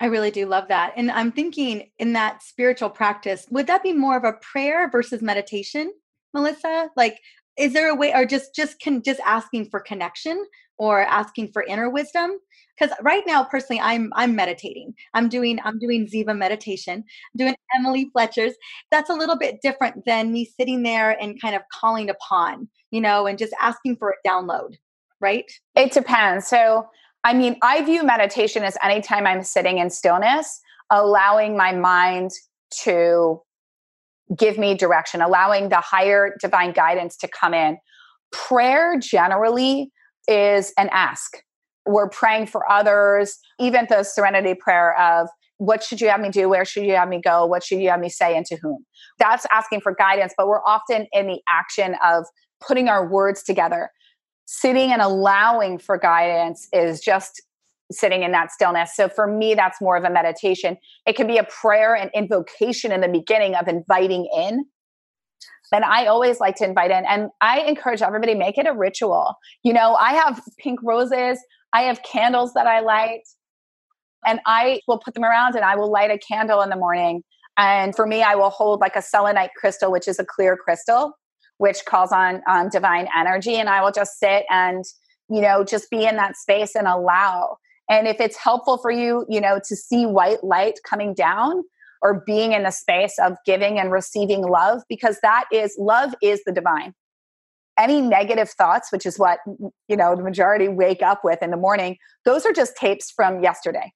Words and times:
I 0.00 0.06
really 0.06 0.30
do 0.30 0.44
love 0.44 0.68
that. 0.68 0.92
And 0.96 1.10
I'm 1.10 1.32
thinking 1.32 1.88
in 1.98 2.12
that 2.12 2.42
spiritual 2.42 2.90
practice, 2.90 3.46
would 3.50 3.68
that 3.68 3.82
be 3.82 3.94
more 3.94 4.18
of 4.18 4.24
a 4.24 4.34
prayer 4.34 4.90
versus 4.90 5.22
meditation? 5.22 5.92
Melissa? 6.34 6.90
Like 6.96 7.20
is 7.58 7.72
there 7.72 7.90
a 7.90 7.94
way 7.94 8.12
or 8.14 8.26
just 8.26 8.54
just 8.54 8.78
can 8.80 9.02
just 9.02 9.20
asking 9.24 9.70
for 9.70 9.80
connection 9.80 10.44
or 10.78 11.02
asking 11.02 11.50
for 11.52 11.62
inner 11.62 11.88
wisdom? 11.90 12.38
Because 12.78 12.94
right 13.02 13.22
now 13.26 13.44
personally 13.44 13.80
i'm 13.80 14.12
i'm 14.14 14.36
meditating. 14.36 14.94
I'm 15.14 15.28
doing 15.28 15.58
i'm 15.64 15.78
doing 15.78 16.06
ziva 16.06 16.36
meditation 16.36 16.94
I'm 16.98 17.38
doing 17.38 17.56
emily 17.74 18.10
fletcher's. 18.12 18.52
That's 18.90 19.10
a 19.10 19.14
little 19.14 19.36
bit 19.38 19.60
different 19.62 20.04
than 20.04 20.32
me 20.32 20.44
sitting 20.44 20.82
there 20.82 21.20
and 21.20 21.40
kind 21.40 21.54
of 21.54 21.62
calling 21.72 22.10
upon 22.10 22.68
you 22.90 23.00
know 23.00 23.26
and 23.26 23.38
just 23.38 23.54
asking 23.60 23.96
for 23.96 24.10
a 24.10 24.28
download 24.28 24.74
right? 25.18 25.50
It 25.74 25.92
depends. 25.92 26.46
So 26.46 26.86
i 27.24 27.32
mean 27.32 27.56
i 27.62 27.82
view 27.82 28.04
meditation 28.04 28.62
as 28.62 28.76
anytime 28.82 29.26
i'm 29.26 29.42
sitting 29.42 29.78
in 29.78 29.90
stillness 29.90 30.60
allowing 30.90 31.56
my 31.56 31.72
mind 31.72 32.30
to 32.70 33.40
give 34.36 34.58
me 34.58 34.74
direction, 34.74 35.20
allowing 35.20 35.68
the 35.68 35.80
higher 35.80 36.34
divine 36.40 36.72
guidance 36.72 37.16
to 37.18 37.28
come 37.28 37.54
in. 37.54 37.78
Prayer 38.32 38.98
generally 38.98 39.92
is 40.26 40.72
an 40.76 40.88
ask. 40.90 41.36
We're 41.86 42.08
praying 42.08 42.46
for 42.46 42.68
others, 42.70 43.38
even 43.60 43.86
the 43.88 44.02
serenity 44.02 44.54
prayer 44.54 44.98
of, 44.98 45.28
what 45.58 45.82
should 45.82 46.00
you 46.00 46.08
have 46.08 46.20
me 46.20 46.28
do? 46.28 46.48
Where 46.48 46.64
should 46.64 46.84
you 46.84 46.96
have 46.96 47.08
me 47.08 47.20
go? 47.22 47.46
What 47.46 47.64
should 47.64 47.80
you 47.80 47.88
have 47.88 48.00
me 48.00 48.08
say 48.08 48.36
and 48.36 48.44
to 48.46 48.56
whom? 48.56 48.84
That's 49.18 49.46
asking 49.52 49.80
for 49.80 49.94
guidance, 49.94 50.34
but 50.36 50.48
we're 50.48 50.64
often 50.66 51.06
in 51.12 51.28
the 51.28 51.40
action 51.48 51.94
of 52.04 52.26
putting 52.60 52.88
our 52.88 53.08
words 53.08 53.42
together. 53.42 53.90
Sitting 54.46 54.92
and 54.92 55.00
allowing 55.00 55.78
for 55.78 55.96
guidance 55.96 56.68
is 56.72 57.00
just 57.00 57.42
sitting 57.90 58.22
in 58.22 58.32
that 58.32 58.50
stillness. 58.50 58.94
So 58.94 59.08
for 59.08 59.26
me, 59.26 59.54
that's 59.54 59.80
more 59.80 59.96
of 59.96 60.04
a 60.04 60.10
meditation. 60.10 60.76
It 61.06 61.14
can 61.14 61.26
be 61.26 61.38
a 61.38 61.44
prayer 61.44 61.94
and 61.94 62.10
invocation 62.14 62.92
in 62.92 63.00
the 63.00 63.08
beginning 63.08 63.54
of 63.54 63.68
inviting 63.68 64.28
in. 64.36 64.64
And 65.72 65.84
I 65.84 66.06
always 66.06 66.38
like 66.38 66.54
to 66.56 66.64
invite 66.64 66.92
in, 66.92 67.04
and 67.06 67.28
I 67.40 67.60
encourage 67.60 68.00
everybody 68.00 68.34
make 68.34 68.56
it 68.56 68.66
a 68.66 68.72
ritual. 68.72 69.34
You 69.64 69.72
know, 69.72 69.96
I 69.96 70.12
have 70.12 70.40
pink 70.58 70.78
roses, 70.82 71.40
I 71.72 71.82
have 71.82 72.02
candles 72.04 72.52
that 72.54 72.68
I 72.68 72.80
light, 72.80 73.22
and 74.26 74.40
I 74.46 74.80
will 74.86 74.98
put 74.98 75.14
them 75.14 75.24
around 75.24 75.54
and 75.54 75.64
I 75.64 75.76
will 75.76 75.90
light 75.90 76.10
a 76.10 76.18
candle 76.18 76.60
in 76.62 76.70
the 76.70 76.76
morning. 76.76 77.22
And 77.56 77.94
for 77.94 78.06
me, 78.06 78.22
I 78.22 78.34
will 78.34 78.50
hold 78.50 78.80
like 78.80 78.96
a 78.96 79.02
selenite 79.02 79.50
crystal, 79.56 79.90
which 79.90 80.08
is 80.08 80.18
a 80.18 80.24
clear 80.24 80.56
crystal, 80.56 81.12
which 81.58 81.84
calls 81.86 82.12
on 82.12 82.42
um, 82.48 82.68
divine 82.68 83.08
energy. 83.16 83.56
And 83.56 83.68
I 83.68 83.82
will 83.82 83.92
just 83.92 84.18
sit 84.18 84.44
and, 84.50 84.84
you 85.30 85.40
know, 85.40 85.64
just 85.64 85.90
be 85.90 86.04
in 86.04 86.16
that 86.16 86.36
space 86.36 86.74
and 86.74 86.86
allow. 86.86 87.56
And 87.88 88.08
if 88.08 88.20
it's 88.20 88.36
helpful 88.36 88.78
for 88.78 88.90
you, 88.90 89.24
you 89.28 89.40
know, 89.40 89.60
to 89.66 89.76
see 89.76 90.06
white 90.06 90.42
light 90.42 90.78
coming 90.88 91.14
down 91.14 91.62
or 92.02 92.22
being 92.26 92.52
in 92.52 92.64
the 92.64 92.70
space 92.70 93.14
of 93.18 93.34
giving 93.46 93.78
and 93.78 93.90
receiving 93.90 94.42
love, 94.42 94.82
because 94.88 95.18
that 95.22 95.44
is 95.52 95.76
love 95.78 96.14
is 96.22 96.42
the 96.44 96.52
divine. 96.52 96.94
Any 97.78 98.00
negative 98.00 98.50
thoughts, 98.50 98.90
which 98.90 99.06
is 99.06 99.18
what, 99.18 99.38
you 99.88 99.96
know, 99.96 100.16
the 100.16 100.22
majority 100.22 100.68
wake 100.68 101.02
up 101.02 101.20
with 101.22 101.42
in 101.42 101.50
the 101.50 101.56
morning, 101.56 101.96
those 102.24 102.46
are 102.46 102.52
just 102.52 102.76
tapes 102.76 103.10
from 103.10 103.42
yesterday. 103.42 103.92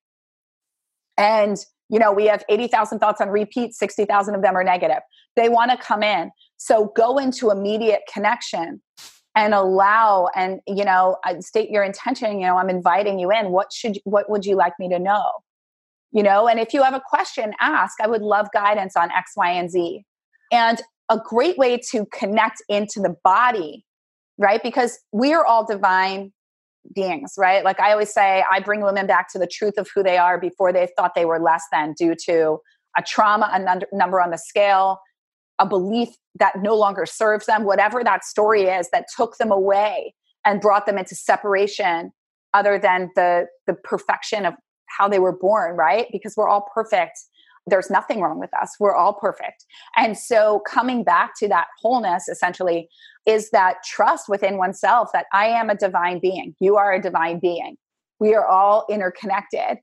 And, 1.17 1.57
you 1.89 1.99
know, 1.99 2.13
we 2.13 2.27
have 2.27 2.45
80,000 2.49 2.99
thoughts 2.99 3.21
on 3.21 3.29
repeat, 3.29 3.75
60,000 3.75 4.35
of 4.35 4.43
them 4.43 4.55
are 4.55 4.65
negative. 4.65 5.01
They 5.37 5.49
want 5.49 5.71
to 5.71 5.77
come 5.77 6.03
in. 6.03 6.31
So 6.57 6.93
go 6.97 7.19
into 7.19 7.51
immediate 7.51 8.03
connection 8.13 8.83
and 9.35 9.55
allow 9.55 10.29
and 10.35 10.61
you 10.67 10.85
know 10.85 11.17
state 11.41 11.71
your 11.71 11.85
intention 11.85 12.41
you 12.41 12.47
know 12.47 12.57
i'm 12.57 12.71
inviting 12.71 13.19
you 13.19 13.31
in. 13.31 13.51
What 13.51 13.73
should 13.73 13.99
what 14.05 14.29
would 14.31 14.45
you 14.45 14.57
like 14.57 14.75
me 14.79 14.89
to 14.89 14.99
know? 14.99 15.31
You 16.13 16.23
know 16.23 16.49
and 16.49 16.59
if 16.59 16.75
you 16.75 16.83
have 16.83 16.95
a 16.95 17.03
question 17.09 17.53
ask. 17.61 18.01
I 18.01 18.07
would 18.07 18.23
love 18.23 18.49
guidance 18.53 18.97
on 18.97 19.11
x 19.13 19.33
y 19.37 19.51
and 19.51 19.71
z. 19.71 20.05
And 20.53 20.83
a 21.09 21.19
great 21.19 21.59
way 21.59 21.81
to 21.91 22.07
connect 22.13 22.63
into 22.69 23.01
the 23.01 23.17
body 23.25 23.85
right? 24.39 24.63
Because 24.63 24.99
we 25.13 25.35
are 25.35 25.45
all 25.45 25.67
divine 25.67 26.33
beings 26.95 27.35
right? 27.37 27.63
Like 27.65 27.79
i 27.79 27.93
always 27.93 28.13
say 28.13 28.43
i 28.51 28.59
bring 28.59 28.81
women 28.81 29.07
back 29.07 29.31
to 29.33 29.39
the 29.39 29.47
truth 29.47 29.75
of 29.77 29.89
who 29.95 30.03
they 30.03 30.17
are 30.17 30.41
before 30.41 30.73
they 30.73 30.89
thought 30.97 31.15
they 31.15 31.27
were 31.27 31.39
less 31.39 31.63
than 31.71 31.95
due 31.97 32.15
to 32.27 32.59
a 32.99 33.03
trauma 33.07 33.49
a 33.53 33.97
number 33.97 34.21
on 34.21 34.31
the 34.31 34.39
scale 34.39 34.99
a 35.61 35.67
belief 35.67 36.09
that 36.39 36.55
no 36.61 36.75
longer 36.75 37.07
serves 37.07 37.47
them, 37.47 37.65
whatever 37.65 38.03
that 38.03 38.25
story 38.25 38.65
is 38.65 38.89
that 38.91 39.07
took 39.15 39.37
them 39.37 39.53
away 39.53 40.15
and 40.45 40.61
brought 40.61 40.87
them 40.87 40.99
into 40.99 41.15
separation 41.15 42.11
other 42.55 42.79
than 42.79 43.11
the 43.15 43.47
the 43.67 43.75
perfection 43.75 44.45
of 44.45 44.55
how 44.87 45.07
they 45.07 45.21
were 45.21 45.37
born, 45.37 45.77
right? 45.77 46.07
Because 46.11 46.35
we're 46.37 46.49
all 46.49 46.69
perfect. 46.75 47.19
There's 47.67 47.91
nothing 47.91 48.21
wrong 48.21 48.41
with 48.41 48.51
us. 48.61 48.75
We're 48.81 48.97
all 48.97 49.13
perfect. 49.13 49.65
And 49.97 50.19
so 50.19 50.61
coming 50.67 51.05
back 51.05 51.33
to 51.39 51.49
that 51.49 51.67
wholeness 51.81 52.27
essentially 52.27 52.89
is 53.27 53.51
that 53.51 53.77
trust 53.85 54.29
within 54.29 54.57
oneself 54.57 55.11
that 55.13 55.27
I 55.33 55.47
am 55.47 55.71
a 55.71 55.77
divine 55.77 56.19
being. 56.19 56.57
You 56.59 56.77
are 56.77 56.93
a 56.93 57.01
divine 57.01 57.39
being. 57.39 57.77
We 58.19 58.35
are 58.35 58.47
all 58.47 58.87
interconnected 58.91 59.79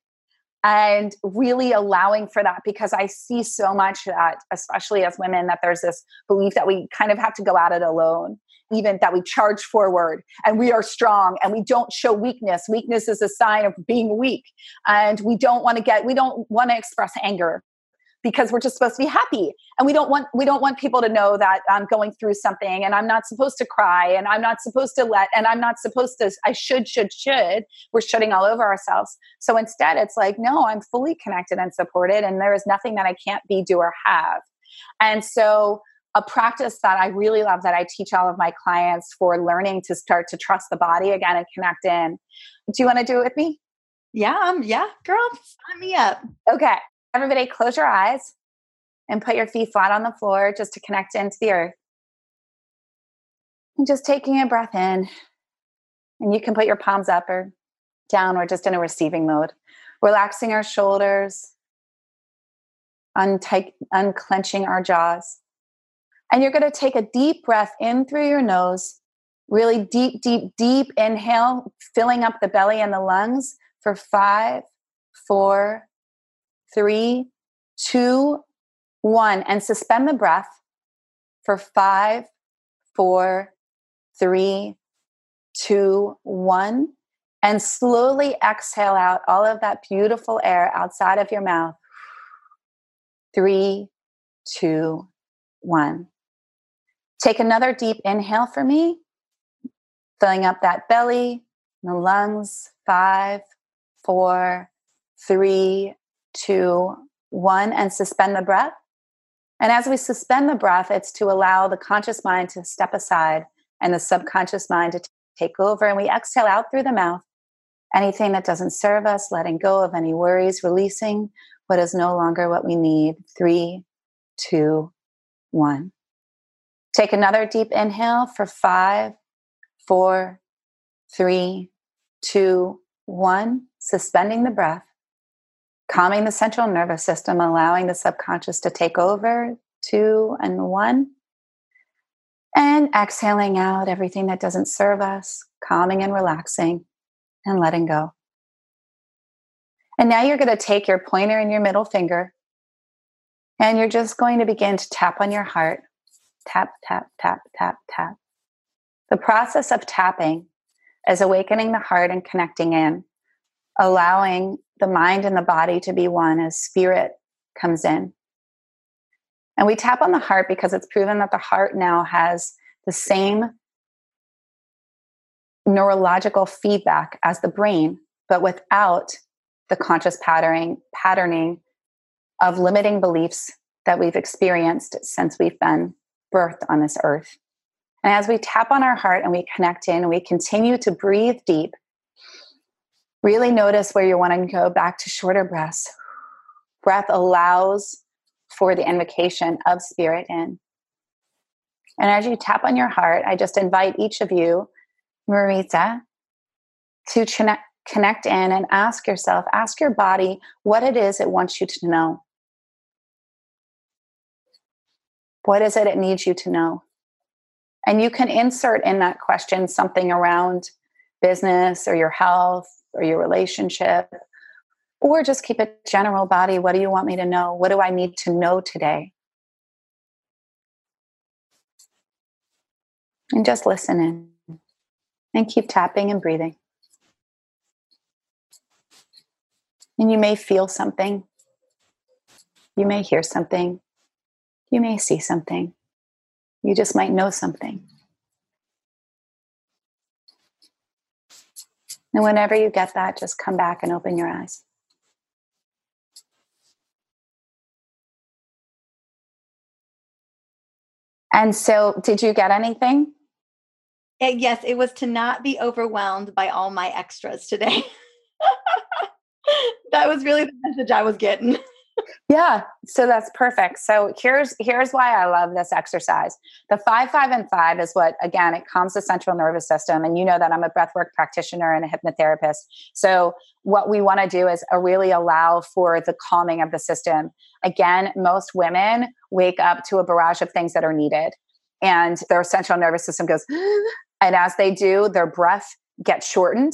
and 0.68 1.16
really 1.24 1.72
allowing 1.72 2.28
for 2.28 2.44
that 2.44 2.60
because 2.66 2.92
I 2.92 3.06
see 3.06 3.42
so 3.42 3.74
much 3.74 4.00
that, 4.06 4.40
especially 4.52 5.06
as 5.06 5.16
women, 5.18 5.48
that 5.48 5.60
there's 5.64 5.80
this 5.80 6.04
belief 6.28 6.56
that 6.56 6.68
we 6.68 6.90
kind 6.92 7.10
of 7.10 7.18
have 7.18 7.34
to 7.36 7.42
go 7.42 7.58
at 7.58 7.72
it 7.72 7.82
alone, 7.82 8.38
even 8.74 9.00
that 9.00 9.14
we 9.14 9.22
charge 9.22 9.62
forward 9.62 10.24
and 10.46 10.60
we 10.60 10.74
are 10.74 10.84
strong 10.84 11.38
and 11.42 11.54
we 11.54 11.64
don't 11.64 11.94
show 11.94 12.12
weakness. 12.12 12.64
Weakness 12.68 13.08
is 13.08 13.22
a 13.22 13.30
sign 13.30 13.64
of 13.64 13.76
being 13.88 14.18
weak. 14.18 14.44
And 14.88 15.22
we 15.22 15.38
don't 15.38 15.64
want 15.64 15.78
to 15.78 15.84
get, 15.84 16.04
we 16.04 16.14
don't 16.14 16.46
want 16.52 16.70
to 16.72 16.78
express 16.78 17.14
anger 17.24 17.64
because 18.28 18.52
we're 18.52 18.60
just 18.60 18.76
supposed 18.76 18.98
to 18.98 19.04
be 19.04 19.08
happy 19.08 19.54
and 19.80 19.86
we 19.86 19.94
don't 19.94 20.10
want 20.10 20.28
we 20.34 20.44
don't 20.44 20.62
want 20.62 20.78
people 20.78 21.02
to 21.02 21.08
know 21.08 21.38
that 21.38 21.62
i'm 21.70 21.86
going 21.90 22.12
through 22.20 22.34
something 22.34 22.84
and 22.84 22.94
i'm 22.94 23.08
not 23.08 23.26
supposed 23.26 23.58
to 23.58 23.66
cry 23.66 24.08
and 24.08 24.28
i'm 24.28 24.42
not 24.42 24.62
supposed 24.62 24.94
to 24.96 25.06
let 25.06 25.30
and 25.36 25.48
i'm 25.48 25.62
not 25.62 25.80
supposed 25.80 26.18
to 26.20 26.30
i 26.46 26.52
should 26.52 26.88
should 26.88 27.12
should 27.14 27.64
we're 27.94 28.02
shutting 28.02 28.34
all 28.34 28.44
over 28.44 28.64
ourselves 28.64 29.18
so 29.40 29.56
instead 29.56 29.96
it's 29.96 30.18
like 30.18 30.36
no 30.38 30.66
i'm 30.68 30.82
fully 30.82 31.16
connected 31.24 31.58
and 31.58 31.74
supported 31.74 32.26
and 32.26 32.42
there 32.42 32.54
is 32.54 32.64
nothing 32.68 32.96
that 32.96 33.06
i 33.06 33.16
can't 33.26 33.44
be 33.48 33.64
do 33.64 33.78
or 33.78 33.94
have 34.06 34.42
and 35.02 35.24
so 35.24 35.82
a 36.16 36.22
practice 36.24 36.80
that 36.82 36.98
I 37.00 37.08
really 37.08 37.44
love 37.44 37.62
that 37.62 37.76
I 37.76 37.86
teach 37.96 38.12
all 38.12 38.28
of 38.28 38.40
my 38.40 38.52
clients 38.64 39.14
for 39.20 39.46
learning 39.46 39.84
to 39.86 39.94
start 39.94 40.26
to 40.30 40.38
trust 40.38 40.66
the 40.72 40.78
body 40.78 41.12
again 41.12 41.36
and 41.36 41.46
connect 41.54 41.86
in. 41.86 42.18
Do 42.68 42.74
you 42.80 42.86
want 42.86 42.98
to 42.98 43.06
do 43.06 43.20
it 43.20 43.24
with 43.26 43.38
me? 43.38 43.60
Yeah, 44.14 44.36
um, 44.46 44.64
yeah, 44.64 44.88
girl, 45.06 45.30
sign 45.34 45.80
me 45.80 45.94
up. 45.94 46.20
Okay. 46.52 46.78
Everybody, 47.18 47.48
close 47.48 47.76
your 47.76 47.88
eyes 47.88 48.36
and 49.10 49.22
put 49.22 49.36
your 49.36 49.48
feet 49.48 49.70
flat 49.74 49.92
on 49.92 50.04
the 50.04 50.14
floor 50.20 50.54
just 50.56 50.72
to 50.74 50.80
connect 50.80 51.16
into 51.16 51.36
the 51.42 51.52
earth. 51.52 51.74
And 53.78 53.88
just 53.88 54.06
taking 54.06 54.40
a 54.40 54.46
breath 54.46 54.76
in. 54.76 55.10
And 56.20 56.34
you 56.34 56.40
can 56.40 56.54
put 56.54 56.68
your 56.68 56.76
palms 56.76 57.10
up 57.10 57.28
or 57.28 57.52
down. 58.10 58.38
We're 58.38 58.46
just 58.46 58.68
in 58.68 58.76
a 58.76 58.80
receiving 58.80 59.26
mode. 59.26 59.52
Relaxing 60.02 60.52
our 60.52 60.62
shoulders, 60.62 61.54
unclenching 63.16 64.66
our 64.66 64.84
jaws. 64.84 65.40
And 66.32 66.44
you're 66.44 66.52
going 66.52 66.62
to 66.62 66.72
take 66.72 66.96
a 66.96 67.08
deep 67.14 67.44
breath 67.44 67.74
in 67.80 68.06
through 68.06 68.28
your 68.28 68.44
nose 68.44 69.00
Really 69.50 69.86
deep, 69.86 70.22
deep, 70.22 70.52
deep 70.58 70.92
inhale, 70.98 71.74
filling 71.96 72.24
up 72.24 72.36
the 72.42 72.50
belly 72.50 72.82
and 72.82 72.92
the 72.92 73.00
lungs 73.00 73.56
for 73.82 73.96
five, 73.96 74.64
four, 75.26 75.87
three, 76.74 77.28
two, 77.78 78.40
one. 79.02 79.44
And 79.44 79.64
suspend 79.64 80.08
the 80.08 80.14
breath 80.14 80.50
for 81.44 81.58
five, 81.58 82.26
four, 82.96 83.54
three, 84.20 84.76
two, 85.54 86.18
one. 86.24 86.90
And 87.44 87.62
slowly 87.62 88.36
exhale 88.44 88.94
out 88.94 89.22
all 89.28 89.46
of 89.46 89.62
that 89.62 89.84
beautiful 89.88 90.42
air 90.44 90.72
outside 90.76 91.20
of 91.20 91.32
your 91.32 91.42
mouth. 91.42 91.76
Three, 93.34 93.88
two, 94.46 95.08
one. 95.62 96.08
Take 97.22 97.40
another 97.40 97.74
deep 97.74 97.98
inhale 98.06 98.48
for 98.48 98.64
me, 98.64 99.00
filling 100.20 100.46
up 100.46 100.62
that 100.62 100.88
belly, 100.88 101.44
the 101.84 101.94
lungs. 101.94 102.70
Five, 102.86 103.42
four, 104.04 104.70
three, 105.28 105.94
two, 106.38 106.96
one, 107.30 107.74
and 107.74 107.92
suspend 107.92 108.36
the 108.36 108.42
breath. 108.42 108.74
And 109.60 109.72
as 109.72 109.88
we 109.88 109.98
suspend 109.98 110.50
the 110.50 110.56
breath, 110.56 110.92
it's 110.92 111.12
to 111.14 111.26
allow 111.26 111.68
the 111.68 111.78
conscious 111.78 112.24
mind 112.24 112.50
to 112.50 112.64
step 112.64 112.94
aside 112.94 113.46
and 113.82 113.94
the 113.94 114.00
subconscious 114.00 114.70
mind 114.70 114.94
to 114.94 115.00
t- 115.00 115.06
take 115.38 115.60
over. 115.60 115.86
And 115.86 115.98
we 115.98 116.10
exhale 116.10 116.46
out 116.46 116.66
through 116.70 116.84
the 116.84 116.92
mouth 116.92 117.22
anything 117.96 118.34
that 118.34 118.46
doesn't 118.46 118.72
serve 118.72 119.06
us, 119.06 119.32
letting 119.32 119.58
go 119.58 119.84
of 119.84 119.94
any 119.96 120.14
worries, 120.14 120.64
releasing 120.64 121.30
what 121.68 121.80
is 121.80 121.94
no 121.94 122.16
longer 122.16 122.50
what 122.50 122.66
we 122.66 122.76
need. 122.76 123.16
Three, 123.38 123.84
two, 124.38 124.92
one. 125.52 125.92
Take 126.94 127.14
another 127.14 127.46
deep 127.46 127.72
inhale 127.72 128.28
for 128.28 128.46
five, 128.46 129.14
four, 129.88 130.40
three, 131.16 131.72
two, 132.22 132.80
one. 133.06 133.68
Suspending 133.80 134.44
the 134.44 134.52
breath, 134.52 134.84
calming 135.92 136.26
the 136.26 136.32
central 136.32 136.68
nervous 136.68 137.04
system, 137.04 137.40
allowing 137.40 137.88
the 137.88 137.96
subconscious 137.96 138.60
to 138.62 138.70
take 138.70 138.98
over. 138.98 139.56
Two 139.82 140.36
and 140.42 140.68
one. 140.68 141.12
And 142.56 142.90
exhaling 142.96 143.58
out 143.58 143.88
everything 143.88 144.28
that 144.28 144.40
doesn't 144.40 144.68
serve 144.68 145.00
us, 145.00 145.46
calming 145.64 146.02
and 146.02 146.14
relaxing 146.14 146.86
and 147.46 147.60
letting 147.60 147.86
go. 147.86 148.14
And 150.00 150.10
now 150.10 150.24
you're 150.24 150.38
going 150.38 150.50
to 150.50 150.58
take 150.58 150.88
your 150.88 151.00
pointer 151.00 151.38
and 151.40 151.52
your 151.52 151.62
middle 151.62 151.86
finger 151.86 152.34
and 153.60 153.78
you're 153.78 153.90
just 153.90 154.18
going 154.18 154.40
to 154.40 154.46
begin 154.46 154.78
to 154.78 154.90
tap 154.90 155.20
on 155.20 155.32
your 155.32 155.44
heart. 155.44 155.82
Tap, 156.46 156.72
tap, 156.84 157.08
tap, 157.20 157.40
tap, 157.58 157.78
tap. 157.90 158.16
The 159.10 159.18
process 159.18 159.72
of 159.72 159.86
tapping 159.86 160.48
is 161.10 161.22
awakening 161.22 161.72
the 161.72 161.80
heart 161.80 162.12
and 162.12 162.24
connecting 162.24 162.74
in, 162.74 163.04
allowing 163.80 164.58
the 164.80 164.88
mind 164.88 165.26
and 165.26 165.36
the 165.36 165.42
body 165.42 165.80
to 165.82 165.94
be 165.94 166.08
one 166.08 166.40
as 166.40 166.58
spirit 166.58 167.14
comes 167.60 167.86
in. 167.86 168.14
And 169.58 169.66
we 169.66 169.76
tap 169.76 170.02
on 170.02 170.12
the 170.12 170.20
heart 170.20 170.48
because 170.48 170.74
it's 170.74 170.88
proven 170.92 171.20
that 171.20 171.32
the 171.32 171.38
heart 171.38 171.76
now 171.76 172.04
has 172.04 172.54
the 172.86 172.92
same 172.92 173.50
neurological 175.66 176.46
feedback 176.46 177.20
as 177.24 177.42
the 177.42 177.48
brain, 177.48 178.00
but 178.30 178.42
without 178.42 179.12
the 179.70 179.76
conscious 179.76 180.18
patterning, 180.22 180.78
patterning 180.94 181.60
of 182.42 182.60
limiting 182.60 183.02
beliefs 183.02 183.52
that 183.86 184.00
we've 184.00 184.16
experienced 184.16 184.98
since 185.04 185.38
we've 185.40 185.60
been 185.60 185.94
birthed 186.34 186.64
on 186.70 186.82
this 186.82 186.98
earth. 187.04 187.38
And 188.04 188.14
as 188.14 188.28
we 188.28 188.38
tap 188.38 188.72
on 188.72 188.84
our 188.84 188.96
heart 188.96 189.24
and 189.24 189.32
we 189.32 189.46
connect 189.54 189.88
in, 189.88 190.08
we 190.08 190.20
continue 190.20 190.78
to 190.78 190.92
breathe 190.92 191.40
deep. 191.46 191.74
Really 193.28 193.52
notice 193.52 193.92
where 193.92 194.08
you 194.08 194.18
want 194.18 194.32
to 194.32 194.50
go 194.50 194.70
back 194.70 194.98
to 195.00 195.10
shorter 195.10 195.44
breaths. 195.44 195.92
Breath 196.82 197.08
allows 197.10 197.98
for 198.58 198.74
the 198.74 198.88
invocation 198.88 199.58
of 199.66 199.82
spirit 199.82 200.28
in. 200.30 200.58
And 202.00 202.10
as 202.10 202.26
you 202.26 202.38
tap 202.38 202.64
on 202.64 202.78
your 202.78 202.88
heart, 202.88 203.26
I 203.28 203.36
just 203.36 203.58
invite 203.58 204.00
each 204.00 204.22
of 204.22 204.32
you, 204.32 204.70
Mariza, 205.30 206.04
to 207.10 207.26
connect, 207.26 207.64
connect 207.86 208.26
in 208.26 208.54
and 208.54 208.66
ask 208.72 209.06
yourself, 209.08 209.44
ask 209.52 209.82
your 209.82 209.92
body 209.92 210.40
what 210.64 210.82
it 210.82 210.96
is 210.96 211.20
it 211.20 211.30
wants 211.30 211.60
you 211.60 211.68
to 211.68 211.80
know. 211.90 212.24
What 215.44 215.62
is 215.62 215.76
it 215.76 215.86
it 215.86 215.98
needs 215.98 216.26
you 216.26 216.34
to 216.34 216.50
know? 216.50 216.84
And 217.86 218.02
you 218.02 218.10
can 218.10 218.30
insert 218.30 218.86
in 218.86 219.00
that 219.00 219.20
question 219.20 219.68
something 219.68 220.14
around 220.14 220.70
business 221.22 221.90
or 221.90 221.96
your 221.98 222.12
health 222.12 222.77
or 222.98 223.04
your 223.04 223.20
relationship, 223.20 224.12
or 225.00 225.24
just 225.24 225.44
keep 225.44 225.60
it 225.60 225.80
general 225.86 226.26
body. 226.26 226.60
What 226.60 226.74
do 226.74 226.82
you 226.82 226.90
want 226.90 227.06
me 227.06 227.16
to 227.16 227.26
know? 227.26 227.54
What 227.54 227.70
do 227.70 227.80
I 227.80 227.92
need 227.92 228.18
to 228.18 228.34
know 228.34 228.60
today? 228.60 229.14
And 233.32 233.46
just 233.46 233.66
listen 233.66 234.00
in 234.00 234.60
and 235.34 235.48
keep 235.48 235.70
tapping 235.70 236.12
and 236.12 236.22
breathing. 236.22 236.56
And 240.00 240.12
you 240.12 240.18
may 240.18 240.36
feel 240.36 240.68
something, 240.68 241.24
you 242.76 242.86
may 242.86 243.02
hear 243.02 243.24
something, 243.24 243.80
you 244.72 244.82
may 244.82 244.98
see 244.98 245.20
something. 245.20 245.74
You 246.64 246.76
just 246.76 246.96
might 246.96 247.12
know 247.12 247.30
something. 247.30 247.88
And 252.14 252.24
whenever 252.24 252.56
you 252.56 252.70
get 252.70 252.94
that, 252.96 253.18
just 253.18 253.38
come 253.38 253.58
back 253.58 253.84
and 253.84 253.92
open 253.92 254.18
your 254.18 254.28
eyes. 254.28 254.64
And 261.34 261.56
so, 261.56 262.00
did 262.04 262.22
you 262.22 262.34
get 262.34 262.52
anything? 262.52 263.14
It, 264.20 264.40
yes, 264.40 264.64
it 264.66 264.78
was 264.78 264.94
to 264.94 265.06
not 265.06 265.44
be 265.44 265.60
overwhelmed 265.60 266.34
by 266.34 266.50
all 266.50 266.72
my 266.72 266.90
extras 266.90 267.48
today. 267.48 267.84
that 269.92 270.08
was 270.08 270.24
really 270.24 270.46
the 270.46 270.54
message 270.64 270.92
I 270.92 271.04
was 271.04 271.18
getting. 271.18 271.58
Yeah 272.30 272.64
so 272.88 273.06
that's 273.06 273.30
perfect. 273.34 273.80
So 273.80 274.14
here's 274.18 274.56
here's 274.60 274.92
why 274.92 275.14
i 275.22 275.26
love 275.26 275.54
this 275.56 275.72
exercise. 275.72 276.38
The 276.70 276.78
five 276.78 277.12
five 277.12 277.32
and 277.32 277.50
five 277.50 277.80
is 277.80 277.92
what 277.94 278.16
again 278.22 278.54
it 278.54 278.64
calms 278.72 278.94
the 278.94 279.02
central 279.02 279.36
nervous 279.36 279.68
system 279.68 280.04
and 280.04 280.18
you 280.18 280.26
know 280.26 280.40
that 280.40 280.52
i'm 280.52 280.64
a 280.64 280.70
breathwork 280.70 281.12
practitioner 281.16 281.74
and 281.74 281.86
a 281.86 281.88
hypnotherapist. 281.88 282.58
So 282.94 283.34
what 283.64 283.90
we 283.90 284.02
want 284.02 284.22
to 284.22 284.28
do 284.28 284.48
is 284.48 284.64
uh, 284.74 284.78
really 284.78 285.12
allow 285.12 285.62
for 285.62 286.02
the 286.02 286.16
calming 286.30 286.62
of 286.62 286.72
the 286.72 286.80
system. 286.80 287.32
Again 287.64 288.12
most 288.16 288.52
women 288.56 289.08
wake 289.32 289.60
up 289.60 289.84
to 289.90 289.98
a 289.98 290.04
barrage 290.04 290.42
of 290.42 290.52
things 290.52 290.74
that 290.74 290.84
are 290.84 290.94
needed 290.94 291.34
and 291.82 292.18
their 292.30 292.44
central 292.44 292.80
nervous 292.80 293.06
system 293.06 293.26
goes 293.26 293.46
and 294.22 294.36
as 294.36 294.56
they 294.56 294.74
do 294.74 295.10
their 295.10 295.28
breath 295.28 295.76
gets 296.04 296.30
shortened. 296.30 296.74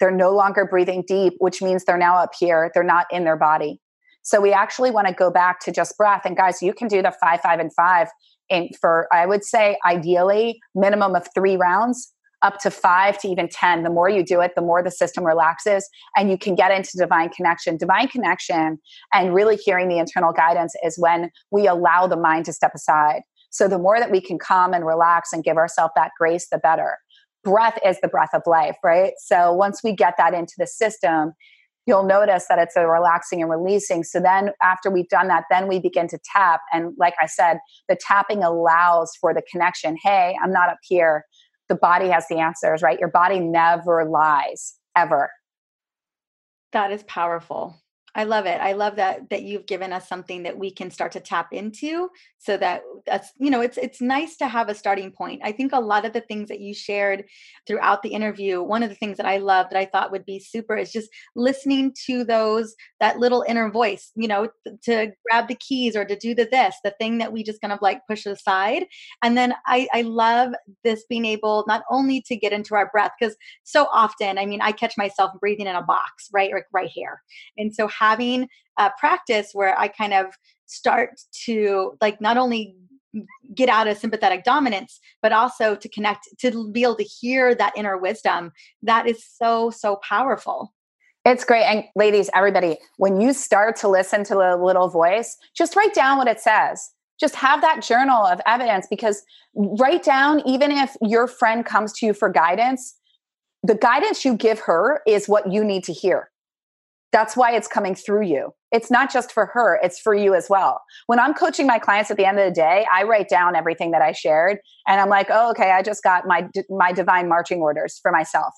They're 0.00 0.10
no 0.10 0.30
longer 0.30 0.66
breathing 0.66 1.04
deep 1.06 1.34
which 1.38 1.62
means 1.62 1.84
they're 1.84 1.96
now 1.96 2.16
up 2.16 2.32
here. 2.38 2.70
They're 2.74 2.82
not 2.82 3.06
in 3.12 3.24
their 3.24 3.36
body 3.36 3.80
so 4.24 4.40
we 4.40 4.52
actually 4.52 4.90
want 4.90 5.06
to 5.06 5.14
go 5.14 5.30
back 5.30 5.60
to 5.60 5.70
just 5.70 5.96
breath. 5.96 6.22
And 6.24 6.36
guys, 6.36 6.62
you 6.62 6.72
can 6.72 6.88
do 6.88 7.02
the 7.02 7.14
five, 7.20 7.40
five, 7.42 7.60
and 7.60 7.72
five 7.72 8.08
in 8.48 8.70
for 8.80 9.06
I 9.12 9.26
would 9.26 9.44
say 9.44 9.78
ideally 9.86 10.60
minimum 10.74 11.14
of 11.14 11.28
three 11.34 11.56
rounds 11.56 12.12
up 12.42 12.58
to 12.60 12.70
five 12.70 13.18
to 13.18 13.28
even 13.28 13.48
10. 13.48 13.84
The 13.84 13.90
more 13.90 14.08
you 14.08 14.22
do 14.22 14.40
it, 14.40 14.52
the 14.54 14.62
more 14.62 14.82
the 14.82 14.90
system 14.90 15.24
relaxes 15.24 15.88
and 16.16 16.30
you 16.30 16.36
can 16.36 16.54
get 16.54 16.70
into 16.70 16.90
divine 16.96 17.30
connection. 17.30 17.76
Divine 17.76 18.08
connection 18.08 18.78
and 19.12 19.34
really 19.34 19.56
hearing 19.56 19.88
the 19.88 19.98
internal 19.98 20.32
guidance 20.32 20.74
is 20.84 20.98
when 20.98 21.30
we 21.50 21.66
allow 21.66 22.06
the 22.06 22.16
mind 22.16 22.44
to 22.46 22.52
step 22.52 22.72
aside. 22.74 23.22
So 23.50 23.68
the 23.68 23.78
more 23.78 23.98
that 23.98 24.10
we 24.10 24.20
can 24.20 24.38
calm 24.38 24.74
and 24.74 24.84
relax 24.84 25.32
and 25.32 25.44
give 25.44 25.56
ourselves 25.56 25.92
that 25.96 26.10
grace, 26.18 26.48
the 26.50 26.58
better. 26.58 26.98
Breath 27.44 27.78
is 27.84 28.00
the 28.00 28.08
breath 28.08 28.34
of 28.34 28.42
life, 28.46 28.76
right? 28.82 29.12
So 29.18 29.52
once 29.52 29.80
we 29.84 29.92
get 29.92 30.14
that 30.18 30.34
into 30.34 30.54
the 30.58 30.66
system, 30.66 31.34
you'll 31.86 32.04
notice 32.04 32.46
that 32.48 32.58
it's 32.58 32.76
a 32.76 32.86
relaxing 32.86 33.42
and 33.42 33.50
releasing. 33.50 34.04
So 34.04 34.20
then 34.20 34.50
after 34.62 34.90
we've 34.90 35.08
done 35.08 35.28
that, 35.28 35.44
then 35.50 35.68
we 35.68 35.78
begin 35.78 36.08
to 36.08 36.18
tap. 36.32 36.60
And 36.72 36.94
like 36.98 37.14
I 37.20 37.26
said, 37.26 37.58
the 37.88 37.96
tapping 37.96 38.42
allows 38.42 39.12
for 39.20 39.34
the 39.34 39.42
connection. 39.50 39.96
Hey, 40.02 40.36
I'm 40.42 40.52
not 40.52 40.68
up 40.68 40.78
here. 40.82 41.24
The 41.68 41.74
body 41.74 42.08
has 42.08 42.26
the 42.28 42.38
answers, 42.38 42.82
right? 42.82 42.98
Your 42.98 43.10
body 43.10 43.40
never 43.40 44.04
lies, 44.04 44.74
ever. 44.96 45.30
That 46.72 46.90
is 46.90 47.02
powerful. 47.04 47.80
I 48.16 48.24
love 48.24 48.46
it. 48.46 48.60
I 48.60 48.72
love 48.72 48.96
that 48.96 49.28
that 49.30 49.42
you've 49.42 49.66
given 49.66 49.92
us 49.92 50.08
something 50.08 50.44
that 50.44 50.56
we 50.56 50.70
can 50.70 50.90
start 50.90 51.12
to 51.12 51.20
tap 51.20 51.52
into 51.52 52.08
so 52.38 52.56
that 52.58 52.82
that's 53.06 53.32
you 53.38 53.50
know 53.50 53.60
it's 53.60 53.76
it's 53.76 54.00
nice 54.00 54.36
to 54.36 54.46
have 54.46 54.68
a 54.68 54.74
starting 54.74 55.10
point. 55.10 55.40
I 55.42 55.50
think 55.50 55.72
a 55.72 55.80
lot 55.80 56.04
of 56.04 56.12
the 56.12 56.20
things 56.20 56.48
that 56.48 56.60
you 56.60 56.74
shared 56.74 57.24
throughout 57.66 58.02
the 58.02 58.10
interview, 58.10 58.62
one 58.62 58.82
of 58.82 58.88
the 58.88 58.94
things 58.94 59.16
that 59.16 59.26
I 59.26 59.38
love 59.38 59.66
that 59.70 59.78
I 59.78 59.86
thought 59.86 60.12
would 60.12 60.24
be 60.24 60.38
super 60.38 60.76
is 60.76 60.92
just 60.92 61.08
listening 61.34 61.92
to 62.06 62.22
those 62.24 62.74
that 63.00 63.18
little 63.18 63.44
inner 63.48 63.68
voice, 63.70 64.12
you 64.14 64.28
know, 64.28 64.48
to 64.84 65.10
grab 65.28 65.48
the 65.48 65.56
keys 65.56 65.96
or 65.96 66.04
to 66.04 66.16
do 66.16 66.34
the 66.34 66.48
this, 66.50 66.76
the 66.84 66.94
thing 67.00 67.18
that 67.18 67.32
we 67.32 67.42
just 67.42 67.60
kind 67.60 67.72
of 67.72 67.82
like 67.82 68.00
push 68.08 68.26
aside. 68.26 68.86
And 69.22 69.36
then 69.36 69.54
I 69.66 69.88
I 69.92 70.02
love 70.02 70.52
this 70.84 71.04
being 71.08 71.24
able 71.24 71.64
not 71.66 71.82
only 71.90 72.22
to 72.26 72.36
get 72.36 72.52
into 72.52 72.76
our 72.76 72.90
breath 72.90 73.12
because 73.18 73.34
so 73.64 73.88
often, 73.92 74.38
I 74.38 74.46
mean, 74.46 74.60
I 74.60 74.70
catch 74.70 74.96
myself 74.96 75.32
breathing 75.40 75.66
in 75.66 75.74
a 75.74 75.82
box, 75.82 76.28
right, 76.32 76.52
like 76.52 76.66
right 76.72 76.90
here. 76.92 77.20
And 77.58 77.74
so 77.74 77.88
having 78.04 78.48
a 78.78 78.90
practice 78.98 79.50
where 79.52 79.78
I 79.78 79.88
kind 79.88 80.12
of 80.12 80.26
start 80.66 81.10
to 81.46 81.96
like 82.00 82.20
not 82.20 82.36
only 82.36 82.76
get 83.54 83.68
out 83.68 83.86
of 83.86 83.96
sympathetic 83.96 84.42
dominance 84.42 84.98
but 85.22 85.32
also 85.32 85.76
to 85.76 85.88
connect 85.88 86.26
to 86.40 86.70
be 86.72 86.82
able 86.82 86.96
to 86.96 87.04
hear 87.04 87.54
that 87.54 87.72
inner 87.76 87.96
wisdom 87.96 88.50
that 88.82 89.06
is 89.06 89.24
so 89.24 89.70
so 89.70 89.96
powerful. 89.96 90.74
It's 91.24 91.44
great 91.44 91.64
and 91.64 91.84
ladies 91.94 92.28
everybody 92.34 92.76
when 92.96 93.20
you 93.20 93.32
start 93.32 93.76
to 93.76 93.88
listen 93.88 94.24
to 94.24 94.34
the 94.34 94.56
little 94.56 94.88
voice 94.88 95.36
just 95.56 95.76
write 95.76 95.94
down 95.94 96.18
what 96.18 96.28
it 96.28 96.40
says. 96.40 96.90
Just 97.20 97.36
have 97.36 97.60
that 97.60 97.80
journal 97.80 98.26
of 98.26 98.40
evidence 98.44 98.88
because 98.90 99.22
write 99.54 100.02
down 100.02 100.42
even 100.44 100.72
if 100.72 100.96
your 101.00 101.28
friend 101.28 101.64
comes 101.64 101.92
to 101.94 102.06
you 102.06 102.12
for 102.12 102.28
guidance 102.28 102.96
the 103.62 103.76
guidance 103.76 104.24
you 104.26 104.34
give 104.34 104.58
her 104.60 105.00
is 105.06 105.26
what 105.26 105.50
you 105.50 105.64
need 105.64 105.84
to 105.84 105.92
hear 105.92 106.30
that's 107.14 107.36
why 107.36 107.54
it's 107.54 107.68
coming 107.68 107.94
through 107.94 108.26
you. 108.26 108.50
It's 108.72 108.90
not 108.90 109.10
just 109.10 109.30
for 109.30 109.46
her, 109.54 109.78
it's 109.84 110.00
for 110.00 110.16
you 110.16 110.34
as 110.34 110.48
well. 110.50 110.80
When 111.06 111.20
I'm 111.20 111.32
coaching 111.32 111.64
my 111.64 111.78
clients 111.78 112.10
at 112.10 112.16
the 112.16 112.24
end 112.24 112.40
of 112.40 112.44
the 112.44 112.50
day, 112.50 112.84
I 112.92 113.04
write 113.04 113.28
down 113.28 113.54
everything 113.54 113.92
that 113.92 114.02
I 114.02 114.10
shared 114.10 114.58
and 114.88 115.00
I'm 115.00 115.08
like, 115.08 115.28
"Oh, 115.30 115.50
okay, 115.50 115.70
I 115.70 115.80
just 115.82 116.02
got 116.02 116.26
my 116.26 116.48
my 116.68 116.90
divine 116.92 117.28
marching 117.28 117.60
orders 117.60 118.00
for 118.02 118.10
myself." 118.10 118.52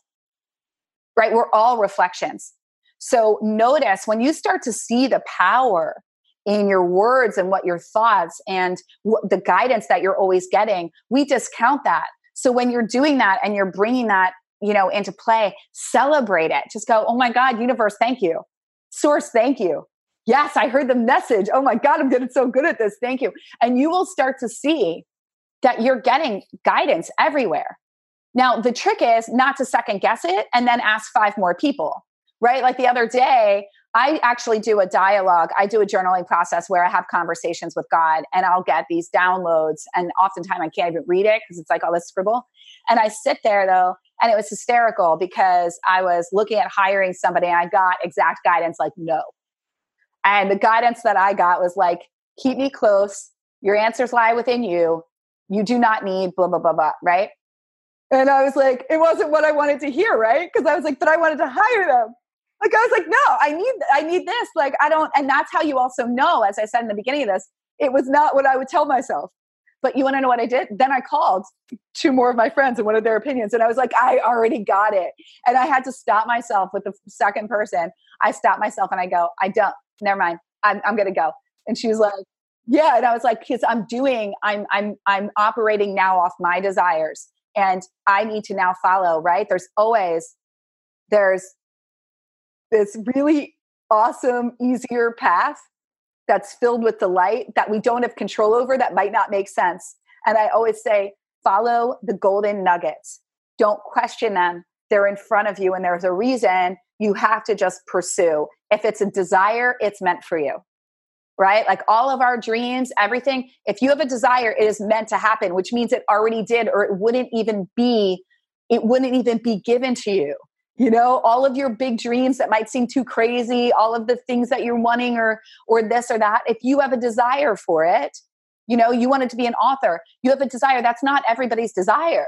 Right? 1.19 1.33
We're 1.33 1.51
all 1.53 1.77
reflections. 1.79 2.55
So 2.99 3.39
notice 3.43 4.07
when 4.07 4.23
you 4.23 4.33
start 4.33 4.63
to 4.63 4.73
see 4.73 5.07
the 5.07 5.23
power 5.39 6.03
in 6.47 6.67
your 6.67 6.85
words 6.87 7.37
and 7.37 7.51
what 7.51 7.67
your 7.67 7.79
thoughts 7.79 8.41
and 8.49 8.79
the 9.05 9.43
guidance 9.45 9.87
that 9.89 10.01
you're 10.01 10.17
always 10.17 10.49
getting, 10.51 10.91
we 11.11 11.27
discount 11.27 11.85
that. 11.85 12.07
So 12.33 12.51
when 12.53 12.71
you're 12.71 12.87
doing 12.87 13.19
that 13.19 13.39
and 13.45 13.55
you're 13.55 13.71
bringing 13.71 14.07
that 14.07 14.33
you 14.61 14.73
know 14.73 14.89
into 14.89 15.13
play 15.13 15.55
celebrate 15.73 16.51
it. 16.51 16.65
Just 16.73 16.87
go 16.87 17.05
oh 17.07 17.17
my 17.17 17.31
god 17.31 17.61
universe 17.61 17.97
thank 18.01 18.23
you. 18.23 18.41
Source 18.91 19.31
thank 19.31 19.61
you. 19.61 19.85
Yes 20.27 20.57
i 20.57 20.69
heard 20.69 20.89
the 20.89 20.95
message. 20.95 21.49
Oh 21.53 21.63
my 21.63 21.75
god 21.75 22.01
i'm 22.01 22.09
getting 22.09 22.29
so 22.29 22.49
good 22.49 22.65
at 22.65 22.79
this. 22.79 22.97
Thank 23.01 23.21
you. 23.21 23.33
And 23.63 23.79
you 23.79 23.91
will 23.91 24.07
start 24.07 24.37
to 24.41 24.49
see 24.49 25.05
that 25.63 25.83
you're 25.83 26.01
getting 26.01 26.43
guidance 26.65 27.11
everywhere. 27.19 27.79
Now 28.35 28.61
the 28.61 28.73
trick 28.73 28.99
is 29.01 29.29
not 29.29 29.57
to 29.57 29.65
second 29.65 30.01
guess 30.01 30.25
it 30.25 30.47
and 30.55 30.67
then 30.67 30.81
ask 30.81 31.11
five 31.13 31.37
more 31.39 31.55
people 31.55 32.05
right? 32.41 32.63
Like 32.63 32.77
the 32.77 32.87
other 32.87 33.07
day 33.07 33.67
I 33.95 34.21
actually 34.23 34.59
do 34.59 34.79
a 34.81 34.87
dialogue. 34.87 35.51
I 35.59 35.67
do 35.67 35.81
a 35.81 35.87
journaling 35.87 36.27
process 36.27 36.69
where 36.69 36.85
I 36.85 36.91
have 36.91 37.07
conversations 37.11 37.75
with 37.75 37.87
God 37.91 38.25
and 38.35 38.45
I'll 38.45 38.63
get 38.63 38.85
these 38.91 39.09
downloads. 39.09 39.85
And 39.95 40.11
oftentimes 40.23 40.61
I 40.61 40.69
can't 40.69 40.93
even 40.93 41.05
read 41.07 41.25
it 41.25 41.41
because 41.47 41.59
it's 41.59 41.71
like 41.71 41.83
all 41.83 41.95
this 41.95 42.07
scribble. 42.07 42.47
And 42.91 43.01
I 43.01 43.09
sit 43.09 43.39
there 43.43 43.67
though 43.67 43.95
and 44.23 44.33
it 44.33 44.37
was 44.37 44.49
hysterical 44.49 45.17
because 45.19 45.79
I 45.89 46.03
was 46.03 46.29
looking 46.33 46.59
at 46.59 46.71
hiring 46.75 47.13
somebody 47.13 47.47
and 47.47 47.57
I 47.57 47.67
got 47.67 47.97
exact 48.03 48.41
guidance 48.45 48.77
like, 48.79 48.93
no. 48.97 49.23
And 50.25 50.51
the 50.51 50.57
guidance 50.57 51.03
that 51.05 51.17
I 51.17 51.35
got 51.35 51.61
was 51.61 51.75
like, 51.77 52.03
keep 52.43 52.59
me 52.59 52.71
close. 52.71 53.31
Your 53.61 53.77
answers 53.77 54.13
lie 54.13 54.33
within 54.33 54.63
you. 54.63 55.03
You 55.49 55.63
do 55.63 55.79
not 55.79 56.05
need 56.05 56.31
blah, 56.37 56.49
blah, 56.49 56.59
blah, 56.59 56.73
blah, 56.73 56.93
right? 57.03 57.31
And 58.11 58.31
I 58.31 58.43
was 58.45 58.57
like, 58.57 58.87
it 58.89 58.99
wasn't 58.99 59.31
what 59.31 59.45
I 59.45 59.53
wanted 59.53 59.81
to 59.81 59.91
hear, 59.91 60.17
right? 60.17 60.51
Because 60.53 60.67
I 60.67 60.75
was 60.75 60.85
like, 60.85 60.99
but 60.99 61.09
I 61.09 61.17
wanted 61.17 61.39
to 61.39 61.49
hire 61.49 61.87
them. 61.87 62.15
Like 62.63 62.75
I 62.75 62.89
was 62.89 62.99
like, 62.99 63.09
no, 63.09 63.37
I 63.41 63.53
need, 63.53 63.75
I 63.93 64.03
need 64.03 64.27
this. 64.27 64.49
Like 64.57 64.75
I 64.81 64.89
don't, 64.89 65.11
and 65.17 65.29
that's 65.29 65.53
how 65.53 65.63
you 65.63 65.79
also 65.79 66.07
know, 66.07 66.43
as 66.43 66.59
I 66.59 66.65
said 66.65 66.81
in 66.81 66.89
the 66.89 66.95
beginning 66.95 67.23
of 67.23 67.29
this, 67.29 67.49
it 67.79 67.93
was 67.93 68.09
not 68.09 68.35
what 68.35 68.47
I 68.47 68.57
would 68.57 68.69
tell 68.69 68.87
myself. 68.87 69.31
But 69.83 69.97
you 69.97 70.05
want 70.05 70.17
to 70.17 70.21
know 70.21 70.29
what 70.29 70.41
I 70.41 70.47
did? 70.47 70.69
Then 70.71 70.91
I 70.91 71.01
called 71.01 71.45
two 71.95 72.13
more 72.13 72.31
of 72.31 72.37
my 72.37 72.51
friends 72.51 72.79
and 72.79 72.97
of 72.97 73.05
their 73.05 73.17
opinions. 73.17 73.53
And 73.53 73.63
I 73.63 73.67
was 73.67 73.77
like, 73.77 73.93
I 74.01 74.19
already 74.19 74.59
got 74.65 74.95
it. 74.95 75.13
And 75.47 75.57
I 75.57 75.67
had 75.67 75.85
to 75.85 75.93
stop 75.93 76.27
myself 76.27 76.71
with 76.73 76.85
the 76.85 76.93
second 77.09 77.49
person. 77.49 77.91
I 78.23 78.31
stopped 78.31 78.59
myself 78.59 78.91
and 78.91 79.01
I 79.01 79.07
go, 79.07 79.29
I 79.41 79.49
don't, 79.49 79.75
never 80.01 80.19
mind. 80.19 80.39
I'm, 80.65 80.81
I'm 80.85 80.97
going 80.97 81.09
to 81.09 81.15
go. 81.15 81.33
And 81.67 81.77
she 81.77 81.89
was 81.89 81.99
like, 81.99 82.13
yeah. 82.67 82.97
And 82.97 83.07
I 83.07 83.13
was 83.13 83.23
like, 83.23 83.41
because 83.41 83.61
I'm 83.69 83.87
doing, 83.87 84.35
I'm, 84.43 84.67
I'm, 84.73 84.97
I'm 85.07 85.31
operating 85.37 85.95
now 85.95 86.19
off 86.19 86.33
my 86.41 86.59
desires 86.59 87.29
and 87.55 87.83
I 88.07 88.25
need 88.25 88.45
to 88.45 88.55
now 88.55 88.75
follow, 88.83 89.21
right? 89.21 89.47
There's 89.49 89.69
always, 89.77 90.35
there's 91.11 91.45
this 92.71 92.97
really 93.15 93.55
awesome, 93.91 94.57
easier 94.61 95.15
path 95.17 95.59
that's 96.29 96.55
filled 96.55 96.83
with 96.83 96.99
delight 96.99 97.47
that 97.55 97.71
we 97.71 97.81
don't 97.81 98.03
have 98.03 98.17
control 98.17 98.55
over 98.55 98.77
that 98.77 98.95
might 98.95 99.13
not 99.13 99.31
make 99.31 99.49
sense. 99.49 99.97
And 100.27 100.37
I 100.37 100.49
always 100.49 100.83
say, 100.83 101.13
follow 101.45 101.97
the 102.03 102.15
golden 102.15 102.65
nuggets. 102.65 103.21
Don't 103.59 103.81
question 103.85 104.35
them. 104.35 104.65
They're 104.91 105.07
in 105.07 105.17
front 105.17 105.49
of 105.49 105.59
you, 105.59 105.75
and 105.75 105.85
there's 105.85 106.05
a 106.05 106.13
reason 106.13 106.77
you 106.99 107.15
have 107.15 107.45
to 107.45 107.55
just 107.55 107.81
pursue. 107.87 108.47
If 108.71 108.85
it's 108.85 109.01
a 109.01 109.11
desire, 109.11 109.77
it's 109.81 110.01
meant 110.01 110.25
for 110.25 110.39
you, 110.39 110.59
right? 111.39 111.67
Like 111.67 111.83
all 111.89 112.11
of 112.11 112.21
our 112.21 112.39
dreams, 112.39 112.91
everything, 112.99 113.51
if 113.67 113.83
you 113.83 113.89
have 113.91 114.01
a 114.01 114.07
desire, 114.07 114.55
it 114.59 114.65
is 114.65 114.81
meant 114.81 115.09
to 115.09 115.17
happen, 115.17 115.55
which 115.55 115.73
means 115.73 115.93
it 115.93 116.05
already 116.11 116.43
did, 116.43 116.69
or 116.73 116.85
it 116.85 116.99
wouldn't 116.99 117.29
even 117.33 117.69
be, 117.77 118.23
it 118.71 118.85
wouldn't 118.85 119.15
even 119.15 119.39
be 119.39 119.61
given 119.61 119.95
to 119.95 120.11
you 120.11 120.37
you 120.77 120.91
know 120.91 121.21
all 121.25 121.47
of 121.47 121.57
your 121.57 121.69
big 121.71 121.99
dreams 121.99 122.39
that 122.39 122.51
might 122.51 122.69
seem 122.69 122.87
too 122.87 123.05
crazy 123.05 123.73
all 123.73 123.95
of 123.95 124.07
the 124.07 124.17
things 124.17 124.49
that 124.49 124.63
you're 124.65 124.79
wanting 124.79 125.17
or 125.17 125.41
or 125.67 125.83
this 125.83 126.11
or 126.11 126.19
that 126.19 126.43
if 126.47 126.59
you 126.63 126.81
have 126.81 126.93
a 126.93 126.97
desire 126.97 127.57
for 127.57 127.85
it 127.85 128.19
you 128.67 128.77
know 128.77 128.91
you 128.91 129.09
wanted 129.09 129.31
to 129.31 129.37
be 129.37 129.47
an 129.47 129.55
author 129.55 130.01
you 130.23 130.31
have 130.31 130.41
a 130.41 130.49
desire 130.49 130.83
that's 130.83 131.03
not 131.03 131.23
everybody's 131.29 131.73
desire 131.73 132.27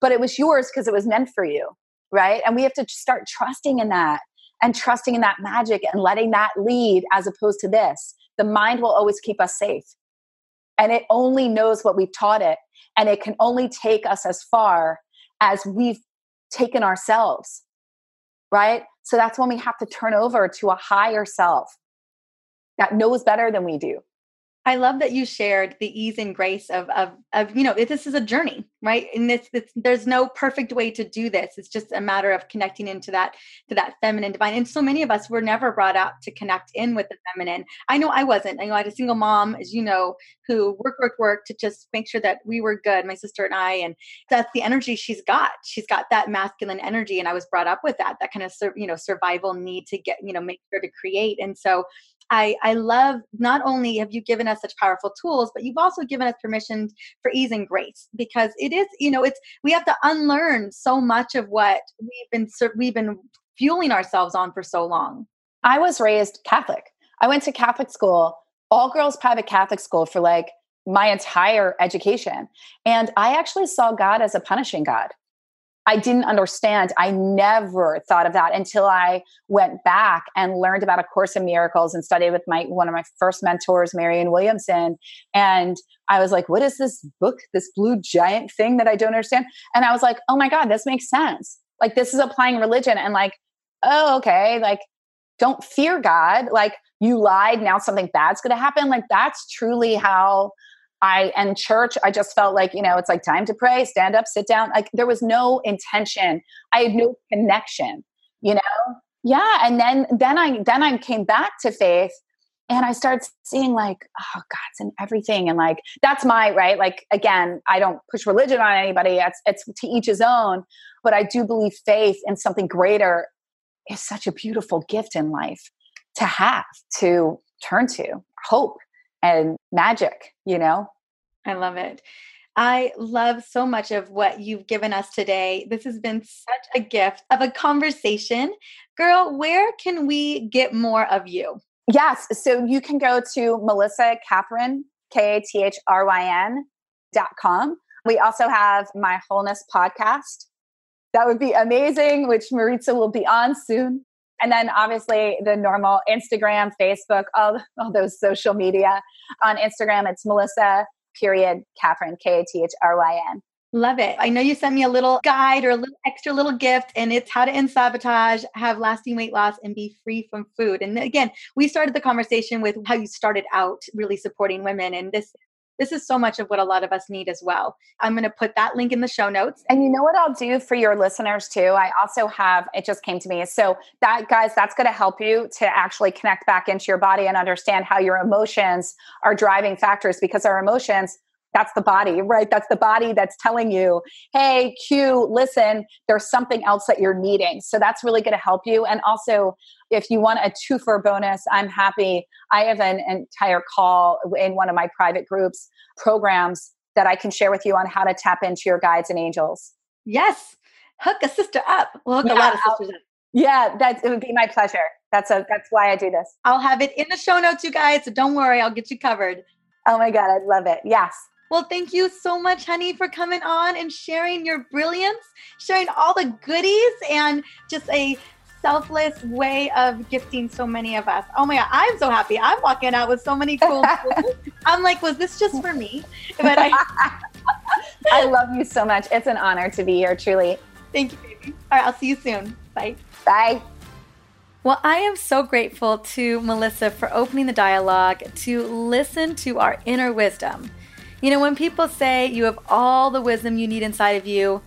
but 0.00 0.12
it 0.12 0.20
was 0.20 0.38
yours 0.38 0.68
because 0.72 0.86
it 0.86 0.92
was 0.92 1.06
meant 1.06 1.28
for 1.34 1.44
you 1.44 1.68
right? 2.12 2.42
And 2.46 2.56
we 2.56 2.62
have 2.62 2.72
to 2.74 2.86
start 2.88 3.26
trusting 3.26 3.78
in 3.78 3.88
that 3.90 4.20
and 4.62 4.74
trusting 4.74 5.14
in 5.14 5.20
that 5.20 5.36
magic 5.40 5.82
and 5.92 6.02
letting 6.02 6.30
that 6.30 6.50
lead 6.56 7.04
as 7.12 7.26
opposed 7.26 7.60
to 7.60 7.68
this. 7.68 8.14
The 8.38 8.44
mind 8.44 8.80
will 8.80 8.90
always 8.90 9.20
keep 9.20 9.40
us 9.40 9.58
safe. 9.58 9.84
And 10.78 10.92
it 10.92 11.04
only 11.10 11.48
knows 11.48 11.82
what 11.82 11.96
we've 11.96 12.12
taught 12.16 12.42
it 12.42 12.58
and 12.98 13.08
it 13.08 13.22
can 13.22 13.34
only 13.40 13.68
take 13.68 14.06
us 14.06 14.26
as 14.26 14.42
far 14.42 14.98
as 15.40 15.64
we've 15.66 15.98
taken 16.50 16.82
ourselves 16.82 17.62
right? 18.50 18.84
So 19.02 19.16
that's 19.16 19.38
when 19.38 19.48
we 19.48 19.58
have 19.58 19.78
to 19.78 19.86
turn 19.86 20.14
over 20.14 20.48
to 20.60 20.70
a 20.70 20.76
higher 20.76 21.24
self 21.24 21.74
that 22.78 22.94
knows 22.94 23.22
better 23.22 23.50
than 23.50 23.64
we 23.64 23.78
do. 23.78 24.00
I 24.66 24.74
love 24.74 24.98
that 24.98 25.12
you 25.12 25.24
shared 25.24 25.76
the 25.78 25.98
ease 25.98 26.18
and 26.18 26.34
grace 26.34 26.70
of 26.70 26.90
of 26.90 27.12
of 27.32 27.56
you 27.56 27.62
know 27.62 27.72
this 27.72 28.04
is 28.04 28.14
a 28.14 28.20
journey, 28.20 28.64
right? 28.82 29.06
And 29.14 29.30
this, 29.30 29.48
this 29.52 29.70
there's 29.76 30.08
no 30.08 30.28
perfect 30.28 30.72
way 30.72 30.90
to 30.90 31.08
do 31.08 31.30
this. 31.30 31.54
It's 31.56 31.68
just 31.68 31.92
a 31.92 32.00
matter 32.00 32.32
of 32.32 32.48
connecting 32.48 32.88
into 32.88 33.12
that 33.12 33.36
to 33.68 33.76
that 33.76 33.94
feminine 34.00 34.32
divine. 34.32 34.54
And 34.54 34.66
so 34.66 34.82
many 34.82 35.02
of 35.02 35.10
us 35.12 35.30
were 35.30 35.40
never 35.40 35.70
brought 35.70 35.94
up 35.94 36.16
to 36.24 36.32
connect 36.32 36.72
in 36.74 36.96
with 36.96 37.08
the 37.08 37.16
feminine. 37.32 37.64
I 37.88 37.96
know 37.96 38.08
I 38.08 38.24
wasn't. 38.24 38.60
I 38.60 38.64
know 38.64 38.74
I 38.74 38.78
had 38.78 38.88
a 38.88 38.90
single 38.90 39.14
mom, 39.14 39.54
as 39.54 39.72
you 39.72 39.82
know, 39.82 40.16
who 40.48 40.76
worked 40.80 40.98
worked 41.00 41.20
worked 41.20 41.46
to 41.46 41.54
just 41.54 41.86
make 41.92 42.08
sure 42.08 42.20
that 42.22 42.38
we 42.44 42.60
were 42.60 42.80
good, 42.82 43.06
my 43.06 43.14
sister 43.14 43.44
and 43.44 43.54
I, 43.54 43.74
and 43.74 43.94
that's 44.30 44.50
the 44.52 44.62
energy 44.62 44.96
she's 44.96 45.22
got. 45.28 45.52
She's 45.64 45.86
got 45.86 46.06
that 46.10 46.28
masculine 46.28 46.80
energy, 46.80 47.20
and 47.20 47.28
I 47.28 47.34
was 47.34 47.46
brought 47.46 47.68
up 47.68 47.82
with 47.84 47.98
that 47.98 48.16
that 48.20 48.32
kind 48.32 48.44
of 48.44 48.52
you 48.74 48.88
know 48.88 48.96
survival 48.96 49.54
need 49.54 49.86
to 49.86 49.98
get 49.98 50.18
you 50.24 50.32
know 50.32 50.40
make 50.40 50.60
sure 50.72 50.80
to 50.80 50.90
create. 51.00 51.38
And 51.40 51.56
so 51.56 51.84
I, 52.30 52.56
I 52.62 52.74
love 52.74 53.20
not 53.38 53.62
only 53.64 53.96
have 53.98 54.12
you 54.12 54.20
given 54.20 54.48
us 54.48 54.60
such 54.60 54.76
powerful 54.76 55.12
tools, 55.20 55.50
but 55.54 55.64
you've 55.64 55.78
also 55.78 56.02
given 56.02 56.26
us 56.26 56.34
permission 56.42 56.88
for 57.22 57.30
ease 57.32 57.52
and 57.52 57.68
grace 57.68 58.08
because 58.16 58.50
it 58.58 58.72
is, 58.72 58.86
you 58.98 59.10
know, 59.10 59.22
it's 59.22 59.38
we 59.62 59.72
have 59.72 59.84
to 59.84 59.96
unlearn 60.02 60.72
so 60.72 61.00
much 61.00 61.34
of 61.34 61.48
what 61.48 61.82
we've 62.00 62.30
been 62.32 62.48
we've 62.76 62.94
been 62.94 63.18
fueling 63.56 63.92
ourselves 63.92 64.34
on 64.34 64.52
for 64.52 64.62
so 64.62 64.84
long. 64.84 65.26
I 65.62 65.78
was 65.78 66.00
raised 66.00 66.40
Catholic. 66.44 66.90
I 67.20 67.28
went 67.28 67.42
to 67.44 67.52
Catholic 67.52 67.90
school, 67.90 68.36
all 68.70 68.90
girls 68.90 69.16
private 69.16 69.46
Catholic 69.46 69.80
school 69.80 70.06
for 70.06 70.20
like 70.20 70.50
my 70.86 71.08
entire 71.08 71.74
education. 71.80 72.48
And 72.84 73.10
I 73.16 73.36
actually 73.36 73.66
saw 73.66 73.92
God 73.92 74.22
as 74.22 74.34
a 74.34 74.40
punishing 74.40 74.84
God. 74.84 75.08
I 75.86 75.96
didn't 75.96 76.24
understand. 76.24 76.92
I 76.98 77.12
never 77.12 78.02
thought 78.08 78.26
of 78.26 78.32
that 78.32 78.54
until 78.54 78.86
I 78.86 79.22
went 79.46 79.84
back 79.84 80.24
and 80.34 80.58
learned 80.58 80.82
about 80.82 80.98
A 80.98 81.04
Course 81.04 81.36
in 81.36 81.44
Miracles 81.44 81.94
and 81.94 82.04
studied 82.04 82.30
with 82.30 82.42
my 82.48 82.64
one 82.64 82.88
of 82.88 82.94
my 82.94 83.04
first 83.18 83.42
mentors, 83.42 83.94
Marianne 83.94 84.32
Williamson. 84.32 84.96
And 85.32 85.76
I 86.08 86.20
was 86.20 86.32
like, 86.32 86.48
what 86.48 86.62
is 86.62 86.78
this 86.78 87.06
book, 87.20 87.38
this 87.54 87.70
blue 87.76 88.00
giant 88.00 88.50
thing 88.50 88.78
that 88.78 88.88
I 88.88 88.96
don't 88.96 89.14
understand? 89.14 89.46
And 89.74 89.84
I 89.84 89.92
was 89.92 90.02
like, 90.02 90.18
oh 90.28 90.36
my 90.36 90.48
God, 90.48 90.66
this 90.66 90.86
makes 90.86 91.08
sense. 91.08 91.58
Like 91.80 91.94
this 91.94 92.12
is 92.12 92.20
applying 92.20 92.56
religion 92.56 92.98
and 92.98 93.12
like, 93.12 93.34
oh, 93.84 94.16
okay. 94.18 94.58
Like 94.58 94.80
don't 95.38 95.62
fear 95.62 96.00
God. 96.00 96.46
Like 96.50 96.74
you 97.00 97.18
lied, 97.18 97.62
now 97.62 97.78
something 97.78 98.10
bad's 98.12 98.40
going 98.40 98.56
to 98.56 98.60
happen. 98.60 98.88
Like 98.88 99.04
that's 99.08 99.48
truly 99.50 99.94
how 99.94 100.50
I 101.02 101.32
and 101.36 101.56
church, 101.56 101.98
I 102.02 102.10
just 102.10 102.34
felt 102.34 102.54
like, 102.54 102.72
you 102.74 102.82
know, 102.82 102.96
it's 102.96 103.08
like 103.08 103.22
time 103.22 103.44
to 103.46 103.54
pray, 103.54 103.84
stand 103.84 104.14
up, 104.14 104.26
sit 104.26 104.46
down. 104.46 104.70
Like 104.74 104.88
there 104.92 105.06
was 105.06 105.22
no 105.22 105.60
intention. 105.64 106.42
I 106.72 106.80
had 106.84 106.94
no 106.94 107.14
connection, 107.30 108.04
you 108.40 108.54
know? 108.54 108.60
Yeah. 109.22 109.58
And 109.62 109.78
then 109.78 110.06
then 110.10 110.38
I 110.38 110.62
then 110.62 110.82
I 110.82 110.98
came 110.98 111.24
back 111.24 111.52
to 111.62 111.70
faith 111.70 112.12
and 112.68 112.84
I 112.84 112.92
started 112.92 113.26
seeing 113.42 113.72
like, 113.72 114.08
oh, 114.20 114.40
God's 114.50 114.80
in 114.80 114.92
everything. 114.98 115.48
And 115.48 115.58
like 115.58 115.78
that's 116.02 116.24
my 116.24 116.50
right. 116.52 116.78
Like 116.78 117.04
again, 117.12 117.60
I 117.68 117.78
don't 117.78 117.98
push 118.10 118.26
religion 118.26 118.60
on 118.60 118.72
anybody. 118.72 119.18
It's 119.18 119.40
it's 119.46 119.64
to 119.64 119.86
each 119.86 120.06
his 120.06 120.20
own. 120.20 120.64
But 121.04 121.12
I 121.12 121.22
do 121.22 121.44
believe 121.44 121.72
faith 121.84 122.16
in 122.26 122.36
something 122.36 122.66
greater 122.66 123.28
is 123.90 124.02
such 124.02 124.26
a 124.26 124.32
beautiful 124.32 124.84
gift 124.88 125.14
in 125.14 125.30
life 125.30 125.70
to 126.16 126.24
have, 126.24 126.64
to 126.98 127.38
turn 127.62 127.86
to, 127.86 128.22
hope 128.46 128.78
and 129.26 129.56
magic, 129.72 130.32
you 130.44 130.58
know? 130.58 130.88
I 131.44 131.54
love 131.54 131.76
it. 131.76 132.02
I 132.56 132.92
love 132.96 133.44
so 133.44 133.66
much 133.66 133.90
of 133.90 134.08
what 134.10 134.40
you've 134.40 134.66
given 134.66 134.92
us 134.92 135.10
today. 135.14 135.66
This 135.68 135.84
has 135.84 135.98
been 135.98 136.22
such 136.24 136.66
a 136.74 136.80
gift 136.80 137.22
of 137.30 137.42
a 137.42 137.50
conversation. 137.50 138.54
Girl, 138.96 139.36
where 139.36 139.72
can 139.82 140.06
we 140.06 140.48
get 140.48 140.72
more 140.72 141.06
of 141.12 141.26
you? 141.26 141.60
Yes. 141.92 142.26
So 142.32 142.64
you 142.64 142.80
can 142.80 142.98
go 142.98 143.20
to 143.34 143.58
Melissa 143.62 144.16
Kathryn, 144.28 144.82
K 145.12 145.36
A 145.36 145.40
T 145.40 145.62
H 145.62 145.76
R 145.86 146.06
Y 146.06 146.46
N 146.46 146.64
dot 147.12 147.30
com. 147.38 147.76
We 148.04 148.18
also 148.18 148.48
have 148.48 148.88
my 148.94 149.20
wholeness 149.28 149.62
podcast. 149.72 150.46
That 151.12 151.26
would 151.26 151.38
be 151.38 151.52
amazing, 151.52 152.28
which 152.28 152.44
Mariza 152.52 152.94
will 152.94 153.10
be 153.10 153.26
on 153.26 153.54
soon. 153.54 154.04
And 154.42 154.52
then 154.52 154.68
obviously 154.70 155.38
the 155.44 155.56
normal 155.56 156.00
Instagram, 156.08 156.72
Facebook, 156.80 157.24
all, 157.34 157.60
all 157.78 157.92
those 157.92 158.18
social 158.18 158.54
media. 158.54 159.02
On 159.44 159.56
Instagram, 159.56 160.10
it's 160.10 160.24
Melissa 160.24 160.86
period 161.18 161.62
Kathryn, 161.82 162.18
K 162.22 162.40
A 162.40 162.44
T 162.50 162.62
H 162.62 162.70
R 162.82 162.96
Y 162.96 163.20
N. 163.30 163.42
Love 163.72 163.98
it. 163.98 164.16
I 164.18 164.28
know 164.28 164.40
you 164.40 164.54
sent 164.54 164.74
me 164.74 164.84
a 164.84 164.88
little 164.88 165.20
guide 165.24 165.64
or 165.64 165.70
a 165.70 165.76
little 165.76 165.96
extra 166.06 166.32
little 166.32 166.52
gift, 166.52 166.92
and 166.96 167.12
it's 167.12 167.30
how 167.30 167.44
to 167.44 167.50
end 167.50 167.70
sabotage, 167.70 168.44
have 168.54 168.78
lasting 168.78 169.16
weight 169.16 169.32
loss, 169.32 169.56
and 169.62 169.74
be 169.74 169.94
free 170.02 170.28
from 170.30 170.46
food. 170.56 170.82
And 170.82 170.98
again, 170.98 171.30
we 171.56 171.68
started 171.68 171.94
the 171.94 172.00
conversation 172.00 172.62
with 172.62 172.76
how 172.86 172.94
you 172.94 173.06
started 173.06 173.44
out 173.52 173.82
really 173.92 174.16
supporting 174.16 174.62
women. 174.62 174.94
And 174.94 175.12
this 175.12 175.32
this 175.78 175.92
is 175.92 176.06
so 176.06 176.18
much 176.18 176.38
of 176.38 176.48
what 176.48 176.58
a 176.58 176.64
lot 176.64 176.84
of 176.84 176.92
us 176.92 177.08
need 177.08 177.28
as 177.28 177.42
well. 177.44 177.76
I'm 178.00 178.12
going 178.12 178.24
to 178.24 178.30
put 178.30 178.54
that 178.56 178.76
link 178.76 178.92
in 178.92 179.00
the 179.00 179.08
show 179.08 179.28
notes. 179.28 179.64
And 179.68 179.82
you 179.82 179.90
know 179.90 180.02
what 180.02 180.16
I'll 180.16 180.34
do 180.34 180.58
for 180.60 180.74
your 180.74 180.96
listeners 180.96 181.48
too? 181.48 181.74
I 181.78 181.90
also 182.00 182.26
have, 182.26 182.68
it 182.74 182.84
just 182.84 183.02
came 183.02 183.18
to 183.20 183.28
me. 183.28 183.44
So, 183.46 183.76
that 184.00 184.28
guys, 184.28 184.52
that's 184.54 184.74
going 184.74 184.86
to 184.86 184.92
help 184.92 185.20
you 185.20 185.48
to 185.58 185.66
actually 185.66 186.10
connect 186.10 186.46
back 186.46 186.68
into 186.68 186.86
your 186.88 186.98
body 186.98 187.26
and 187.26 187.36
understand 187.36 187.84
how 187.84 187.98
your 187.98 188.16
emotions 188.16 188.94
are 189.24 189.34
driving 189.34 189.76
factors 189.76 190.18
because 190.20 190.44
our 190.44 190.58
emotions 190.58 191.18
that's 191.56 191.72
the 191.72 191.80
body, 191.80 192.20
right? 192.20 192.50
That's 192.50 192.68
the 192.68 192.76
body 192.76 193.14
that's 193.14 193.34
telling 193.40 193.72
you, 193.72 194.02
hey, 194.34 194.74
Q, 194.86 195.26
listen, 195.30 195.86
there's 196.06 196.28
something 196.28 196.62
else 196.64 196.84
that 196.86 197.00
you're 197.00 197.18
needing. 197.18 197.62
So 197.62 197.78
that's 197.78 198.04
really 198.04 198.20
going 198.20 198.34
to 198.34 198.42
help 198.42 198.60
you. 198.66 198.84
And 198.84 199.00
also, 199.06 199.56
if 199.90 200.10
you 200.10 200.20
want 200.20 200.38
a 200.44 200.52
two 200.66 200.78
for 200.78 201.00
bonus, 201.00 201.44
I'm 201.50 201.68
happy. 201.68 202.26
I 202.52 202.64
have 202.64 202.78
an 202.80 203.00
entire 203.08 203.62
call 203.74 204.18
in 204.36 204.54
one 204.54 204.68
of 204.68 204.74
my 204.74 204.90
private 204.94 205.26
groups 205.26 205.70
programs 205.96 206.72
that 206.94 207.06
I 207.06 207.16
can 207.16 207.30
share 207.30 207.50
with 207.50 207.62
you 207.64 207.74
on 207.74 207.86
how 207.86 208.04
to 208.04 208.12
tap 208.12 208.42
into 208.42 208.62
your 208.66 208.78
guides 208.78 209.08
and 209.08 209.18
angels. 209.18 209.72
Yes. 210.04 210.56
Hook 211.00 211.16
a 211.22 211.28
sister 211.28 211.62
up. 211.66 211.88
We'll 212.04 212.18
hook 212.18 212.26
yeah, 212.26 212.34
a 212.34 212.38
lot 212.38 212.52
of 212.52 212.60
sisters 212.68 212.88
up. 212.90 213.00
Yeah, 213.32 213.76
that 213.78 214.04
it 214.04 214.10
would 214.10 214.20
be 214.20 214.32
my 214.34 214.46
pleasure. 214.46 214.78
That's 215.10 215.30
a 215.30 215.46
that's 215.48 215.68
why 215.70 215.90
I 215.90 215.96
do 215.96 216.10
this. 216.10 216.36
I'll 216.44 216.60
have 216.60 216.82
it 216.82 216.92
in 216.98 217.06
the 217.08 217.16
show 217.16 217.40
notes, 217.40 217.64
you 217.64 217.70
guys. 217.70 218.04
So 218.04 218.10
don't 218.10 218.34
worry, 218.34 218.60
I'll 218.60 218.70
get 218.70 218.90
you 218.90 218.98
covered. 218.98 219.42
Oh 219.86 219.96
my 219.96 220.10
God, 220.10 220.30
I 220.30 220.38
love 220.44 220.66
it. 220.66 220.80
Yes. 220.84 221.14
Well, 221.50 221.64
thank 221.64 221.92
you 221.92 222.08
so 222.08 222.40
much, 222.40 222.64
honey, 222.66 222.96
for 222.96 223.08
coming 223.08 223.42
on 223.42 223.76
and 223.76 223.92
sharing 223.92 224.44
your 224.44 224.66
brilliance, 224.70 225.24
sharing 225.58 225.86
all 225.96 226.12
the 226.12 226.36
goodies, 226.44 226.92
and 227.08 227.44
just 227.70 227.88
a 227.90 228.18
selfless 228.60 229.22
way 229.22 229.70
of 229.76 230.08
gifting 230.08 230.48
so 230.48 230.66
many 230.66 230.96
of 230.96 231.06
us. 231.06 231.24
Oh 231.36 231.46
my 231.46 231.56
God, 231.56 231.68
I'm 231.70 231.98
so 231.98 232.10
happy. 232.10 232.36
I'm 232.36 232.60
walking 232.62 232.94
out 232.94 233.08
with 233.08 233.20
so 233.20 233.36
many 233.36 233.58
cool 233.58 233.84
tools. 234.02 234.34
I'm 234.64 234.82
like, 234.82 235.00
was 235.02 235.18
this 235.18 235.38
just 235.38 235.62
for 235.62 235.72
me? 235.72 236.02
But 236.38 236.58
I, 236.58 236.70
I 238.12 238.24
love 238.24 238.48
you 238.54 238.64
so 238.64 238.84
much. 238.84 239.06
It's 239.12 239.28
an 239.28 239.36
honor 239.36 239.70
to 239.70 239.84
be 239.84 239.94
here, 239.94 240.16
truly. 240.16 240.58
Thank 240.92 241.12
you, 241.12 241.18
baby. 241.18 241.54
All 241.70 241.78
right, 241.78 241.86
I'll 241.86 241.94
see 241.94 242.08
you 242.08 242.16
soon. 242.16 242.56
Bye. 242.74 242.96
Bye. 243.24 243.62
Well, 244.64 244.80
I 244.82 244.96
am 244.96 245.14
so 245.14 245.44
grateful 245.44 245.98
to 245.98 246.40
Melissa 246.40 246.90
for 246.90 247.08
opening 247.12 247.46
the 247.46 247.52
dialogue 247.52 248.24
to 248.34 248.66
listen 248.66 249.36
to 249.36 249.60
our 249.60 249.78
inner 249.86 250.12
wisdom. 250.12 250.72
You 251.20 251.30
know, 251.30 251.40
when 251.40 251.56
people 251.56 251.88
say 251.88 252.26
you 252.26 252.44
have 252.44 252.58
all 252.68 253.10
the 253.10 253.22
wisdom 253.22 253.56
you 253.56 253.66
need 253.66 253.82
inside 253.82 254.12
of 254.12 254.26
you, 254.26 254.60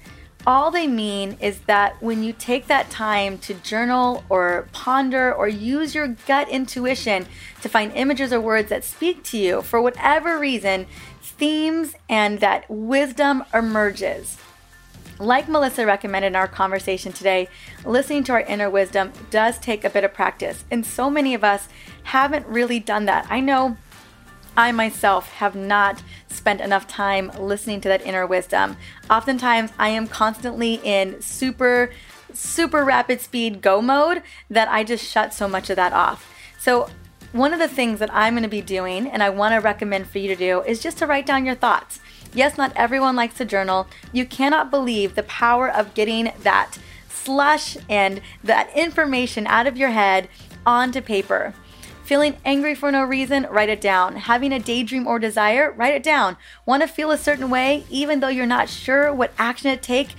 all 0.47 0.71
they 0.71 0.87
mean 0.87 1.37
is 1.39 1.59
that 1.67 2.01
when 2.01 2.23
you 2.23 2.33
take 2.33 2.67
that 2.67 2.89
time 2.89 3.37
to 3.39 3.53
journal 3.55 4.23
or 4.29 4.67
ponder 4.71 5.33
or 5.33 5.47
use 5.47 5.93
your 5.93 6.07
gut 6.07 6.49
intuition 6.49 7.27
to 7.61 7.69
find 7.69 7.91
images 7.93 8.33
or 8.33 8.39
words 8.39 8.69
that 8.69 8.83
speak 8.83 9.21
to 9.25 9.37
you 9.37 9.61
for 9.61 9.81
whatever 9.81 10.39
reason, 10.39 10.87
themes 11.21 11.93
and 12.07 12.39
that 12.39 12.65
wisdom 12.69 13.43
emerges. 13.53 14.37
Like 15.19 15.49
Melissa 15.49 15.85
recommended 15.85 16.29
in 16.29 16.35
our 16.37 16.47
conversation 16.47 17.11
today, 17.11 17.49
listening 17.85 18.23
to 18.23 18.31
our 18.31 18.41
inner 18.41 18.69
wisdom 18.69 19.11
does 19.29 19.59
take 19.59 19.83
a 19.83 19.89
bit 19.89 20.05
of 20.05 20.13
practice, 20.13 20.63
and 20.71 20.85
so 20.85 21.09
many 21.09 21.33
of 21.33 21.43
us 21.43 21.67
haven't 22.03 22.47
really 22.47 22.79
done 22.79 23.05
that. 23.05 23.27
I 23.29 23.41
know 23.41 23.77
I 24.55 24.71
myself 24.71 25.31
have 25.33 25.55
not 25.55 26.01
spent 26.27 26.61
enough 26.61 26.87
time 26.87 27.31
listening 27.39 27.81
to 27.81 27.89
that 27.89 28.05
inner 28.05 28.25
wisdom. 28.25 28.77
Oftentimes, 29.09 29.71
I 29.77 29.89
am 29.89 30.07
constantly 30.07 30.79
in 30.83 31.21
super, 31.21 31.91
super 32.33 32.83
rapid 32.83 33.21
speed 33.21 33.61
go 33.61 33.81
mode 33.81 34.21
that 34.49 34.67
I 34.67 34.83
just 34.83 35.05
shut 35.05 35.33
so 35.33 35.47
much 35.47 35.69
of 35.69 35.75
that 35.75 35.93
off. 35.93 36.33
So, 36.59 36.89
one 37.31 37.53
of 37.53 37.59
the 37.59 37.67
things 37.67 37.99
that 37.99 38.13
I'm 38.13 38.33
going 38.33 38.43
to 38.43 38.49
be 38.49 38.61
doing 38.61 39.07
and 39.07 39.21
I 39.21 39.29
want 39.29 39.53
to 39.53 39.59
recommend 39.59 40.07
for 40.07 40.17
you 40.17 40.27
to 40.29 40.35
do 40.35 40.63
is 40.63 40.81
just 40.81 40.97
to 40.97 41.05
write 41.05 41.27
down 41.27 41.45
your 41.45 41.55
thoughts. 41.55 41.99
Yes, 42.33 42.57
not 42.57 42.73
everyone 42.75 43.15
likes 43.15 43.37
to 43.37 43.45
journal. 43.45 43.87
You 44.11 44.25
cannot 44.25 44.71
believe 44.71 45.13
the 45.13 45.23
power 45.23 45.69
of 45.69 45.93
getting 45.93 46.31
that 46.41 46.77
slush 47.07 47.77
and 47.87 48.21
that 48.43 48.75
information 48.75 49.45
out 49.45 49.67
of 49.67 49.77
your 49.77 49.89
head 49.89 50.27
onto 50.65 51.01
paper. 51.01 51.53
Feeling 52.09 52.37
angry 52.43 52.73
for 52.73 52.91
no 52.91 53.03
reason? 53.03 53.45
Write 53.51 53.69
it 53.69 53.81
down. 53.81 54.15
Having 54.15 54.51
a 54.51 54.57
daydream 54.57 55.05
or 55.05 55.19
desire? 55.19 55.71
Write 55.71 55.93
it 55.93 56.01
down. 56.01 56.37
Want 56.65 56.81
to 56.81 56.87
feel 56.87 57.11
a 57.11 57.19
certain 57.19 57.51
way 57.51 57.83
even 57.87 58.19
though 58.19 58.29
you're 58.29 58.47
not 58.47 58.67
sure 58.67 59.13
what 59.13 59.31
action 59.37 59.69
to 59.69 59.77
take? 59.77 60.15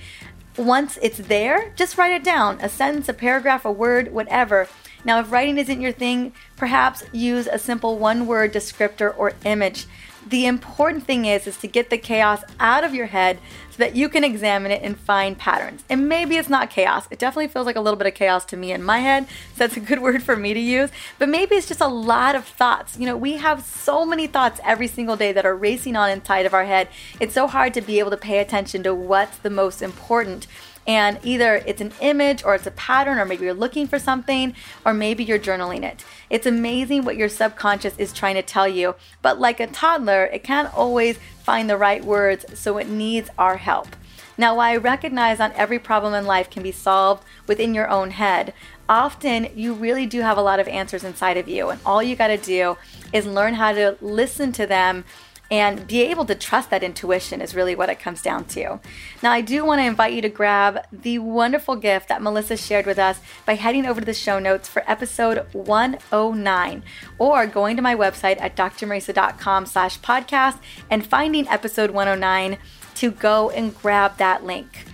Once 0.55 0.97
it's 1.01 1.17
there, 1.17 1.73
just 1.75 1.97
write 1.97 2.13
it 2.13 2.23
down. 2.23 2.57
A 2.61 2.69
sentence, 2.69 3.09
a 3.09 3.13
paragraph, 3.13 3.65
a 3.65 3.71
word, 3.73 4.13
whatever. 4.13 4.69
Now, 5.03 5.19
if 5.19 5.33
writing 5.33 5.57
isn't 5.57 5.81
your 5.81 5.91
thing, 5.91 6.31
perhaps 6.55 7.03
use 7.11 7.45
a 7.47 7.59
simple 7.59 7.97
one 7.97 8.25
word 8.25 8.53
descriptor 8.53 9.13
or 9.17 9.33
image 9.43 9.85
the 10.27 10.45
important 10.45 11.05
thing 11.05 11.25
is 11.25 11.47
is 11.47 11.57
to 11.57 11.67
get 11.67 11.89
the 11.89 11.97
chaos 11.97 12.43
out 12.59 12.83
of 12.83 12.93
your 12.93 13.07
head 13.07 13.39
that 13.81 13.95
you 13.95 14.09
can 14.09 14.23
examine 14.23 14.71
it 14.71 14.81
and 14.83 14.97
find 14.97 15.37
patterns. 15.37 15.83
And 15.89 16.07
maybe 16.07 16.37
it's 16.37 16.49
not 16.49 16.69
chaos. 16.69 17.07
It 17.09 17.19
definitely 17.19 17.47
feels 17.47 17.65
like 17.65 17.75
a 17.75 17.81
little 17.81 17.97
bit 17.97 18.07
of 18.07 18.13
chaos 18.13 18.45
to 18.45 18.57
me 18.57 18.71
in 18.71 18.83
my 18.83 18.99
head. 18.99 19.27
So 19.27 19.55
that's 19.57 19.77
a 19.77 19.79
good 19.79 20.01
word 20.01 20.23
for 20.23 20.35
me 20.35 20.53
to 20.53 20.59
use. 20.59 20.89
But 21.19 21.29
maybe 21.29 21.55
it's 21.55 21.67
just 21.67 21.81
a 21.81 21.87
lot 21.87 22.35
of 22.35 22.45
thoughts. 22.45 22.97
You 22.97 23.05
know, 23.05 23.17
we 23.17 23.33
have 23.33 23.63
so 23.63 24.05
many 24.05 24.27
thoughts 24.27 24.59
every 24.63 24.87
single 24.87 25.15
day 25.15 25.31
that 25.33 25.45
are 25.45 25.55
racing 25.55 25.95
on 25.95 26.09
inside 26.09 26.45
of 26.45 26.53
our 26.53 26.65
head. 26.65 26.89
It's 27.19 27.33
so 27.33 27.47
hard 27.47 27.73
to 27.73 27.81
be 27.81 27.99
able 27.99 28.11
to 28.11 28.17
pay 28.17 28.39
attention 28.39 28.83
to 28.83 28.93
what's 28.93 29.37
the 29.37 29.49
most 29.49 29.81
important 29.81 30.47
and 30.87 31.19
either 31.23 31.55
it's 31.65 31.81
an 31.81 31.93
image 32.01 32.43
or 32.43 32.55
it's 32.55 32.67
a 32.67 32.71
pattern 32.71 33.19
or 33.19 33.25
maybe 33.25 33.45
you're 33.45 33.53
looking 33.53 33.87
for 33.87 33.99
something 33.99 34.55
or 34.85 34.93
maybe 34.93 35.23
you're 35.23 35.39
journaling 35.39 35.83
it. 35.83 36.03
It's 36.29 36.45
amazing 36.45 37.05
what 37.05 37.17
your 37.17 37.29
subconscious 37.29 37.97
is 37.97 38.13
trying 38.13 38.35
to 38.35 38.41
tell 38.41 38.67
you, 38.67 38.95
but 39.21 39.39
like 39.39 39.59
a 39.59 39.67
toddler, 39.67 40.25
it 40.25 40.43
can't 40.43 40.73
always 40.75 41.19
find 41.43 41.69
the 41.69 41.77
right 41.77 42.03
words, 42.03 42.45
so 42.59 42.77
it 42.77 42.87
needs 42.87 43.29
our 43.37 43.57
help. 43.57 43.95
Now, 44.37 44.55
while 44.55 44.73
I 44.73 44.77
recognize 44.77 45.39
not 45.39 45.53
every 45.55 45.77
problem 45.77 46.13
in 46.13 46.25
life 46.25 46.49
can 46.49 46.63
be 46.63 46.71
solved 46.71 47.23
within 47.47 47.75
your 47.75 47.89
own 47.89 48.11
head, 48.11 48.53
often 48.87 49.49
you 49.55 49.73
really 49.73 50.05
do 50.05 50.21
have 50.21 50.37
a 50.37 50.41
lot 50.41 50.59
of 50.59 50.67
answers 50.67 51.03
inside 51.03 51.37
of 51.37 51.47
you, 51.47 51.69
and 51.69 51.79
all 51.85 52.01
you 52.01 52.15
got 52.15 52.29
to 52.29 52.37
do 52.37 52.77
is 53.13 53.25
learn 53.25 53.55
how 53.55 53.71
to 53.73 53.97
listen 54.01 54.51
to 54.53 54.65
them 54.65 55.03
and 55.51 55.85
be 55.85 56.01
able 56.01 56.23
to 56.25 56.33
trust 56.33 56.69
that 56.69 56.81
intuition 56.81 57.41
is 57.41 57.53
really 57.53 57.75
what 57.75 57.89
it 57.89 57.99
comes 57.99 58.21
down 58.21 58.45
to. 58.45 58.79
Now, 59.21 59.31
I 59.31 59.41
do 59.41 59.65
want 59.65 59.81
to 59.81 59.85
invite 59.85 60.13
you 60.13 60.21
to 60.21 60.29
grab 60.29 60.79
the 60.93 61.19
wonderful 61.19 61.75
gift 61.75 62.07
that 62.07 62.21
Melissa 62.21 62.55
shared 62.55 62.85
with 62.85 62.97
us 62.97 63.19
by 63.45 63.55
heading 63.55 63.85
over 63.85 63.99
to 63.99 64.05
the 64.05 64.13
show 64.13 64.39
notes 64.39 64.69
for 64.69 64.89
episode 64.89 65.45
109 65.51 66.83
or 67.19 67.45
going 67.45 67.75
to 67.75 67.81
my 67.81 67.93
website 67.93 68.41
at 68.41 68.55
drmariza.com 68.55 69.65
slash 69.65 69.99
podcast 69.99 70.57
and 70.89 71.05
finding 71.05 71.47
episode 71.49 71.91
109 71.91 72.57
to 72.95 73.11
go 73.11 73.49
and 73.49 73.77
grab 73.77 74.17
that 74.17 74.45
link. 74.45 74.85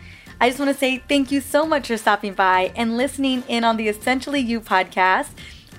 I 0.42 0.50
just 0.50 0.60
want 0.60 0.72
to 0.72 0.78
say 0.78 1.00
thank 1.08 1.32
you 1.32 1.42
so 1.42 1.66
much 1.66 1.88
for 1.88 1.98
stopping 1.98 2.34
by 2.34 2.72
and 2.76 2.98
listening 2.98 3.44
in 3.48 3.64
on 3.64 3.78
the 3.78 3.88
Essentially 3.88 4.40
You 4.40 4.60
podcast. 4.62 5.30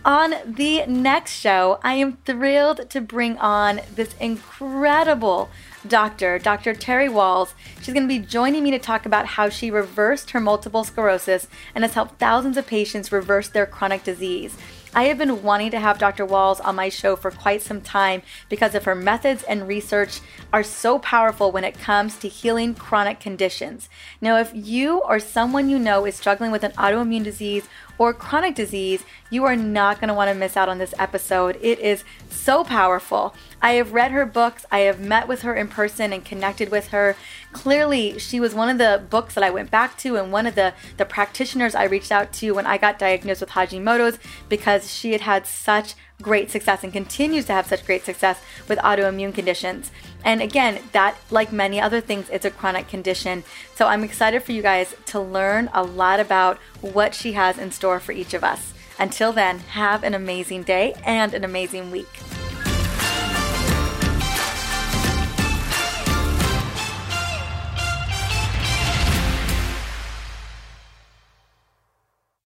On 0.04 0.34
the 0.46 0.86
next 0.86 1.32
show, 1.32 1.80
I 1.82 1.94
am 1.94 2.18
thrilled 2.24 2.88
to 2.90 3.00
bring 3.00 3.36
on 3.38 3.80
this 3.94 4.14
incredible 4.20 5.50
doctor, 5.86 6.38
Dr. 6.38 6.74
Terry 6.74 7.08
Wahls. 7.08 7.52
She's 7.80 7.94
going 7.94 8.08
to 8.08 8.20
be 8.20 8.24
joining 8.24 8.62
me 8.62 8.70
to 8.70 8.78
talk 8.78 9.06
about 9.06 9.26
how 9.26 9.48
she 9.48 9.70
reversed 9.70 10.30
her 10.30 10.40
multiple 10.40 10.84
sclerosis 10.84 11.48
and 11.74 11.82
has 11.82 11.94
helped 11.94 12.18
thousands 12.18 12.56
of 12.56 12.66
patients 12.66 13.10
reverse 13.10 13.48
their 13.48 13.66
chronic 13.66 14.04
disease. 14.04 14.56
I 14.94 15.04
have 15.04 15.18
been 15.18 15.42
wanting 15.42 15.70
to 15.72 15.80
have 15.80 15.98
Dr. 15.98 16.26
Wahls 16.26 16.64
on 16.64 16.76
my 16.76 16.88
show 16.88 17.14
for 17.14 17.30
quite 17.30 17.62
some 17.62 17.80
time 17.80 18.22
because 18.48 18.74
of 18.74 18.84
her 18.84 18.94
methods 18.94 19.42
and 19.42 19.68
research 19.68 20.20
are 20.52 20.62
so 20.62 20.98
powerful 20.98 21.52
when 21.52 21.64
it 21.64 21.78
comes 21.78 22.16
to 22.18 22.28
healing 22.28 22.74
chronic 22.74 23.20
conditions. 23.20 23.88
Now, 24.20 24.38
if 24.38 24.50
you 24.54 25.00
or 25.00 25.20
someone 25.20 25.68
you 25.68 25.78
know 25.78 26.06
is 26.06 26.16
struggling 26.16 26.50
with 26.50 26.64
an 26.64 26.72
autoimmune 26.72 27.22
disease 27.22 27.68
or 27.98 28.14
chronic 28.14 28.54
disease, 28.54 29.04
you 29.30 29.44
are 29.44 29.56
not 29.56 30.00
going 30.00 30.08
to 30.08 30.14
want 30.14 30.30
to 30.30 30.34
miss 30.34 30.56
out 30.56 30.68
on 30.68 30.78
this 30.78 30.94
episode. 30.98 31.58
It 31.60 31.78
is 31.80 32.02
so 32.30 32.64
powerful. 32.64 33.34
I 33.60 33.72
have 33.72 33.92
read 33.92 34.12
her 34.12 34.24
books, 34.24 34.64
I 34.70 34.80
have 34.80 35.00
met 35.00 35.26
with 35.26 35.42
her 35.42 35.54
in 35.54 35.68
person 35.68 36.12
and 36.12 36.24
connected 36.24 36.70
with 36.70 36.88
her. 36.88 37.16
Clearly, 37.52 38.18
she 38.18 38.38
was 38.38 38.54
one 38.54 38.68
of 38.68 38.78
the 38.78 39.02
books 39.10 39.34
that 39.34 39.42
I 39.42 39.50
went 39.50 39.70
back 39.70 39.98
to 39.98 40.16
and 40.16 40.30
one 40.30 40.46
of 40.46 40.54
the, 40.54 40.74
the 40.96 41.04
practitioners 41.04 41.74
I 41.74 41.84
reached 41.84 42.12
out 42.12 42.32
to 42.34 42.52
when 42.52 42.66
I 42.66 42.78
got 42.78 42.98
diagnosed 42.98 43.40
with 43.40 43.50
Hashimoto's 43.50 44.18
because 44.48 44.92
she 44.92 45.12
had 45.12 45.22
had 45.22 45.46
such 45.46 45.94
great 46.20 46.50
success 46.50 46.82
and 46.82 46.92
continues 46.92 47.46
to 47.46 47.52
have 47.52 47.66
such 47.66 47.86
great 47.86 48.04
success 48.04 48.40
with 48.68 48.78
autoimmune 48.80 49.34
conditions. 49.34 49.90
And 50.24 50.42
again, 50.42 50.80
that, 50.92 51.16
like 51.30 51.52
many 51.52 51.80
other 51.80 52.00
things, 52.00 52.28
it's 52.30 52.44
a 52.44 52.50
chronic 52.50 52.88
condition. 52.88 53.44
So 53.74 53.86
I'm 53.86 54.04
excited 54.04 54.42
for 54.42 54.52
you 54.52 54.62
guys 54.62 54.94
to 55.06 55.20
learn 55.20 55.70
a 55.72 55.82
lot 55.82 56.20
about 56.20 56.58
what 56.80 57.14
she 57.14 57.32
has 57.32 57.58
in 57.58 57.70
store 57.70 58.00
for 58.00 58.12
each 58.12 58.34
of 58.34 58.44
us. 58.44 58.72
Until 58.98 59.32
then, 59.32 59.60
have 59.60 60.02
an 60.02 60.14
amazing 60.14 60.64
day 60.64 60.94
and 61.04 61.32
an 61.34 61.44
amazing 61.44 61.92
week. 61.92 62.27